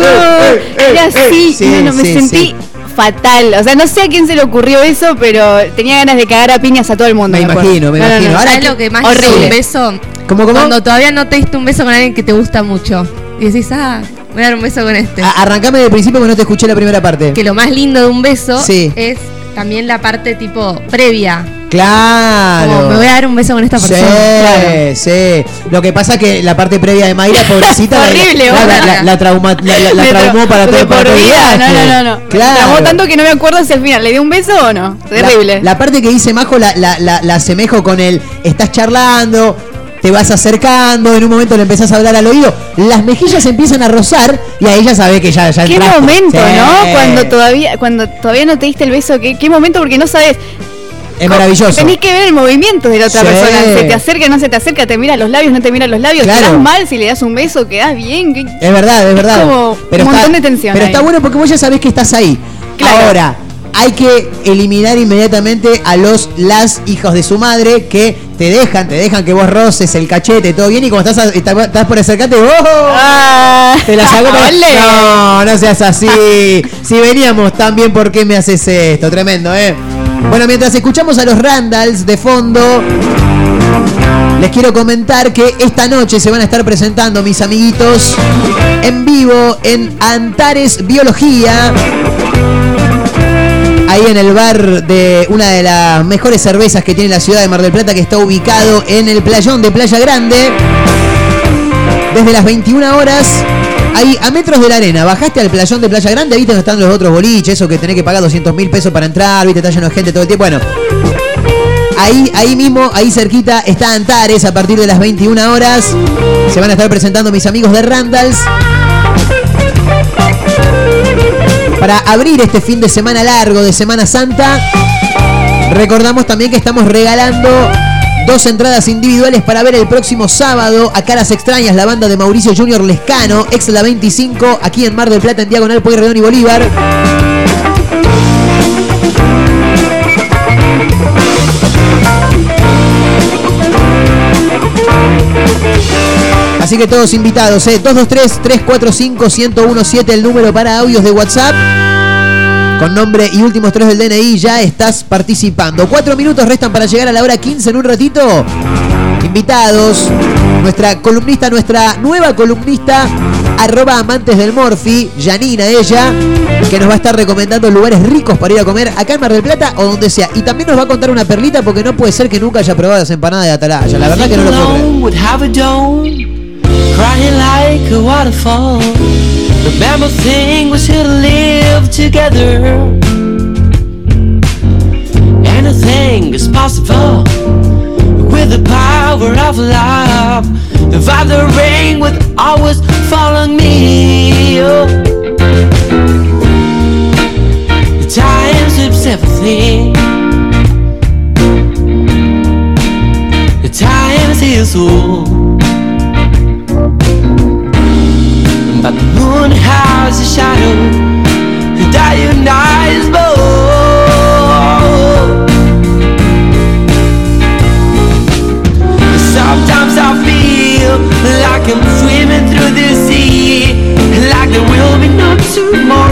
eh, 0.00 0.76
Era 0.90 1.04
así, 1.04 1.52
Sí, 1.52 1.66
no, 1.82 1.92
me 1.92 2.04
sí, 2.04 2.12
sentí 2.14 2.36
sí. 2.46 2.54
Fatal. 2.98 3.54
O 3.60 3.62
sea, 3.62 3.76
no 3.76 3.86
sé 3.86 4.02
a 4.02 4.08
quién 4.08 4.26
se 4.26 4.34
le 4.34 4.42
ocurrió 4.42 4.82
eso, 4.82 5.14
pero 5.20 5.58
tenía 5.76 5.98
ganas 5.98 6.16
de 6.16 6.26
cagar 6.26 6.50
a 6.50 6.58
piñas 6.60 6.90
a 6.90 6.96
todo 6.96 7.06
el 7.06 7.14
mundo. 7.14 7.38
Me 7.38 7.44
imagino, 7.44 7.92
me 7.92 8.00
No, 8.00 8.04
no, 8.08 8.10
imagino. 8.10 8.32
no. 8.32 8.38
Ahora 8.38 8.50
¿Sabes 8.50 8.64
que- 8.64 8.70
lo 8.70 8.76
que 8.76 8.90
más 8.90 9.04
horrible. 9.04 9.36
es 9.36 9.42
un 9.44 9.50
beso? 9.50 10.00
¿Cómo, 10.26 10.42
cómo? 10.44 10.52
Cuando 10.54 10.82
todavía 10.82 11.12
no 11.12 11.28
te 11.28 11.36
diste 11.36 11.56
un 11.56 11.64
beso 11.64 11.84
con 11.84 11.92
alguien 11.94 12.12
que 12.12 12.24
te 12.24 12.32
gusta 12.32 12.62
mucho. 12.64 13.06
Y 13.40 13.44
decís, 13.46 13.68
ah, 13.70 14.02
voy 14.34 14.42
a 14.42 14.46
dar 14.46 14.54
un 14.56 14.62
beso 14.62 14.82
con 14.82 14.96
este. 14.96 15.22
A- 15.22 15.30
arrancame 15.42 15.78
del 15.78 15.90
principio 15.92 16.18
porque 16.18 16.30
no 16.30 16.36
te 16.36 16.42
escuché 16.42 16.66
la 16.66 16.74
primera 16.74 17.00
parte. 17.00 17.32
Que 17.32 17.44
lo 17.44 17.54
más 17.54 17.70
lindo 17.70 18.00
de 18.00 18.06
un 18.08 18.20
beso 18.20 18.60
Sí. 18.62 18.92
es 18.96 19.16
también 19.54 19.86
la 19.86 20.00
parte 20.00 20.34
tipo 20.34 20.74
previa. 20.90 21.44
Claro. 21.70 22.72
Como 22.72 22.88
me 22.88 22.96
voy 22.96 23.06
a 23.06 23.12
dar 23.12 23.26
un 23.26 23.34
beso 23.34 23.54
con 23.54 23.62
esta 23.64 23.78
Sí, 23.78 23.88
persona. 23.88 24.10
Claro. 24.10 24.96
sí. 24.96 25.44
Lo 25.70 25.82
que 25.82 25.92
pasa 25.92 26.14
es 26.14 26.18
que 26.18 26.42
la 26.42 26.56
parte 26.56 26.78
previa 26.78 27.06
de 27.06 27.14
Mayra, 27.14 27.42
pobrecita, 27.48 28.00
Horrible, 28.08 28.46
la, 28.50 28.66
la, 28.86 29.02
la- 29.02 29.18
trauma- 29.18 29.56
traumó 29.56 30.42
tra- 30.44 30.46
para 30.48 30.66
todo 30.66 30.88
para 30.88 31.04
todo 31.04 31.14
viaje. 31.14 31.58
No, 31.58 31.68
no, 31.68 31.86
no, 32.04 32.04
no. 32.20 32.28
Claro. 32.28 32.56
Traumó 32.58 32.78
tanto 32.82 33.06
que 33.06 33.16
no 33.16 33.22
me 33.22 33.30
acuerdo 33.30 33.62
si 33.64 33.72
al 33.72 33.82
final 33.82 34.02
le 34.04 34.12
di 34.12 34.18
un 34.18 34.28
beso 34.30 34.52
o 34.66 34.72
no. 34.72 34.96
Terrible. 35.08 35.60
La, 35.62 35.76
parte 35.78 36.00
que 36.02 36.08
dice 36.08 36.32
Majo 36.32 36.58
la, 36.58 36.74
la, 36.76 36.98
la, 36.98 37.20
la 37.22 37.34
asemejo 37.36 37.82
con 37.82 38.00
el 38.00 38.20
estás 38.44 38.72
charlando, 38.72 39.56
te 40.00 40.10
vas 40.10 40.30
acercando, 40.30 41.14
en 41.14 41.24
un 41.24 41.30
momento 41.30 41.56
le 41.56 41.62
empezás 41.62 41.92
a 41.92 41.96
hablar 41.96 42.16
al 42.16 42.26
oído, 42.26 42.54
las 42.76 43.04
mejillas 43.04 43.44
empiezan 43.46 43.82
a 43.82 43.88
rozar 43.88 44.38
y 44.60 44.66
ahí 44.66 44.84
ya 44.84 44.94
sabés 44.94 45.20
que 45.20 45.32
ya, 45.32 45.50
ya 45.50 45.64
Qué 45.66 45.74
entraste. 45.74 46.00
momento, 46.00 46.38
Sí. 46.38 46.54
¿no? 46.56 46.92
Cuando 46.92 47.24
todavía, 47.26 47.76
cuando 47.78 48.08
todavía 48.08 48.44
no 48.46 48.58
te 48.58 48.66
diste 48.66 48.84
el 48.84 48.90
beso, 48.90 49.18
qué, 49.20 49.36
qué 49.38 49.50
momento 49.50 49.80
porque 49.80 49.98
no 49.98 50.06
sabes. 50.06 50.36
Es 51.20 51.28
maravilloso. 51.28 51.74
Tenés 51.74 51.98
que 51.98 52.12
ver 52.12 52.28
el 52.28 52.32
movimiento 52.32 52.88
de 52.88 52.98
la 52.98 53.06
otra 53.06 53.20
Sí. 53.20 53.26
persona. 53.26 53.58
Se 53.74 53.84
te 53.84 53.94
acerca, 53.94 54.28
no 54.28 54.38
se 54.38 54.48
te 54.48 54.56
acerca, 54.56 54.86
te 54.86 54.98
mira 54.98 55.16
los 55.16 55.28
labios, 55.30 55.52
no 55.52 55.60
te 55.60 55.72
mira 55.72 55.86
los 55.86 56.00
labios. 56.00 56.24
Claro. 56.24 56.46
Quedás 56.48 56.60
mal 56.60 56.86
si 56.88 56.96
le 56.98 57.06
das 57.06 57.22
un 57.22 57.34
beso, 57.34 57.66
quedás 57.68 57.94
bien. 57.96 58.34
Es 58.60 58.72
verdad, 58.72 59.08
es 59.08 59.14
verdad. 59.14 59.40
como 59.42 59.72
un 59.90 60.04
montón 60.04 60.32
de 60.32 60.40
tensión 60.40 60.72
Pero 60.74 60.86
ahí. 60.86 60.92
está 60.92 61.02
bueno 61.02 61.20
porque 61.20 61.36
vos 61.38 61.48
ya 61.48 61.58
sabés 61.58 61.80
que 61.80 61.88
estás 61.88 62.12
ahí. 62.14 62.38
Claro. 62.76 63.06
Ahora, 63.06 63.36
hay 63.74 63.92
que 63.92 64.30
eliminar 64.44 64.96
inmediatamente 64.98 65.82
a 65.84 65.96
los 65.96 66.30
las 66.36 66.80
hijos 66.86 67.12
de 67.14 67.22
su 67.22 67.38
madre 67.38 67.86
que 67.86 68.16
te 68.38 68.50
dejan, 68.50 68.88
te 68.88 68.94
dejan 68.94 69.24
que 69.24 69.32
vos 69.32 69.48
roces 69.50 69.94
el 69.96 70.06
cachete, 70.08 70.52
todo 70.52 70.68
bien, 70.68 70.82
y 70.84 70.90
cuando 70.90 71.10
estás, 71.10 71.26
a- 71.26 71.30
estás, 71.30 71.56
estás 71.66 71.86
por 71.86 71.98
acercarte, 71.98 72.36
¡oh! 72.36 72.48
Ah, 72.94 73.76
Te 73.84 73.96
la 73.96 74.06
sacó. 74.06 74.28
No, 74.78 75.44
no 75.44 75.58
seas 75.58 75.80
así. 75.82 76.08
Si 76.82 76.94
veníamos 76.94 77.52
tan 77.52 77.74
bien, 77.76 77.92
¿por 77.92 78.10
qué 78.10 78.24
me 78.24 78.36
haces 78.36 78.66
esto? 78.68 79.10
Tremendo, 79.10 79.54
¿eh? 79.54 79.74
Bueno, 80.28 80.46
mientras 80.46 80.74
escuchamos 80.74 81.18
a 81.18 81.24
los 81.24 81.38
Randalls 81.38 82.04
de 82.04 82.16
fondo, 82.16 82.60
les 84.40 84.50
quiero 84.50 84.72
comentar 84.72 85.32
que 85.32 85.54
esta 85.58 85.88
noche 85.88 86.20
se 86.20 86.30
van 86.30 86.40
a 86.40 86.44
estar 86.44 86.64
presentando 86.64 87.22
mis 87.22 87.40
amiguitos 87.40 88.14
en 88.82 89.04
vivo 89.04 89.58
en 89.62 89.96
Antares 90.00 90.86
Biología. 90.86 91.72
Ahí 93.88 94.02
en 94.06 94.16
el 94.16 94.34
bar 94.34 94.86
de 94.86 95.26
una 95.30 95.48
de 95.50 95.62
las 95.62 96.04
mejores 96.04 96.42
cervezas 96.42 96.84
que 96.84 96.94
tiene 96.94 97.08
la 97.10 97.20
ciudad 97.20 97.40
de 97.40 97.48
Mar 97.48 97.62
del 97.62 97.72
Plata, 97.72 97.94
que 97.94 98.00
está 98.00 98.18
ubicado 98.18 98.84
en 98.86 99.08
el 99.08 99.22
playón 99.22 99.62
de 99.62 99.70
Playa 99.70 99.98
Grande. 99.98 100.36
Desde 102.14 102.32
las 102.32 102.44
21 102.44 102.96
horas, 102.96 103.26
ahí 103.98 104.16
a 104.22 104.30
metros 104.30 104.60
de 104.60 104.68
la 104.68 104.76
arena, 104.76 105.04
bajaste 105.04 105.40
al 105.40 105.50
playón 105.50 105.80
de 105.80 105.88
Playa 105.88 106.10
Grande, 106.10 106.36
viste 106.36 106.52
donde 106.52 106.60
están 106.60 106.80
los 106.80 106.94
otros 106.94 107.12
boliches, 107.12 107.54
eso 107.54 107.66
que 107.66 107.78
tenés 107.78 107.96
que 107.96 108.04
pagar 108.04 108.22
200 108.22 108.54
mil 108.54 108.70
pesos 108.70 108.92
para 108.92 109.06
entrar, 109.06 109.44
viste, 109.44 109.58
está 109.58 109.70
lleno 109.70 109.88
de 109.88 109.94
gente 109.94 110.12
todo 110.12 110.22
el 110.22 110.28
tiempo. 110.28 110.44
Bueno, 110.44 110.60
ahí, 111.98 112.30
ahí 112.34 112.54
mismo, 112.54 112.90
ahí 112.94 113.10
cerquita, 113.10 113.60
está 113.60 113.94
Antares 113.94 114.44
a 114.44 114.54
partir 114.54 114.78
de 114.78 114.86
las 114.86 114.98
21 114.98 115.52
horas. 115.52 115.84
Se 116.52 116.60
van 116.60 116.70
a 116.70 116.74
estar 116.74 116.88
presentando 116.88 117.32
mis 117.32 117.46
amigos 117.46 117.72
de 117.72 117.82
Randalls. 117.82 118.38
Para 121.80 121.98
abrir 121.98 122.40
este 122.40 122.60
fin 122.60 122.80
de 122.80 122.88
semana 122.88 123.24
largo 123.24 123.62
de 123.62 123.72
Semana 123.72 124.06
Santa, 124.06 124.60
recordamos 125.72 126.26
también 126.26 126.50
que 126.50 126.56
estamos 126.56 126.84
regalando 126.84 127.48
dos 128.28 128.44
entradas 128.44 128.86
individuales 128.88 129.42
para 129.42 129.62
ver 129.62 129.74
el 129.74 129.88
próximo 129.88 130.28
sábado 130.28 130.92
a 130.94 131.02
Caras 131.02 131.30
Extrañas, 131.30 131.74
la 131.74 131.86
banda 131.86 132.08
de 132.08 132.18
Mauricio 132.18 132.54
Junior 132.54 132.84
Lescano, 132.84 133.46
ex 133.50 133.68
la 133.68 133.82
25, 133.82 134.58
aquí 134.60 134.84
en 134.84 134.94
Mar 134.94 135.08
del 135.08 135.22
Plata, 135.22 135.40
en 135.42 135.48
Diagonal 135.48 135.80
Pueyrredón 135.80 136.18
y 136.18 136.20
Bolívar. 136.20 136.60
Así 146.60 146.76
que 146.76 146.86
todos 146.86 147.14
invitados, 147.14 147.66
¿eh? 147.66 147.82
223-345-1017 147.82 150.10
el 150.10 150.22
número 150.22 150.52
para 150.52 150.80
audios 150.80 151.02
de 151.02 151.12
WhatsApp. 151.12 151.54
Con 152.78 152.94
nombre 152.94 153.28
y 153.32 153.42
últimos 153.42 153.72
tres 153.72 153.88
del 153.88 154.08
DNI 154.08 154.38
ya 154.38 154.62
estás 154.62 155.02
participando. 155.02 155.88
Cuatro 155.88 156.16
minutos 156.16 156.46
restan 156.46 156.72
para 156.72 156.86
llegar 156.86 157.08
a 157.08 157.12
la 157.12 157.22
hora 157.24 157.36
15 157.36 157.70
en 157.70 157.76
un 157.76 157.82
ratito. 157.82 158.44
Invitados, 159.24 160.08
nuestra 160.62 161.02
columnista, 161.02 161.50
nuestra 161.50 161.96
nueva 161.96 162.36
columnista, 162.36 163.06
arroba 163.58 163.98
amantes 163.98 164.38
del 164.38 164.52
Morfi, 164.52 165.10
Janina 165.20 165.66
ella, 165.66 166.12
que 166.70 166.78
nos 166.78 166.88
va 166.88 166.92
a 166.92 166.96
estar 166.96 167.16
recomendando 167.16 167.68
lugares 167.68 168.00
ricos 168.00 168.38
para 168.38 168.54
ir 168.54 168.60
a 168.60 168.64
comer 168.64 168.92
acá 168.96 169.14
en 169.14 169.20
Mar 169.20 169.32
del 169.32 169.42
Plata 169.42 169.74
o 169.76 169.84
donde 169.84 170.08
sea. 170.08 170.30
Y 170.36 170.42
también 170.42 170.68
nos 170.68 170.78
va 170.78 170.82
a 170.82 170.86
contar 170.86 171.10
una 171.10 171.24
perlita 171.24 171.62
porque 171.62 171.82
no 171.82 171.96
puede 171.96 172.12
ser 172.12 172.28
que 172.28 172.38
nunca 172.38 172.60
haya 172.60 172.76
probado 172.76 173.00
las 173.00 173.10
empanadas 173.10 173.46
de 173.46 173.52
Atalaya. 173.52 173.98
La 173.98 174.08
verdad 174.08 174.28
que 174.28 174.36
no 174.36 174.44
lo 174.44 174.50
puedo. 174.50 175.08
The 179.68 179.80
memorable 179.80 180.08
thing 180.08 180.70
was 180.70 180.86
here 180.86 181.02
to 181.02 181.08
live 181.08 181.90
together. 181.90 182.64
Anything 185.44 186.32
is 186.32 186.48
possible 186.48 187.24
with 188.32 188.48
the 188.48 188.62
power 188.64 189.32
of 189.46 189.58
love. 189.58 190.46
The 190.90 190.96
vibe, 190.96 191.28
the 191.28 191.44
rain 191.58 192.00
was 192.00 192.16
always 192.38 192.80
following 193.10 193.58
me. 193.58 194.58
Oh. 194.62 194.86
The 198.00 198.08
time 198.08 198.70
slips 198.70 199.04
everything. 199.04 199.92
The 203.60 203.68
time 203.68 204.30
is 204.30 204.40
here, 204.40 204.64
so. 204.64 205.47
But 208.80 208.92
the 208.92 209.02
moon 209.18 209.50
has 209.50 210.20
a 210.20 210.24
shadow 210.24 210.76
that 211.92 212.14
unites 212.16 213.08
both. 213.10 213.38
Sometimes 219.34 219.94
I 219.98 220.14
feel 220.24 220.94
like 221.42 221.66
I'm 221.66 221.82
swimming 221.98 222.46
through 222.50 222.72
the 222.78 222.94
sea, 222.94 223.96
like 224.30 224.50
there 224.54 224.62
will 224.62 224.96
be 225.02 225.08
no 225.08 225.34
tomorrow. 225.52 226.07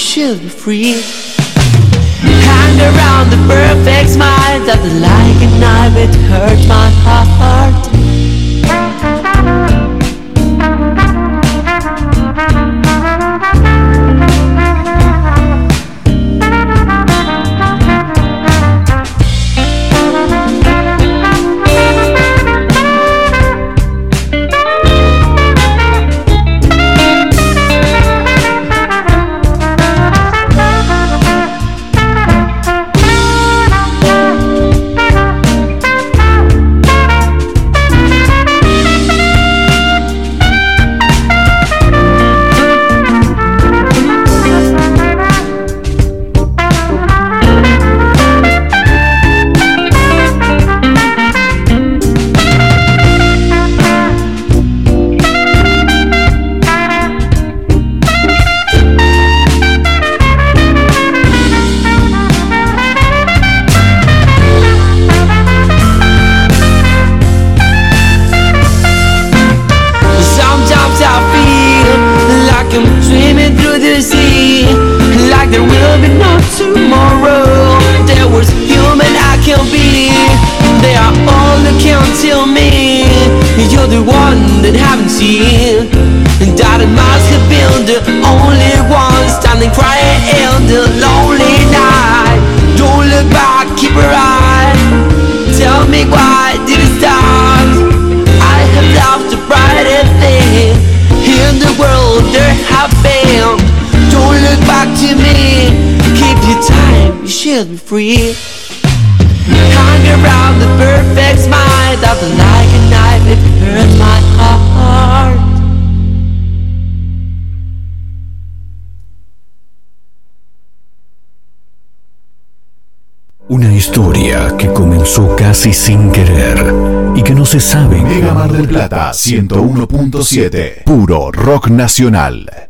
Should 0.00 0.40
be 0.40 0.48
free. 0.48 1.02
Hang 2.48 2.80
around 2.80 3.28
the 3.28 3.36
perfect 3.46 4.08
smile 4.08 4.60
that 4.64 4.80
like 4.96 5.40
a 5.44 5.50
knife 5.60 5.94
it 5.94 6.14
hurt 6.24 6.58
my 6.66 6.88
heart. 7.04 7.39
Free. 107.90 108.36
Hang 109.74 110.04
around 110.16 110.60
the 110.62 110.70
perfect 110.78 111.40
smile 111.40 111.96
that 112.02 112.18
like 112.38 112.72
a 112.78 112.82
knife 112.92 113.26
it 113.34 113.40
hurts 113.58 113.98
my 113.98 114.20
heart. 114.36 115.40
Una 123.48 123.72
historia 123.74 124.56
que 124.56 124.68
comenzó 124.72 125.34
casi 125.34 125.72
sin 125.72 126.12
querer 126.12 126.72
y 127.16 127.22
que 127.24 127.34
no 127.34 127.44
se 127.44 127.58
sabe. 127.58 128.00
Mega 128.00 128.32
Mar 128.32 128.52
del 128.52 128.68
Plata 128.68 129.10
101.7. 129.10 130.84
Puro 130.84 131.32
rock 131.32 131.70
nacional. 131.70 132.69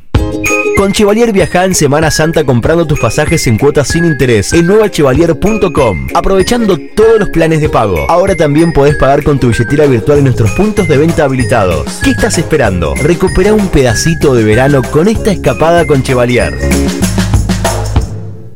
Con 0.81 0.93
Chevalier 0.93 1.31
viaja 1.31 1.63
en 1.63 1.75
Semana 1.75 2.09
Santa 2.09 2.43
comprando 2.43 2.87
tus 2.87 2.99
pasajes 2.99 3.45
en 3.45 3.59
cuotas 3.59 3.89
sin 3.89 4.03
interés 4.03 4.51
en 4.51 4.65
nuevachevalier.com, 4.65 6.07
aprovechando 6.15 6.75
todos 6.95 7.19
los 7.19 7.29
planes 7.29 7.61
de 7.61 7.69
pago. 7.69 8.09
Ahora 8.09 8.35
también 8.35 8.73
podés 8.73 8.95
pagar 8.95 9.21
con 9.21 9.39
tu 9.39 9.49
billetera 9.49 9.85
virtual 9.85 10.17
en 10.17 10.23
nuestros 10.23 10.49
puntos 10.53 10.87
de 10.87 10.97
venta 10.97 11.25
habilitados. 11.25 11.99
¿Qué 12.03 12.09
estás 12.09 12.39
esperando? 12.39 12.95
Recupera 12.95 13.53
un 13.53 13.67
pedacito 13.67 14.33
de 14.33 14.43
verano 14.43 14.81
con 14.81 15.07
esta 15.07 15.31
escapada 15.31 15.85
con 15.85 16.01
Chevalier. 16.01 16.57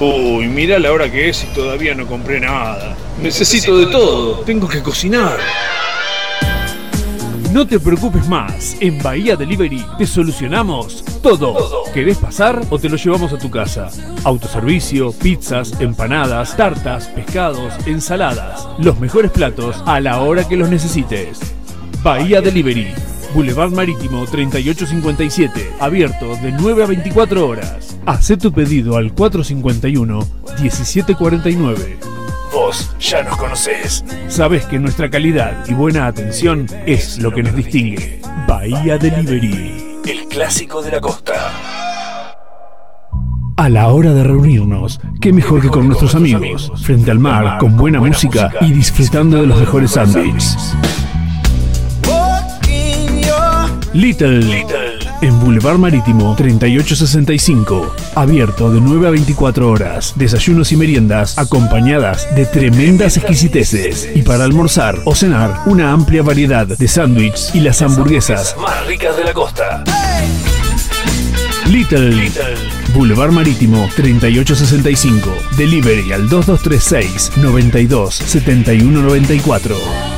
Uy, 0.00 0.46
mira 0.46 0.78
la 0.78 0.92
hora 0.92 1.10
que 1.10 1.28
es 1.28 1.42
y 1.42 1.46
todavía 1.48 1.94
no 1.94 2.06
compré 2.06 2.38
nada. 2.38 2.96
Necesito 3.20 3.76
de 3.78 3.86
todo. 3.86 4.40
Tengo 4.40 4.68
que 4.68 4.80
cocinar. 4.80 5.38
No 7.52 7.66
te 7.66 7.80
preocupes 7.80 8.28
más, 8.28 8.76
en 8.78 9.02
Bahía 9.02 9.34
Delivery 9.34 9.84
te 9.96 10.06
solucionamos 10.06 11.02
todo. 11.22 11.82
¿Querés 11.94 12.18
pasar 12.18 12.60
o 12.70 12.78
te 12.78 12.88
lo 12.88 12.96
llevamos 12.96 13.32
a 13.32 13.38
tu 13.38 13.50
casa? 13.50 13.88
Autoservicio, 14.22 15.12
pizzas, 15.12 15.80
empanadas, 15.80 16.56
tartas, 16.56 17.08
pescados, 17.08 17.72
ensaladas. 17.86 18.68
Los 18.78 19.00
mejores 19.00 19.30
platos 19.30 19.82
a 19.86 19.98
la 19.98 20.20
hora 20.20 20.46
que 20.46 20.56
los 20.56 20.68
necesites. 20.68 21.40
Bahía 22.02 22.40
Delivery, 22.40 22.94
Boulevard 23.34 23.72
Marítimo 23.72 24.24
3857, 24.26 25.72
abierto 25.80 26.36
de 26.36 26.52
9 26.52 26.84
a 26.84 26.86
24 26.86 27.46
horas. 27.46 27.98
Haz 28.06 28.28
tu 28.40 28.50
pedido 28.52 28.96
al 28.96 29.14
451-1749. 29.14 31.98
Vos 32.52 32.94
ya 32.98 33.22
nos 33.22 33.36
conocés. 33.36 34.04
Sabés 34.28 34.64
que 34.66 34.78
nuestra 34.78 35.10
calidad 35.10 35.64
y 35.68 35.74
buena 35.74 36.06
atención 36.06 36.66
es 36.86 37.18
lo 37.18 37.32
que 37.32 37.42
nos 37.42 37.54
distingue. 37.54 38.22
Bahía 38.46 38.96
Delivery, 38.98 40.00
el 40.06 40.26
clásico 40.28 40.80
de 40.82 40.92
la 40.92 41.00
costa. 41.00 41.34
A 43.56 43.68
la 43.68 43.88
hora 43.88 44.14
de 44.14 44.22
reunirnos, 44.22 45.00
qué 45.20 45.32
mejor 45.32 45.60
que 45.60 45.68
con 45.68 45.88
nuestros 45.88 46.14
amigos, 46.14 46.70
frente 46.82 47.10
al 47.10 47.18
mar, 47.18 47.58
con 47.58 47.76
buena 47.76 47.98
música 48.00 48.52
y 48.60 48.72
disfrutando 48.72 49.40
de 49.40 49.48
los 49.48 49.58
mejores 49.58 49.90
sándwiches. 49.90 50.76
Little, 53.94 54.66
en 55.22 55.40
Boulevard 55.40 55.78
Marítimo 55.78 56.34
3865, 56.36 57.94
abierto 58.14 58.70
de 58.70 58.80
9 58.80 59.08
a 59.08 59.10
24 59.10 59.70
horas, 59.70 60.12
desayunos 60.16 60.72
y 60.72 60.76
meriendas 60.76 61.38
acompañadas 61.38 62.28
de 62.34 62.44
tremendas 62.44 63.16
exquisiteces 63.16 64.10
y 64.14 64.22
para 64.22 64.44
almorzar 64.44 64.98
o 65.06 65.14
cenar 65.14 65.62
una 65.66 65.92
amplia 65.92 66.22
variedad 66.22 66.66
de 66.66 66.88
sándwiches 66.88 67.54
y 67.54 67.60
las 67.60 67.80
hamburguesas 67.80 68.54
más 68.60 68.86
ricas 68.86 69.16
de 69.16 69.24
la 69.24 69.32
costa. 69.32 69.82
Little, 71.66 72.30
Boulevard 72.94 73.32
Marítimo 73.32 73.88
3865, 73.96 75.30
delivery 75.56 76.12
al 76.12 76.28
2236 76.28 77.32
92 77.38 78.14
7194. 78.14 80.17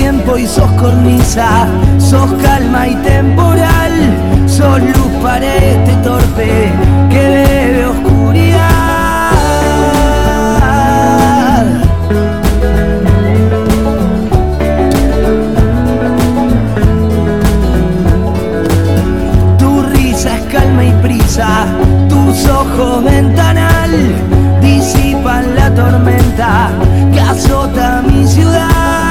Tiempo 0.31 0.37
y 0.37 0.47
sos 0.47 0.71
cornisa, 0.73 1.67
sos 1.97 2.31
calma 2.41 2.87
y 2.87 2.95
temporal, 2.95 3.91
sos 4.47 4.79
luz 4.79 5.11
para 5.21 5.55
este 5.55 5.93
torpe 6.03 6.71
que 7.09 7.19
bebe 7.19 7.85
oscuridad. 7.85 9.31
Tu 19.57 19.81
risa 19.83 20.37
es 20.37 20.43
calma 20.53 20.85
y 20.85 20.91
prisa, 21.01 21.65
tus 22.09 22.47
ojos 22.47 23.03
ventanal 23.03 23.91
disipan 24.61 25.55
la 25.55 25.73
tormenta 25.73 26.69
que 27.13 27.19
azota 27.19 28.03
mi 28.07 28.25
ciudad. 28.27 29.10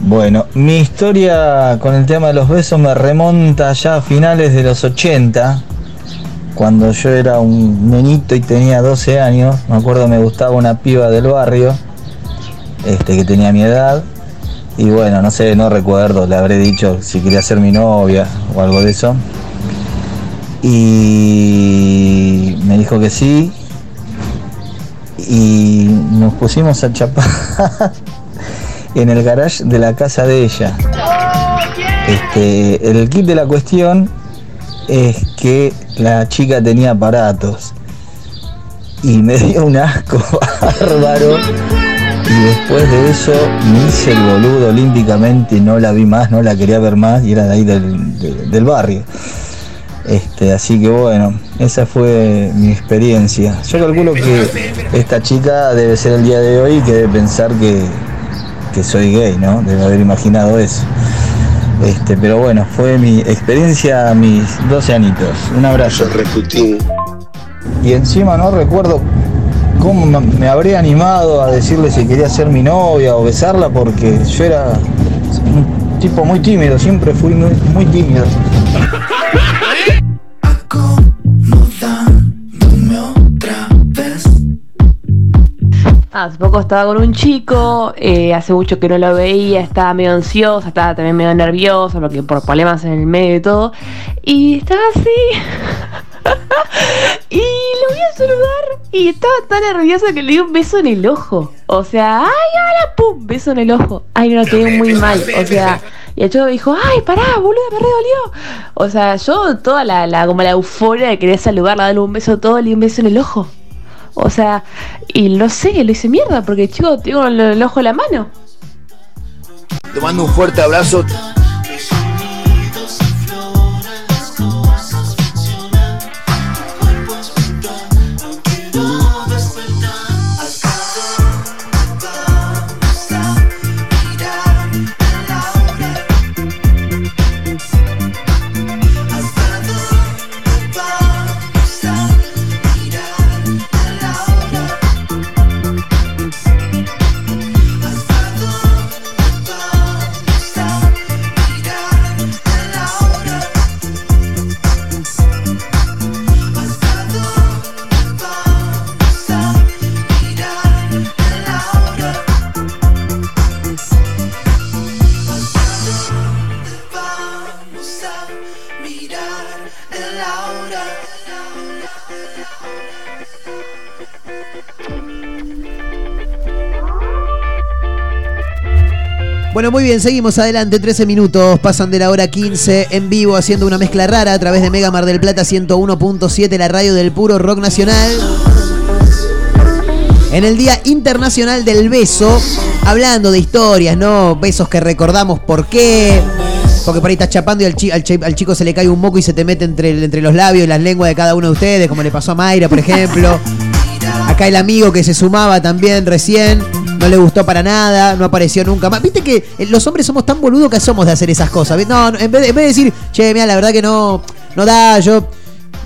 Bueno, 0.00 0.46
mi 0.54 0.76
historia 0.76 1.76
con 1.80 1.92
el 1.92 2.06
tema 2.06 2.28
de 2.28 2.32
los 2.32 2.48
besos 2.48 2.78
me 2.78 2.94
remonta 2.94 3.72
ya 3.72 3.96
a 3.96 4.00
finales 4.00 4.54
de 4.54 4.62
los 4.62 4.84
80, 4.84 5.60
cuando 6.54 6.92
yo 6.92 7.10
era 7.10 7.40
un 7.40 7.90
nenito 7.90 8.36
y 8.36 8.40
tenía 8.40 8.80
12 8.80 9.20
años. 9.20 9.56
Me 9.68 9.74
acuerdo 9.74 10.06
me 10.06 10.18
gustaba 10.18 10.52
una 10.52 10.78
piba 10.78 11.10
del 11.10 11.26
barrio, 11.26 11.74
este, 12.86 13.16
que 13.16 13.24
tenía 13.24 13.52
mi 13.52 13.62
edad. 13.62 14.04
Y 14.76 14.88
bueno, 14.88 15.20
no 15.20 15.32
sé, 15.32 15.56
no 15.56 15.68
recuerdo, 15.68 16.28
le 16.28 16.36
habré 16.36 16.58
dicho 16.58 16.98
si 17.02 17.18
quería 17.20 17.42
ser 17.42 17.58
mi 17.58 17.72
novia 17.72 18.28
o 18.54 18.60
algo 18.60 18.80
de 18.80 18.92
eso. 18.92 19.16
Y 20.62 22.56
me 22.64 22.78
dijo 22.78 23.00
que 23.00 23.10
sí. 23.10 23.52
Y 25.18 25.88
nos 26.12 26.34
pusimos 26.34 26.84
a 26.84 26.92
chapar 26.92 27.24
en 28.94 29.08
el 29.10 29.22
garage 29.22 29.64
de 29.64 29.78
la 29.78 29.94
casa 29.94 30.26
de 30.26 30.44
ella. 30.44 30.76
Este, 32.06 32.90
el 32.90 33.08
kit 33.08 33.26
de 33.26 33.34
la 33.34 33.44
cuestión 33.46 34.08
es 34.88 35.16
que 35.36 35.72
la 35.98 36.26
chica 36.28 36.62
tenía 36.62 36.92
aparatos 36.92 37.74
y 39.02 39.18
me 39.18 39.36
dio 39.38 39.66
un 39.66 39.76
asco 39.76 40.18
bárbaro 40.80 41.36
y 41.38 42.42
después 42.44 42.90
de 42.90 43.10
eso 43.10 43.32
me 43.72 43.86
hice 43.88 44.12
el 44.12 44.22
boludo 44.22 44.68
olímpicamente, 44.68 45.60
no 45.60 45.78
la 45.78 45.92
vi 45.92 46.04
más, 46.06 46.30
no 46.30 46.42
la 46.42 46.56
quería 46.56 46.78
ver 46.78 46.96
más 46.96 47.22
y 47.24 47.32
era 47.32 47.44
de 47.44 47.54
ahí 47.54 47.64
del, 47.64 48.18
de- 48.18 48.46
del 48.46 48.64
barrio. 48.64 49.02
Este, 50.06 50.52
así 50.54 50.80
que 50.80 50.88
bueno, 50.88 51.38
esa 51.58 51.84
fue 51.84 52.50
mi 52.54 52.70
experiencia. 52.72 53.60
Yo 53.68 53.78
calculo 53.78 54.14
que 54.14 54.46
esta 54.94 55.20
chica 55.22 55.74
debe 55.74 55.98
ser 55.98 56.14
el 56.14 56.24
día 56.24 56.38
de 56.40 56.58
hoy 56.60 56.80
que 56.80 56.92
debe 56.92 57.08
pensar 57.08 57.50
que, 57.52 57.82
que 58.78 58.84
soy 58.84 59.12
gay, 59.12 59.36
¿no? 59.40 59.60
Debe 59.62 59.84
haber 59.84 59.98
imaginado 59.98 60.56
eso. 60.56 60.82
Este, 61.84 62.16
pero 62.16 62.38
bueno, 62.38 62.64
fue 62.76 62.96
mi 62.96 63.18
experiencia 63.22 64.08
a 64.10 64.14
mis 64.14 64.44
12 64.70 64.94
añitos. 64.94 65.30
Un 65.56 65.64
abrazo. 65.64 66.04
Y 67.82 67.92
encima 67.92 68.36
no 68.36 68.52
recuerdo 68.52 69.00
cómo 69.80 70.06
me- 70.06 70.20
me 70.20 70.46
habría 70.48 70.78
animado 70.78 71.42
a 71.42 71.50
decirle 71.50 71.90
si 71.90 72.06
quería 72.06 72.28
ser 72.28 72.46
mi 72.50 72.62
novia 72.62 73.16
o 73.16 73.24
besarla 73.24 73.68
porque 73.68 74.16
yo 74.24 74.44
era 74.44 74.66
un 75.44 75.98
tipo 75.98 76.24
muy 76.24 76.38
tímido, 76.38 76.78
siempre 76.78 77.12
fui 77.12 77.34
muy, 77.34 77.50
muy 77.74 77.84
tímido. 77.86 78.24
Hace 86.24 86.36
poco 86.36 86.58
estaba 86.58 86.92
con 86.92 87.00
un 87.00 87.12
chico, 87.12 87.92
eh, 87.96 88.34
hace 88.34 88.52
mucho 88.52 88.80
que 88.80 88.88
no 88.88 88.98
lo 88.98 89.14
veía, 89.14 89.60
estaba 89.60 89.94
medio 89.94 90.14
ansiosa, 90.14 90.66
estaba 90.66 90.96
también 90.96 91.14
medio 91.14 91.32
nerviosa 91.32 92.00
porque 92.00 92.24
por 92.24 92.44
problemas 92.44 92.84
en 92.84 92.94
el 92.94 93.06
medio 93.06 93.36
y 93.36 93.40
todo. 93.40 93.72
Y 94.24 94.58
estaba 94.58 94.80
así. 94.96 95.00
y 97.30 97.36
lo 97.36 97.88
voy 97.88 98.00
a 98.00 98.12
saludar 98.16 98.64
y 98.90 99.10
estaba 99.10 99.32
tan 99.48 99.62
nerviosa 99.62 100.12
que 100.12 100.24
le 100.24 100.32
di 100.32 100.40
un 100.40 100.52
beso 100.52 100.78
en 100.78 100.88
el 100.88 101.06
ojo. 101.06 101.52
O 101.66 101.84
sea, 101.84 102.22
ay, 102.22 102.26
ahora, 102.26 102.96
pum, 102.96 103.24
beso 103.24 103.52
en 103.52 103.58
el 103.58 103.70
ojo. 103.70 104.02
Ay, 104.14 104.30
no, 104.30 104.44
quedé 104.44 104.70
muy 104.76 104.94
mal. 104.94 105.22
O 105.40 105.46
sea, 105.46 105.80
y 106.16 106.24
el 106.24 106.30
chico 106.30 106.46
dijo, 106.46 106.76
ay, 106.84 107.00
pará, 107.02 107.36
boludo, 107.36 107.62
me 107.70 107.78
re 107.78 107.84
dolió. 107.84 108.32
O 108.74 108.88
sea, 108.88 109.14
yo 109.14 109.58
toda 109.58 109.84
la, 109.84 110.08
la, 110.08 110.26
como 110.26 110.42
la 110.42 110.50
euforia 110.50 111.10
de 111.10 111.18
querer 111.20 111.38
saludarla, 111.38 111.84
darle 111.84 112.00
un 112.00 112.12
beso 112.12 112.40
todo, 112.40 112.58
le 112.58 112.70
di 112.70 112.74
un 112.74 112.80
beso 112.80 113.02
en 113.02 113.06
el 113.06 113.18
ojo. 113.18 113.46
O 114.20 114.30
sea, 114.30 114.64
y 115.14 115.28
no 115.28 115.48
sé, 115.48 115.84
le 115.84 115.92
hice 115.92 116.08
mierda 116.08 116.42
porque 116.42 116.68
chico, 116.68 116.98
tengo 116.98 117.24
el, 117.26 117.38
el 117.38 117.62
ojo 117.62 117.80
en 117.80 117.84
la 117.84 117.92
mano. 117.92 118.28
Te 119.94 120.00
mando 120.00 120.24
un 120.24 120.30
fuerte 120.30 120.60
abrazo. 120.60 121.04
Bueno, 179.58 179.72
muy 179.72 179.82
bien, 179.82 180.00
seguimos 180.00 180.38
adelante, 180.38 180.78
13 180.78 181.04
minutos, 181.04 181.58
pasan 181.58 181.90
de 181.90 181.98
la 181.98 182.10
hora 182.10 182.28
15 182.28 182.86
en 182.92 183.10
vivo 183.10 183.34
haciendo 183.34 183.66
una 183.66 183.76
mezcla 183.76 184.06
rara 184.06 184.32
a 184.32 184.38
través 184.38 184.62
de 184.62 184.70
Mega 184.70 184.92
Mar 184.92 185.04
del 185.04 185.18
Plata 185.18 185.42
101.7, 185.42 186.56
la 186.56 186.68
radio 186.68 186.94
del 186.94 187.10
puro 187.10 187.40
rock 187.40 187.58
nacional. 187.58 188.12
En 190.30 190.44
el 190.44 190.56
Día 190.56 190.80
Internacional 190.84 191.64
del 191.64 191.88
Beso, 191.88 192.40
hablando 192.86 193.32
de 193.32 193.40
historias, 193.40 193.96
¿no? 193.96 194.36
Besos 194.36 194.68
que 194.68 194.78
recordamos 194.78 195.40
por 195.40 195.66
qué. 195.66 196.22
Porque 196.84 197.00
por 197.00 197.08
ahí 197.10 197.14
estás 197.14 197.30
chapando 197.30 197.64
y 197.64 197.66
al, 197.66 197.74
chi- 197.74 197.90
al 197.90 198.04
chi- 198.04 198.20
al 198.22 198.36
chico 198.36 198.54
se 198.54 198.64
le 198.64 198.72
cae 198.72 198.88
un 198.88 199.00
moco 199.00 199.18
y 199.18 199.22
se 199.22 199.32
te 199.32 199.44
mete 199.44 199.64
entre, 199.64 200.04
entre 200.04 200.22
los 200.22 200.34
labios 200.36 200.62
y 200.62 200.68
las 200.68 200.80
lenguas 200.80 201.08
de 201.08 201.16
cada 201.16 201.34
uno 201.34 201.48
de 201.48 201.52
ustedes, 201.54 201.88
como 201.88 202.04
le 202.04 202.12
pasó 202.12 202.30
a 202.30 202.34
Mayra, 202.36 202.68
por 202.68 202.78
ejemplo. 202.78 203.40
Acá 204.28 204.46
el 204.46 204.54
amigo 204.54 204.92
que 204.92 205.02
se 205.02 205.14
sumaba 205.14 205.60
también 205.60 206.06
recién, 206.06 206.62
no 206.98 207.08
le 207.08 207.16
gustó 207.16 207.44
para 207.44 207.62
nada, 207.62 208.16
no 208.16 208.24
apareció 208.24 208.64
nunca 208.64 208.90
más. 208.90 209.00
Viste 209.02 209.22
que 209.22 209.36
eh, 209.58 209.66
los 209.66 209.86
hombres 209.86 210.06
somos 210.06 210.26
tan 210.26 210.40
boludos 210.40 210.70
que 210.70 210.80
somos 210.80 211.06
de 211.06 211.12
hacer 211.12 211.30
esas 211.30 211.50
cosas. 211.50 211.86
No, 211.86 212.10
no, 212.10 212.18
en 212.18 212.30
vez 212.30 212.48
en 212.48 212.54
vez 212.54 212.64
de 212.64 212.68
decir, 212.68 212.92
che, 213.12 213.32
mira, 213.32 213.46
la 213.46 213.54
verdad 213.54 213.72
que 213.72 213.82
no, 213.82 214.22
no 214.56 214.66
da, 214.66 214.98
yo. 215.00 215.28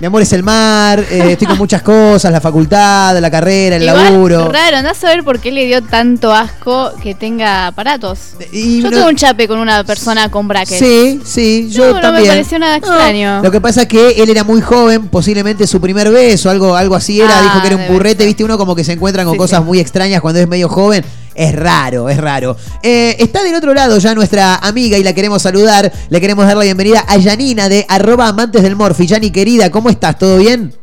Mi 0.03 0.07
amor 0.07 0.21
es 0.21 0.33
el 0.33 0.43
mar, 0.43 0.99
eh, 0.99 1.31
estoy 1.31 1.47
con 1.47 1.57
muchas 1.57 1.81
cosas, 1.81 2.29
la 2.29 2.41
facultad, 2.41 3.17
la 3.21 3.31
carrera, 3.31 3.77
el 3.77 3.83
Igual, 3.83 4.03
laburo. 4.03 4.51
raro, 4.51 4.75
andás 4.75 4.97
a 4.97 4.99
saber 5.07 5.23
por 5.23 5.39
qué 5.39 5.49
le 5.49 5.65
dio 5.65 5.81
tanto 5.81 6.33
asco 6.33 6.91
que 7.01 7.15
tenga 7.15 7.67
aparatos. 7.67 8.19
yo 8.51 8.81
no- 8.81 8.89
tuve 8.91 9.07
un 9.07 9.15
chape 9.15 9.47
con 9.47 9.59
una 9.59 9.81
persona 9.85 10.27
con 10.27 10.45
brackets. 10.45 10.77
Sí, 10.77 11.21
sí, 11.23 11.69
yo 11.71 11.87
No, 11.87 11.93
no 11.93 12.01
también. 12.01 12.23
me 12.23 12.29
pareció 12.31 12.59
nada 12.59 12.75
extraño. 12.75 13.41
Lo 13.43 13.49
que 13.49 13.61
pasa 13.61 13.83
es 13.83 13.87
que 13.87 14.21
él 14.21 14.29
era 14.29 14.43
muy 14.43 14.59
joven, 14.59 15.07
posiblemente 15.07 15.65
su 15.67 15.79
primer 15.79 16.11
beso, 16.11 16.49
algo, 16.49 16.75
algo 16.75 16.95
así 16.95 17.21
era, 17.21 17.39
Ah, 17.39 17.41
dijo 17.41 17.61
que 17.61 17.67
era 17.67 17.75
un 17.77 17.83
debe 17.83 17.93
purrete, 17.93 18.25
viste 18.25 18.43
uno 18.43 18.57
como 18.57 18.75
que 18.75 18.83
se 18.83 18.91
encuentran 18.91 19.25
con 19.25 19.35
Sí, 19.35 19.37
cosas 19.37 19.59
sí. 19.59 19.65
muy 19.65 19.79
extrañas 19.79 20.19
cuando 20.19 20.41
es 20.41 20.49
medio 20.49 20.67
joven. 20.67 21.05
Es 21.35 21.55
raro, 21.55 22.09
es 22.09 22.17
raro. 22.17 22.55
Eh, 22.83 23.15
está 23.19 23.41
del 23.43 23.55
otro 23.55 23.73
lado 23.73 23.97
ya 23.97 24.13
nuestra 24.13 24.55
amiga 24.55 24.97
y 24.97 25.03
la 25.03 25.13
queremos 25.13 25.41
saludar. 25.41 25.91
Le 26.09 26.21
queremos 26.21 26.45
dar 26.45 26.55
la 26.57 26.63
bienvenida 26.63 27.03
a 27.07 27.17
Yanina 27.17 27.69
de 27.69 27.85
arroba 27.89 28.27
amantes 28.27 28.61
del 28.61 28.75
Morphy. 28.75 29.07
Yani 29.07 29.31
querida, 29.31 29.69
¿cómo 29.71 29.89
estás? 29.89 30.17
¿Todo 30.17 30.37
bien? 30.37 30.73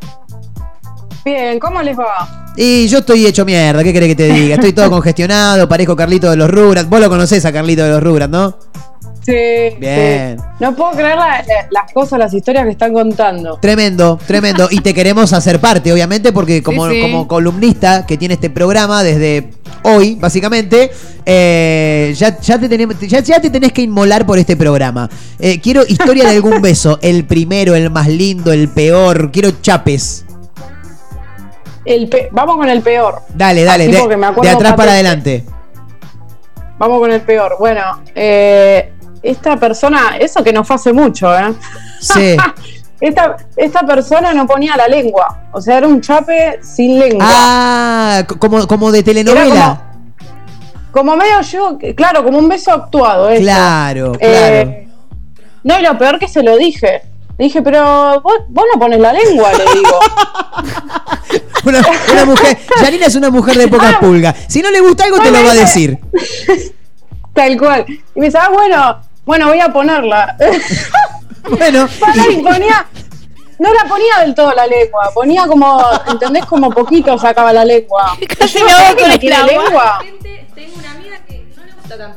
Bien, 1.25 1.59
¿cómo 1.61 1.83
les 1.83 1.97
va? 1.99 2.53
Y 2.57 2.89
yo 2.89 2.99
estoy 2.99 3.27
hecho 3.27 3.45
mierda, 3.45 3.85
¿qué 3.85 3.93
querés 3.93 4.09
que 4.09 4.17
te 4.17 4.33
diga? 4.33 4.55
Estoy 4.57 4.73
todo 4.73 4.91
congestionado, 4.91 5.69
parezco 5.69 5.95
Carlito 5.95 6.31
de 6.31 6.37
los 6.37 6.51
Rugrats. 6.51 6.89
Vos 6.89 7.01
lo 7.01 7.09
conocés 7.09 7.45
a 7.45 7.53
Carlito 7.53 7.85
de 7.85 7.91
los 7.91 8.03
Rugrats, 8.03 8.31
¿no? 8.33 8.57
Sí. 9.25 9.77
Bien. 9.79 10.39
sí. 10.39 10.45
No 10.61 10.75
puedo 10.75 10.93
creer 10.93 11.15
la- 11.17 11.45
las 11.71 11.93
cosas, 11.93 12.19
las 12.19 12.33
historias 12.33 12.65
que 12.65 12.71
están 12.71 12.93
contando. 12.95 13.59
Tremendo, 13.61 14.19
tremendo. 14.27 14.67
Y 14.71 14.81
te 14.81 14.95
queremos 14.95 15.33
hacer 15.35 15.61
parte, 15.61 15.93
obviamente, 15.93 16.33
porque 16.33 16.63
como, 16.63 16.89
Sí, 16.89 16.95
sí. 16.95 17.03
como 17.03 17.29
columnista 17.29 18.07
que 18.07 18.17
tiene 18.17 18.35
este 18.35 18.49
programa 18.49 19.03
desde 19.03 19.51
hoy, 19.83 20.15
básicamente, 20.17 20.91
eh, 21.27 22.13
ya, 22.17 22.39
ya, 22.41 22.59
te 22.59 22.69
tenemos, 22.69 22.99
ya, 23.01 23.21
ya 23.21 23.41
te 23.41 23.51
tenés 23.51 23.73
que 23.73 23.83
inmolar 23.83 24.27
por 24.27 24.39
este 24.39 24.57
programa. 24.57 25.09
Eh, 25.39 25.61
quiero 25.61 25.83
historia 25.87 26.25
de 26.29 26.37
algún 26.37 26.61
beso. 26.63 26.99
El 27.03 27.25
primero, 27.25 27.75
el 27.75 27.91
más 27.91 28.09
lindo, 28.09 28.53
el 28.53 28.69
peor. 28.69 29.31
Quiero 29.33 29.51
chapes. 29.63 30.25
El 31.85 32.09
pe- 32.09 32.29
Vamos 32.33 32.57
con 32.57 32.69
el 32.69 32.83
peor. 32.83 33.23
Dale, 33.35 33.65
dale, 33.65 33.87
de, 33.89 33.93
de 33.93 34.49
atrás 34.51 34.75
para 34.75 34.77
patente. 34.77 34.91
adelante. 34.91 35.45
Vamos 36.79 36.99
con 37.01 37.11
el 37.13 37.21
peor. 37.23 37.57
Bueno, 37.59 38.03
eh, 38.15 38.93
esta 39.23 39.57
persona, 39.59 40.17
eso 40.19 40.43
que 40.45 40.53
no 40.53 40.63
fue 40.65 40.77
hace 40.77 40.93
mucho, 40.93 41.35
¿eh? 41.37 41.53
Sí. 42.01 42.37
esta, 43.01 43.37
esta 43.57 43.87
persona 43.87 44.33
no 44.35 44.47
ponía 44.47 44.77
la 44.77 44.87
lengua. 44.89 45.45
O 45.53 45.61
sea, 45.61 45.79
era 45.79 45.89
un 45.89 46.01
chape 46.01 46.61
sin 46.63 46.99
lengua. 46.99 47.25
Ah, 47.29 48.25
como, 48.39 48.67
como 48.67 48.93
de 48.93 49.03
telenovela. 49.03 49.83
Como 50.93 51.15
medio 51.17 51.41
yo, 51.43 51.79
claro, 51.97 52.25
como 52.25 52.39
un 52.39 52.49
beso 52.49 52.73
actuado. 52.73 53.31
eso. 53.31 53.43
Claro, 53.43 54.13
Eh, 54.19 54.87
claro. 54.89 55.51
no, 55.63 55.79
y 55.79 55.83
lo 55.83 55.99
peor 55.99 56.19
que 56.19 56.27
se 56.29 56.43
lo 56.43 56.57
dije. 56.57 57.03
Dije, 57.39 57.63
pero 57.63 58.21
vos, 58.21 58.35
vos 58.49 58.65
no 58.75 58.79
pones 58.79 59.01
la 59.01 59.13
lengua, 59.15 59.51
le 59.53 59.65
digo. 59.75 59.99
Una, 61.65 61.81
una 62.13 62.25
mujer. 62.25 62.59
Janina 62.81 63.07
es 63.07 63.15
una 63.15 63.29
mujer 63.31 63.57
de 63.57 63.69
pocas 63.69 63.97
pulgas. 63.97 64.35
Si 64.49 64.63
no 64.63 64.71
le 64.71 64.81
gusta 64.81 65.05
algo, 65.05 65.21
te 65.21 65.31
lo 65.31 65.45
va 65.45 65.51
a 65.53 65.55
decir. 65.55 65.99
Tal 67.35 67.57
cual. 67.59 67.85
Y 68.15 68.19
me 68.21 68.27
dice, 68.27 68.39
ah, 68.39 68.49
bueno, 68.51 68.97
bueno, 69.27 69.47
voy 69.49 69.61
a 69.61 69.69
ponerla. 69.73 70.37
Bueno. 71.49 71.89
Y 72.31 72.37
ponía, 72.43 72.87
no 73.59 73.75
la 73.75 73.85
ponía 73.85 74.19
del 74.21 74.35
todo 74.35 74.53
la 74.53 74.67
lengua, 74.67 75.11
ponía 75.15 75.47
como, 75.47 75.81
¿entendés? 76.09 76.45
Como 76.47 76.71
poquito 76.71 77.19
sacaba 77.19 77.53
la 77.53 77.65
lengua. 77.65 78.17
Casi 78.39 78.63
me 78.63 78.71
¿sabés 78.71 78.87
ahogo 78.89 78.97
que 78.97 79.03
con 79.03 79.11
no 79.11 79.27
el 79.27 79.33
agua. 79.33 79.65
lengua? 79.65 80.05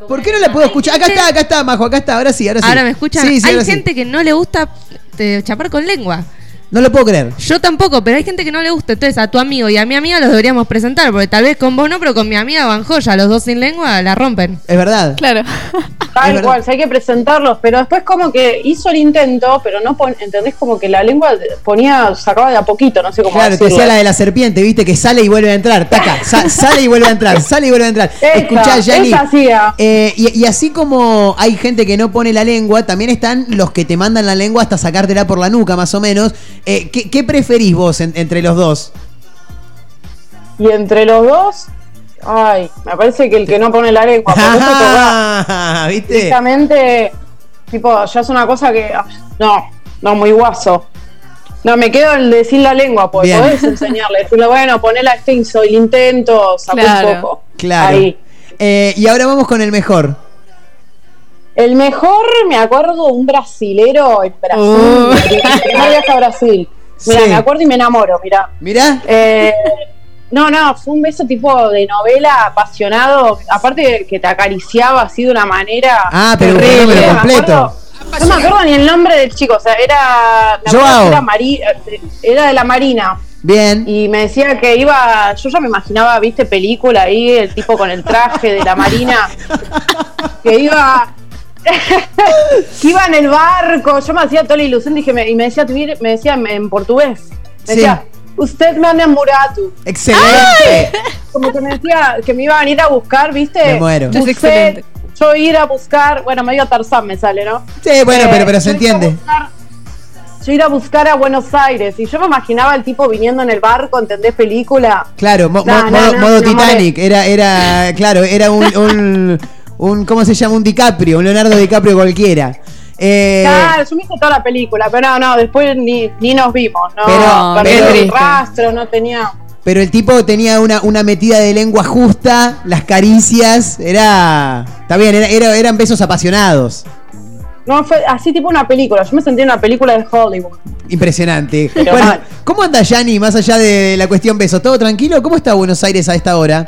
¿Por 0.08 0.22
qué 0.22 0.32
no 0.32 0.40
la 0.40 0.52
puedo 0.52 0.66
escuchar? 0.68 0.96
Acá 0.96 1.08
está, 1.08 1.28
acá 1.28 1.40
está, 1.42 1.64
Majo, 1.64 1.86
acá 1.86 1.98
está. 1.98 2.18
Ahora 2.18 2.32
sí, 2.32 2.48
ahora 2.48 2.62
sí. 2.62 2.68
Ahora 2.68 2.84
me 2.84 2.92
escuchan. 2.92 3.28
Sí, 3.28 3.42
sí, 3.42 3.48
hay 3.48 3.54
ahora 3.54 3.66
sí. 3.66 3.72
gente 3.72 3.96
que 3.96 4.06
no 4.06 4.22
le 4.22 4.34
gusta 4.34 4.70
eh, 5.18 5.42
chapar 5.44 5.70
con 5.70 5.86
lengua. 5.86 6.24
No 6.74 6.82
lo 6.82 6.92
puedo 6.92 7.06
creer. 7.06 7.32
Yo 7.38 7.62
tampoco, 7.62 8.04
pero 8.04 8.18
hay 8.18 8.24
gente 8.24 8.44
que 8.44 8.52
no 8.52 8.62
le 8.62 8.72
gusta. 8.72 8.94
Entonces 8.94 9.18
a 9.20 9.28
tu 9.30 9.38
amigo 9.38 9.70
y 9.70 9.78
a 9.78 9.86
mi 9.86 9.94
amiga 9.96 10.20
los 10.20 10.30
deberíamos 10.30 10.68
presentar, 10.68 11.12
porque 11.12 11.28
tal 11.28 11.44
vez 11.44 11.56
con 11.56 11.76
vos 11.76 11.88
no, 11.88 12.00
pero 12.00 12.14
con 12.16 12.28
mi 12.28 12.36
amiga 12.36 12.66
van 12.66 12.84
joya, 12.84 13.16
los 13.16 13.30
dos 13.30 13.44
sin 13.44 13.60
lengua 13.60 14.02
la 14.02 14.16
rompen. 14.16 14.58
Es 14.68 14.76
verdad. 14.76 15.16
Claro. 15.16 15.44
Tal 16.14 16.42
cual, 16.44 16.64
si 16.64 16.72
hay 16.72 16.78
que 16.78 16.88
presentarlos, 16.88 17.58
pero 17.62 17.80
después 17.80 18.04
como 18.04 18.32
que 18.32 18.62
hizo 18.64 18.90
el 18.90 18.98
intento, 18.98 19.60
pero 19.64 19.80
no 19.82 19.98
pon- 19.98 20.16
¿entendés? 20.20 20.54
Como 20.60 20.78
que 20.80 20.88
la 20.88 21.04
lengua 21.04 21.32
ponía, 21.64 22.14
sacaba 22.16 22.52
de 22.52 22.58
a 22.58 22.62
poquito, 22.62 23.02
no 23.02 23.12
sé 23.12 23.24
cómo 23.24 23.34
Claro, 23.34 23.50
te 23.50 23.52
decirlo. 23.64 23.70
decía 23.78 23.86
la 23.88 23.96
de 23.96 24.04
la 24.04 24.14
serpiente, 24.14 24.62
viste, 24.62 24.86
que 24.86 24.96
sale 24.96 25.24
y 25.24 25.28
vuelve 25.28 25.50
a 25.50 25.56
entrar. 25.56 25.90
Taca, 25.90 26.20
sa- 26.24 26.50
sale 26.50 26.82
y 26.84 26.88
vuelve 26.88 27.08
a 27.08 27.12
entrar, 27.12 27.42
sale 27.42 27.66
y 27.68 27.70
vuelve 27.72 27.86
a 27.86 27.90
entrar. 27.90 28.12
Esa, 28.16 28.34
Escuchá, 28.34 28.76
hacía. 28.76 29.74
eh, 29.78 30.14
y, 30.16 30.40
y 30.40 30.46
así 30.46 30.70
como 30.70 31.36
hay 31.40 31.56
gente 31.56 31.86
que 31.88 31.98
no 31.98 32.12
pone 32.12 32.32
la 32.34 32.44
lengua, 32.44 32.86
también 32.86 33.10
están 33.10 33.46
los 33.50 33.72
que 33.72 33.84
te 33.86 33.98
mandan 33.98 34.26
la 34.28 34.36
lengua 34.36 34.62
hasta 34.64 34.78
sacártela 34.78 35.26
por 35.26 35.40
la 35.40 35.50
nuca, 35.50 35.76
más 35.76 35.94
o 35.96 36.00
menos. 36.00 36.34
Eh, 36.66 36.90
¿qué, 36.90 37.10
qué 37.10 37.24
preferís 37.24 37.76
vos 37.76 38.00
en- 38.02 38.14
entre 38.16 38.42
los 38.42 38.56
dos? 38.56 38.94
Y 40.60 40.70
entre 40.70 41.06
los 41.06 41.26
dos, 41.26 41.66
ay, 42.26 42.70
me 42.86 42.96
parece 42.96 43.30
que 43.30 43.38
el 43.38 43.46
que 43.48 43.60
no 43.60 43.72
pone 43.72 43.92
la 43.92 44.06
lengua, 44.06 44.34
por. 44.34 44.44
Ah, 44.46 45.86
¿Viste? 45.90 46.14
Directamente, 46.14 47.12
tipo, 47.70 48.06
ya 48.06 48.20
es 48.22 48.30
una 48.30 48.46
cosa 48.48 48.72
que, 48.72 48.92
no, 49.40 49.70
no, 50.02 50.16
muy 50.16 50.32
guaso. 50.32 50.86
No, 51.64 51.78
me 51.78 51.90
quedo 51.92 52.14
el 52.14 52.30
decir 52.30 52.60
la 52.60 52.74
lengua, 52.74 53.10
porque 53.10 53.28
Bien. 53.30 53.40
podés 53.42 53.64
enseñarle, 53.64 54.20
decirle, 54.24 54.48
bueno, 54.48 54.80
ponela 54.82 55.12
este, 55.14 55.34
hizo 55.34 55.64
el 55.64 55.74
intento, 55.74 56.58
sacó 56.58 56.78
Claro. 56.78 57.10
un 57.12 57.22
poco. 57.22 57.44
Claro. 57.58 57.98
Ahí. 57.98 58.18
Eh, 58.60 58.94
y 58.98 59.08
ahora 59.08 59.26
vamos 59.28 59.48
con 59.48 59.62
el 59.62 59.72
mejor. 59.72 60.16
El 61.56 61.76
mejor, 61.76 62.26
me 62.48 62.58
acuerdo, 62.58 63.06
un 63.08 63.26
brasilero 63.26 64.24
en 64.24 64.34
Brasil. 64.42 65.10
Mi 65.14 65.22
primer 65.62 65.90
viaje 65.90 66.12
a 66.12 66.16
Brasil. 66.16 66.70
Mira, 67.06 67.22
Sí. 67.22 67.30
me 67.30 67.36
acuerdo 67.36 67.62
y 67.62 67.66
me 67.66 67.76
enamoro, 67.76 68.20
mira. 68.24 68.50
Mirá. 68.60 69.02
Eh, 69.08 69.54
no, 70.32 70.50
no, 70.50 70.74
fue 70.76 70.94
un 70.96 71.02
beso 71.02 71.26
tipo 71.26 71.70
de 71.70 71.86
novela 71.86 72.46
apasionado. 72.46 73.38
Aparte 73.52 74.08
que 74.10 74.20
te 74.20 74.28
acariciaba 74.28 75.02
así 75.04 75.24
de 75.26 75.32
una 75.32 75.46
manera. 75.46 76.00
Ah, 76.12 76.36
pero 76.40 76.58
terrible. 76.58 76.80
un 76.80 76.88
número 76.90 77.02
Me 77.02 77.20
completo. 77.20 77.54
acuerdo- 77.56 77.80
No 78.20 78.26
me 78.28 78.34
acuerdo 78.46 78.66
ni 78.66 78.74
el 78.74 78.86
nombre 78.86 79.16
del 79.18 79.34
chico, 79.36 79.56
o 79.56 79.60
sea, 79.60 79.74
era. 79.76 80.60
Joao. 80.72 81.08
Era, 81.08 81.22
Mari- 81.22 81.62
era 82.24 82.48
de 82.48 82.54
la 82.54 82.64
Marina. 82.64 83.20
Bien. 83.44 83.84
Y 83.88 84.08
me 84.08 84.20
decía 84.22 84.60
que 84.60 84.76
iba. 84.78 85.34
Yo 85.36 85.50
ya 85.50 85.60
me 85.60 85.68
imaginaba, 85.68 86.18
viste, 86.20 86.46
película 86.46 87.04
ahí, 87.04 87.32
el 87.32 87.54
tipo 87.54 87.78
con 87.78 87.90
el 87.92 88.04
traje 88.04 88.54
de 88.54 88.64
la 88.64 88.76
Marina. 88.76 89.30
que 90.42 90.60
iba 90.60 91.14
que 92.82 92.88
iba 92.90 93.06
en 93.06 93.14
el 93.16 93.28
barco, 93.30 94.00
yo 94.00 94.14
me 94.14 94.22
hacía 94.22 94.44
toda 94.44 94.58
la 94.58 94.64
ilusión, 94.64 94.96
dije, 94.96 95.14
me- 95.14 95.30
y 95.30 95.36
me 95.36 95.46
decía, 95.46 95.66
me 96.02 96.10
decía 96.12 96.34
en 96.34 96.70
portugués, 96.70 97.22
me 97.30 97.74
Sí. 97.74 97.76
decía, 97.76 98.04
usted 98.38 98.78
me 98.78 98.88
ha 98.88 98.92
enamorado. 98.92 99.72
Excelente. 99.86 100.92
Como 101.32 101.52
que 101.52 101.62
me 101.62 101.70
decía 101.78 102.18
que 102.26 102.34
me 102.34 102.44
iba 102.44 102.58
a 102.58 102.60
venir 102.60 102.82
a 102.82 102.88
buscar, 102.88 103.34
¿viste? 103.34 103.64
Me 103.66 103.80
muero. 103.80 104.08
Usted, 104.08 104.20
Es 104.22 104.28
excelente. 104.28 104.86
Yo 105.20 105.36
ir 105.36 105.56
a 105.58 105.66
buscar, 105.66 106.24
bueno, 106.24 106.44
medio 106.44 106.66
Tarzán 106.66 107.06
me 107.06 107.16
sale, 107.18 107.46
¿no? 107.46 107.64
Sí, 107.84 107.92
bueno, 108.04 108.26
Eh, 108.26 108.28
pero, 108.32 108.46
pero 108.46 108.60
se 108.62 108.72
entiende. 108.72 109.16
Yo 110.46 110.52
ir 110.52 110.62
a 110.62 110.68
buscar 110.68 111.08
a 111.08 111.16
Buenos 111.16 111.54
Aires 111.54 111.96
y 112.00 112.06
yo 112.06 112.20
me 112.20 112.26
imaginaba 112.26 112.76
el 112.76 112.84
tipo 112.84 113.08
viniendo 113.08 113.42
en 113.44 113.50
el 113.50 113.62
barco, 113.62 113.98
¿entendés? 114.00 114.34
Película. 114.34 115.06
Claro, 115.16 115.50
mo- 115.50 115.64
mo- 115.64 115.84
modo, 115.92 116.14
modo. 116.20 116.42
Titanic. 116.42 116.98
Era, 116.98 117.26
era, 117.26 117.94
claro, 117.96 118.24
era 118.24 118.52
un, 118.52 118.66
un, 118.76 119.40
un- 119.92 120.06
¿cómo 120.06 120.24
se 120.26 120.34
llama? 120.34 120.56
Un 120.56 120.64
DiCaprio, 120.64 121.18
un 121.20 121.24
Leonardo 121.26 121.56
DiCaprio 121.58 121.96
cualquiera. 121.96 122.58
Eh, 122.98 123.46
me 123.96 124.04
hice 124.04 124.14
toda 124.20 124.30
la 124.38 124.44
película, 124.44 124.88
pero 124.92 125.10
no, 125.10 125.20
no, 125.20 125.36
después 125.38 125.76
ni, 125.76 126.10
ni 126.20 126.34
nos 126.34 126.54
vimos, 126.54 126.94
¿no? 126.96 127.04
Pero- 127.06 127.56
pero- 127.64 127.88
el 127.90 128.10
rastro, 128.10 128.72
no 128.72 128.88
tenía. 128.88 129.32
pero 129.64 129.82
el 129.82 129.90
tipo 129.92 130.24
tenía 130.26 130.60
una, 130.60 130.82
una 130.84 131.04
metida 131.04 131.40
de 131.40 131.54
lengua 131.54 131.84
justa, 131.84 132.60
las 132.66 132.84
caricias, 132.84 133.80
era... 133.80 134.66
Está 134.82 134.96
bien, 134.98 135.16
era- 135.16 135.28
era- 135.28 135.56
eran 135.58 135.78
besos 135.78 136.02
apasionados. 136.02 136.86
No, 137.66 137.82
fue 137.86 138.04
así 138.06 138.34
tipo 138.34 138.50
una 138.50 138.68
película. 138.68 139.04
Yo 139.04 139.16
me 139.16 139.22
sentí 139.22 139.42
en 139.42 139.48
una 139.48 139.60
película 139.60 139.98
de 139.98 140.06
Hollywood. 140.12 140.58
Impresionante. 140.90 141.72
Pero 141.74 141.92
bueno, 141.94 142.08
mal. 142.08 142.22
¿cómo 142.44 142.62
anda 142.62 142.82
Yanni 142.82 143.20
más 143.20 143.36
allá 143.36 143.58
de 143.58 143.96
la 143.98 144.08
cuestión 144.08 144.38
besos? 144.38 144.62
¿Todo 144.62 144.78
tranquilo? 144.78 145.24
¿Cómo 145.24 145.38
está 145.38 145.54
Buenos 145.54 145.82
Aires 145.84 146.10
a 146.10 146.16
esta 146.16 146.38
hora? 146.38 146.66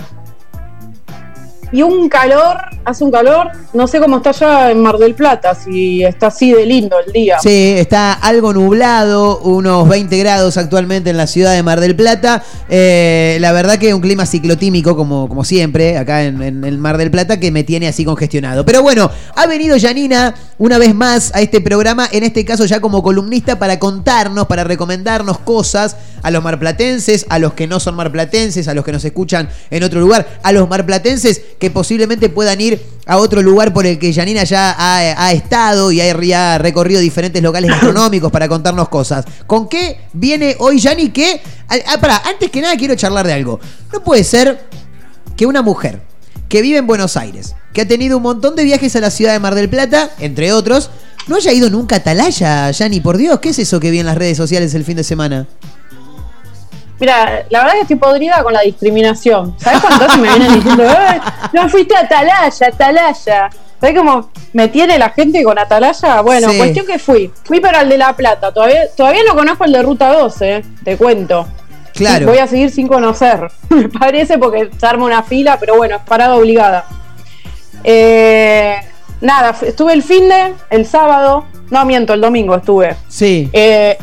Y 1.76 1.82
un 1.82 2.08
calor, 2.08 2.56
hace 2.86 3.04
un 3.04 3.12
calor, 3.12 3.52
no 3.74 3.86
sé 3.86 4.00
cómo 4.00 4.16
está 4.16 4.30
allá 4.30 4.72
en 4.72 4.82
Mar 4.82 4.98
del 4.98 5.14
Plata, 5.14 5.54
si 5.54 6.06
está 6.06 6.28
así 6.28 6.54
de 6.54 6.66
lindo 6.66 6.96
el 7.06 7.12
día. 7.12 7.38
Sí, 7.40 7.76
está 7.78 8.14
algo 8.14 8.54
nublado, 8.54 9.40
unos 9.40 9.90
20 9.90 10.18
grados 10.18 10.56
actualmente 10.56 11.10
en 11.10 11.18
la 11.18 11.28
ciudad 11.28 11.54
de 11.54 11.64
Mar 11.64 11.82
del 11.82 11.94
Plata. 11.94 12.42
Eh, 12.70 13.40
la 13.42 13.52
verdad 13.52 13.78
que 13.78 13.94
un 13.94 14.00
clima 14.00 14.26
ciclotímico, 14.26 14.96
como, 14.96 15.28
como 15.28 15.44
siempre, 15.44 15.98
acá 15.98 16.24
en, 16.24 16.42
en 16.42 16.64
el 16.64 16.78
Mar 16.78 16.98
del 16.98 17.12
Plata, 17.12 17.42
que 17.42 17.52
me 17.52 17.66
tiene 17.66 17.90
así 17.90 18.06
congestionado. 18.06 18.66
Pero 18.66 18.82
bueno, 18.82 19.12
ha 19.36 19.46
venido 19.46 19.76
Janina 19.78 20.34
una 20.58 20.78
vez 20.78 20.96
más 20.96 21.36
a 21.36 21.42
este 21.42 21.60
programa, 21.60 22.08
en 22.10 22.24
este 22.24 22.46
caso 22.46 22.64
ya 22.64 22.80
como 22.80 23.04
columnista, 23.04 23.60
para 23.60 23.80
contarnos, 23.80 24.48
para 24.48 24.64
recomendarnos 24.64 25.40
cosas 25.40 25.98
a 26.26 26.32
los 26.32 26.44
marplatenses, 26.44 27.28
a 27.30 27.38
los 27.38 27.54
que 27.54 27.68
no 27.68 27.80
son 27.80 27.94
marplatenses, 27.94 28.68
a 28.68 28.74
los 28.74 28.84
que 28.84 28.92
nos 28.92 29.06
escuchan 29.06 29.48
en 29.70 29.84
otro 29.84 30.00
lugar, 30.00 30.40
a 30.42 30.52
los 30.52 30.68
marplatenses 30.68 31.40
que 31.60 31.70
posiblemente 31.70 32.30
puedan 32.30 32.60
ir 32.60 32.84
a 33.06 33.18
otro 33.18 33.44
lugar 33.44 33.74
por 33.74 33.86
el 33.86 34.00
que 34.00 34.12
Janina 34.12 34.44
ya 34.44 34.72
ha, 34.72 35.28
ha 35.28 35.32
estado 35.34 35.92
y 35.92 36.02
ha, 36.02 36.54
ha 36.54 36.58
recorrido 36.58 37.00
diferentes 37.00 37.44
locales 37.44 37.70
gastronómicos 37.74 38.32
para 38.32 38.48
contarnos 38.48 38.90
cosas. 38.90 39.24
¿Con 39.46 39.70
qué 39.70 40.00
viene 40.14 40.56
hoy 40.58 40.82
Jani? 40.82 41.10
Que, 41.10 41.40
ah, 41.70 41.98
pará, 42.02 42.24
antes 42.26 42.50
que 42.50 42.60
nada 42.60 42.76
quiero 42.76 42.96
charlar 42.96 43.28
de 43.28 43.34
algo. 43.34 43.60
No 43.94 44.04
puede 44.04 44.24
ser 44.24 44.66
que 45.38 45.46
una 45.46 45.62
mujer 45.62 46.02
que 46.50 46.64
vive 46.64 46.80
en 46.80 46.88
Buenos 46.88 47.18
Aires, 47.18 47.56
que 47.72 47.82
ha 47.82 47.88
tenido 47.88 48.18
un 48.18 48.24
montón 48.24 48.56
de 48.56 48.64
viajes 48.64 48.96
a 48.96 49.00
la 49.00 49.12
ciudad 49.12 49.34
de 49.34 49.40
Mar 49.40 49.54
del 49.54 49.70
Plata, 49.70 50.10
entre 50.18 50.54
otros, 50.54 50.90
no 51.28 51.36
haya 51.36 51.52
ido 51.52 51.70
nunca 51.70 51.98
a 51.98 52.00
Atalaya, 52.00 52.72
Jani, 52.74 53.00
por 53.00 53.18
Dios, 53.18 53.40
¿qué 53.40 53.50
es 53.50 53.60
eso 53.60 53.80
que 53.80 53.92
vi 53.92 54.00
en 54.00 54.08
las 54.08 54.18
redes 54.18 54.38
sociales 54.38 54.74
el 54.74 54.84
fin 54.84 54.98
de 54.98 55.04
semana? 55.04 55.48
Mira, 57.00 57.44
la 57.50 57.60
verdad 57.60 57.74
que 57.74 57.82
estoy 57.82 57.96
podrida 57.98 58.42
con 58.44 58.54
la 58.54 58.62
discriminación. 58.62 59.56
¿Sabes 59.60 59.82
cuántas 59.82 60.18
me 60.18 60.28
vienen 60.30 60.54
diciendo, 60.54 60.84
"Ay, 61.08 61.20
no 61.54 61.68
fuiste 61.70 61.96
a 61.96 62.02
Atalaya, 62.02 62.68
Atalaya? 62.68 63.50
¿Sabes 63.82 63.98
cómo 63.98 64.30
me 64.54 64.70
tiene 64.70 64.98
la 64.98 65.10
gente 65.10 65.44
con 65.44 65.60
Atalaya? 65.60 66.22
Bueno, 66.22 66.50
Sí. 66.50 66.58
cuestión 66.58 66.86
que 66.86 66.98
fui. 66.98 67.32
Fui 67.44 67.60
para 67.60 67.82
el 67.82 67.90
de 67.90 67.98
La 67.98 68.14
Plata. 68.14 68.54
Todavía, 68.54 68.82
todavía 68.96 69.22
no 69.28 69.36
conozco 69.36 69.66
el 69.66 69.74
de 69.74 69.82
Ruta 69.82 70.14
12, 70.14 70.64
te 70.84 70.96
cuento. 70.98 71.46
Claro. 71.94 72.28
Voy 72.28 72.38
a 72.40 72.48
seguir 72.48 72.72
sin 72.72 72.88
conocer. 72.88 73.50
Me 73.70 73.90
parece 73.90 74.38
porque 74.38 74.70
se 74.78 74.86
arma 74.86 75.06
una 75.06 75.24
fila, 75.24 75.58
pero 75.60 75.76
bueno, 75.76 75.98
es 75.98 76.02
parada 76.04 76.36
obligada. 76.36 76.86
Eh, 77.84 78.76
nada, 79.22 79.56
estuve 79.62 79.94
el 79.94 80.04
fin 80.04 80.28
de, 80.30 80.54
el 80.70 80.86
sábado, 80.86 81.46
no 81.70 81.86
miento, 81.86 82.14
el 82.14 82.22
domingo 82.22 82.56
estuve. 82.56 82.96
Sí. 83.08 83.50
Eh, 83.54 83.98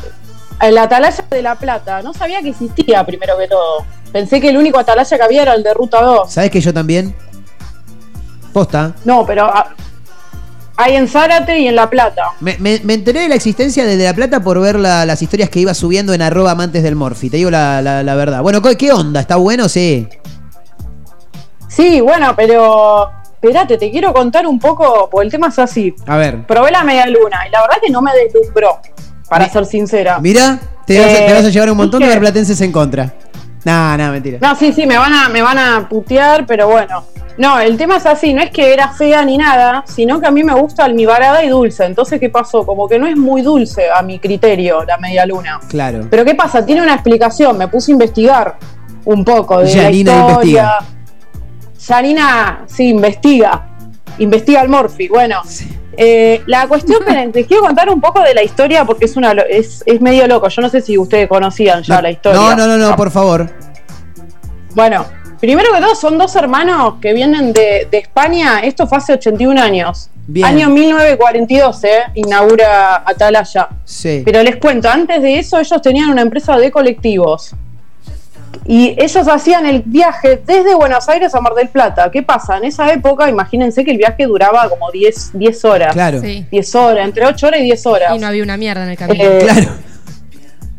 el 0.68 0.78
Atalaya 0.78 1.24
de 1.30 1.42
La 1.42 1.54
Plata. 1.56 2.02
No 2.02 2.12
sabía 2.14 2.40
que 2.42 2.50
existía 2.50 3.04
primero 3.04 3.36
que 3.38 3.48
todo. 3.48 3.84
Pensé 4.12 4.40
que 4.40 4.48
el 4.50 4.56
único 4.56 4.78
Atalaya 4.78 5.16
que 5.16 5.22
había 5.22 5.42
era 5.42 5.54
el 5.54 5.62
de 5.62 5.74
Ruta 5.74 6.00
2. 6.02 6.30
¿Sabes 6.32 6.50
que 6.50 6.60
yo 6.60 6.72
también? 6.74 7.14
Posta. 8.52 8.92
No, 9.04 9.24
pero 9.24 9.44
ah, 9.46 9.68
hay 10.76 10.96
en 10.96 11.08
Zárate 11.08 11.58
y 11.58 11.68
en 11.68 11.76
La 11.76 11.88
Plata. 11.88 12.32
Me, 12.40 12.56
me- 12.58 12.80
me 12.84 12.94
enteré 12.94 13.20
de 13.20 13.28
la 13.28 13.34
existencia 13.34 13.84
de 13.86 13.96
La 13.96 14.12
Plata 14.14 14.40
por 14.40 14.60
ver 14.60 14.78
la- 14.78 15.06
las 15.06 15.22
historias 15.22 15.48
que 15.48 15.60
iba 15.60 15.72
subiendo 15.74 16.12
en 16.12 16.20
arroba 16.22 16.50
amantes 16.50 16.82
del 16.82 16.94
Morphy. 16.96 17.30
Te 17.30 17.38
digo 17.38 17.50
la, 17.50 17.80
la- 17.80 18.02
la 18.02 18.14
verdad. 18.14 18.42
Bueno, 18.42 18.60
¿qué- 18.60 18.76
¿qué 18.76 18.92
onda? 18.92 19.20
¿Está 19.20 19.36
bueno? 19.36 19.68
Sí. 19.68 20.06
Sí, 21.68 22.00
bueno, 22.00 22.34
pero. 22.36 23.10
Espérate, 23.40 23.76
te 23.76 23.90
quiero 23.90 24.12
contar 24.12 24.46
un 24.46 24.58
poco, 24.60 25.08
porque 25.10 25.24
el 25.26 25.32
tema 25.32 25.48
es 25.48 25.58
así. 25.58 25.92
A 26.06 26.16
ver. 26.16 26.46
Probé 26.46 26.70
la 26.70 26.84
media 26.84 27.06
luna 27.06 27.40
y 27.48 27.50
la 27.50 27.62
verdad 27.62 27.76
que 27.82 27.90
no 27.90 28.00
me 28.00 28.12
deslumbró, 28.14 28.78
para 29.32 29.48
ser 29.48 29.64
sincera. 29.66 30.18
Mira, 30.20 30.58
te, 30.86 30.98
vas 31.00 31.08
a- 31.08 31.18
Eh, 31.22 31.26
te 31.26 31.32
vas 31.32 31.44
a 31.44 31.48
llevar 31.48 31.70
un 31.70 31.76
montón 31.78 32.00
de 32.00 32.06
¿qué? 32.06 32.12
marplatenses 32.12 32.60
en 32.60 32.70
contra. 32.72 33.12
Nah, 33.64 33.96
nah, 33.96 34.10
mentira. 34.10 34.38
No, 34.40 34.54
sí, 34.56 34.72
sí, 34.72 34.86
me 34.86 34.98
van 34.98 35.12
a, 35.12 35.28
me 35.28 35.40
van 35.40 35.58
a 35.58 35.88
putear, 35.88 36.44
pero 36.46 36.68
bueno. 36.68 37.04
No, 37.38 37.58
el 37.60 37.78
tema 37.78 37.96
es 37.96 38.04
así, 38.04 38.34
no 38.34 38.42
es 38.42 38.50
que 38.50 38.74
era 38.74 38.88
fea 38.92 39.24
ni 39.24 39.38
nada, 39.38 39.84
sino 39.86 40.20
que 40.20 40.26
a 40.26 40.30
mí 40.30 40.44
me 40.44 40.52
gusta 40.52 40.84
almibarada 40.84 41.42
y 41.42 41.48
dulce. 41.48 41.84
Entonces, 41.86 42.20
¿qué 42.20 42.28
pasó? 42.28 42.66
Como 42.66 42.86
que 42.86 42.98
no 42.98 43.06
es 43.06 43.16
muy 43.16 43.40
dulce 43.40 43.84
a 43.90 44.02
mi 44.02 44.18
criterio 44.18 44.84
la 44.84 44.98
media 44.98 45.24
luna. 45.24 45.58
Claro. 45.68 46.06
Pero 46.10 46.24
¿qué 46.26 46.34
pasa? 46.34 46.66
Tiene 46.66 46.82
una 46.82 46.92
explicación, 46.92 47.56
me 47.56 47.68
puse 47.68 47.90
a 47.90 47.94
investigar 47.94 48.56
un 49.06 49.24
poco 49.24 49.60
de 49.60 49.64
la 49.74 49.90
historia. 49.90 50.20
investiga. 50.28 50.78
Yanina, 51.88 52.64
sí, 52.66 52.88
investiga. 52.90 53.66
Investiga 54.18 54.60
el 54.62 54.68
Morphy. 54.68 55.08
Bueno, 55.08 55.40
eh, 55.96 56.42
la 56.46 56.66
cuestión 56.68 57.00
que 57.04 57.30
les 57.32 57.46
quiero 57.46 57.62
contar 57.62 57.90
un 57.90 58.00
poco 58.00 58.20
de 58.20 58.34
la 58.34 58.42
historia 58.42 58.84
porque 58.84 59.04
es 59.04 59.16
una 59.16 59.32
es, 59.32 59.82
es 59.86 60.00
medio 60.00 60.26
loco. 60.26 60.48
Yo 60.48 60.62
no 60.62 60.68
sé 60.68 60.80
si 60.80 60.96
ustedes 60.98 61.28
conocían 61.28 61.82
ya 61.82 62.00
la 62.00 62.10
historia. 62.10 62.40
No, 62.40 62.56
no, 62.56 62.66
no, 62.66 62.78
no, 62.78 62.96
por 62.96 63.10
favor. 63.10 63.50
Bueno, 64.74 65.04
primero 65.40 65.72
que 65.72 65.80
todo, 65.80 65.94
son 65.94 66.16
dos 66.18 66.34
hermanos 66.36 66.94
que 67.00 67.12
vienen 67.12 67.52
de, 67.52 67.88
de 67.90 67.98
España. 67.98 68.60
Esto 68.60 68.86
fue 68.86 68.98
hace 68.98 69.12
81 69.14 69.60
años. 69.60 70.08
Bien. 70.26 70.46
Año 70.46 70.68
1942, 70.68 71.84
¿eh? 71.84 71.88
Inaugura 72.14 73.02
Atalaya. 73.04 73.68
Sí. 73.84 74.22
Pero 74.24 74.42
les 74.42 74.56
cuento, 74.56 74.88
antes 74.88 75.20
de 75.20 75.38
eso, 75.38 75.58
ellos 75.58 75.82
tenían 75.82 76.10
una 76.10 76.22
empresa 76.22 76.56
de 76.56 76.70
colectivos. 76.70 77.54
Y 78.64 78.94
ellos 78.96 79.26
hacían 79.28 79.66
el 79.66 79.82
viaje 79.84 80.40
desde 80.46 80.74
Buenos 80.74 81.08
Aires 81.08 81.34
a 81.34 81.40
Mar 81.40 81.54
del 81.54 81.68
Plata. 81.68 82.10
¿Qué 82.12 82.22
pasa? 82.22 82.58
En 82.58 82.64
esa 82.64 82.92
época, 82.92 83.28
imagínense 83.28 83.84
que 83.84 83.90
el 83.90 83.98
viaje 83.98 84.24
duraba 84.26 84.68
como 84.68 84.90
10, 84.90 85.30
10 85.34 85.64
horas. 85.64 85.92
Claro. 85.92 86.20
Sí. 86.20 86.46
10 86.50 86.74
horas, 86.76 87.04
entre 87.04 87.26
8 87.26 87.46
horas 87.48 87.60
y 87.60 87.64
10 87.64 87.86
horas. 87.86 88.14
Y 88.14 88.18
no 88.18 88.26
había 88.28 88.42
una 88.44 88.56
mierda 88.56 88.84
en 88.84 88.90
el 88.90 88.96
camino. 88.96 89.24
Eh, 89.24 89.38
Claro. 89.42 89.68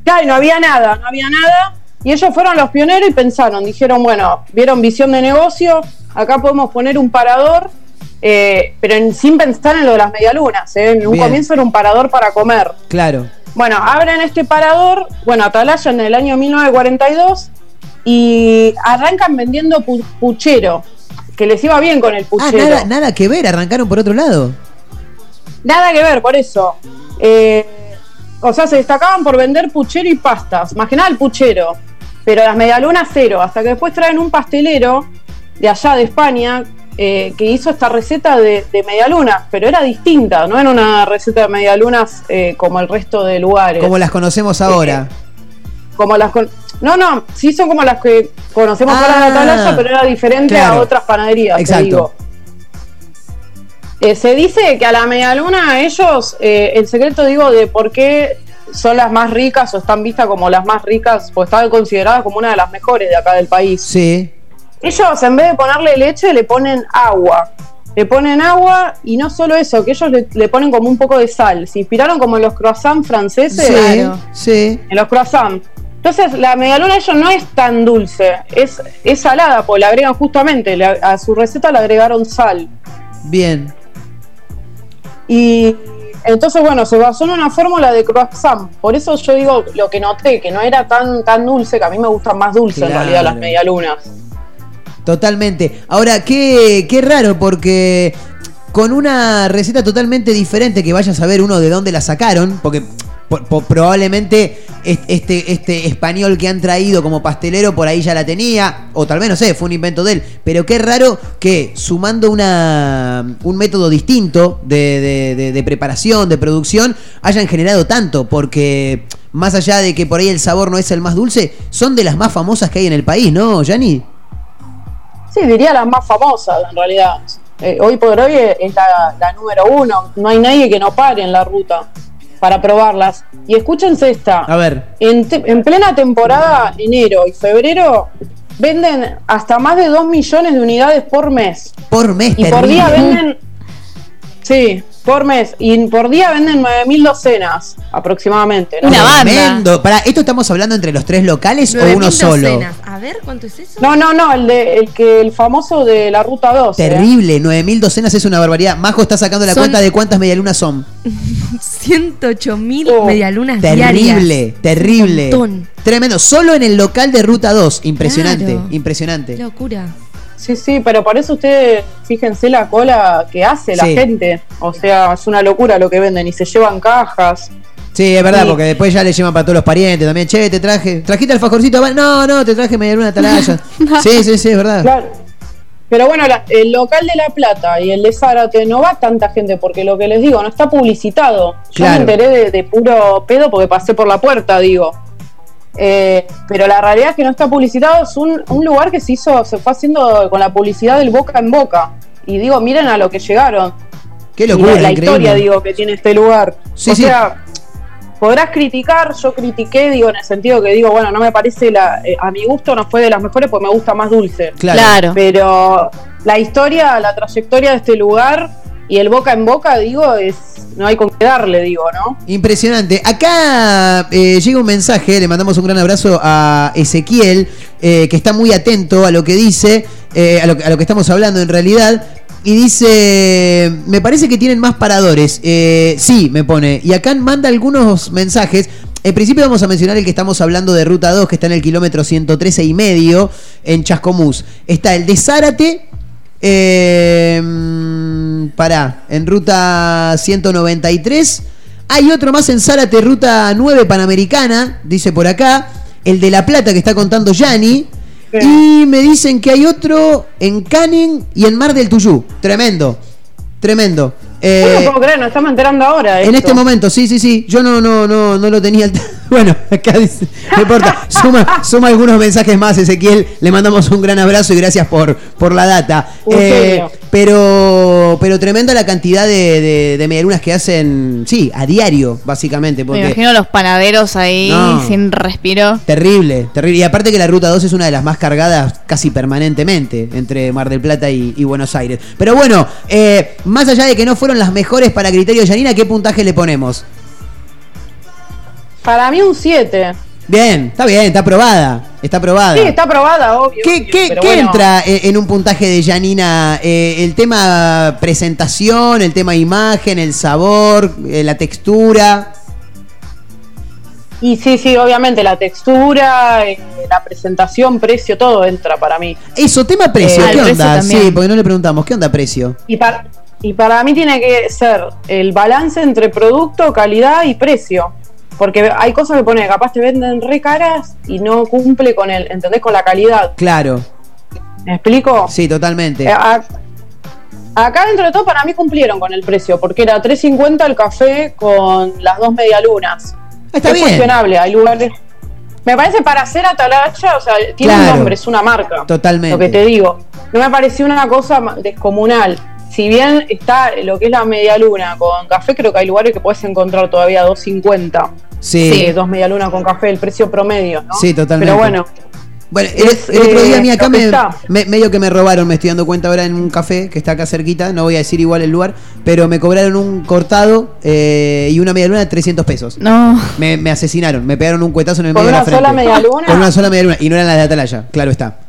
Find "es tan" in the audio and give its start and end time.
77.29-77.85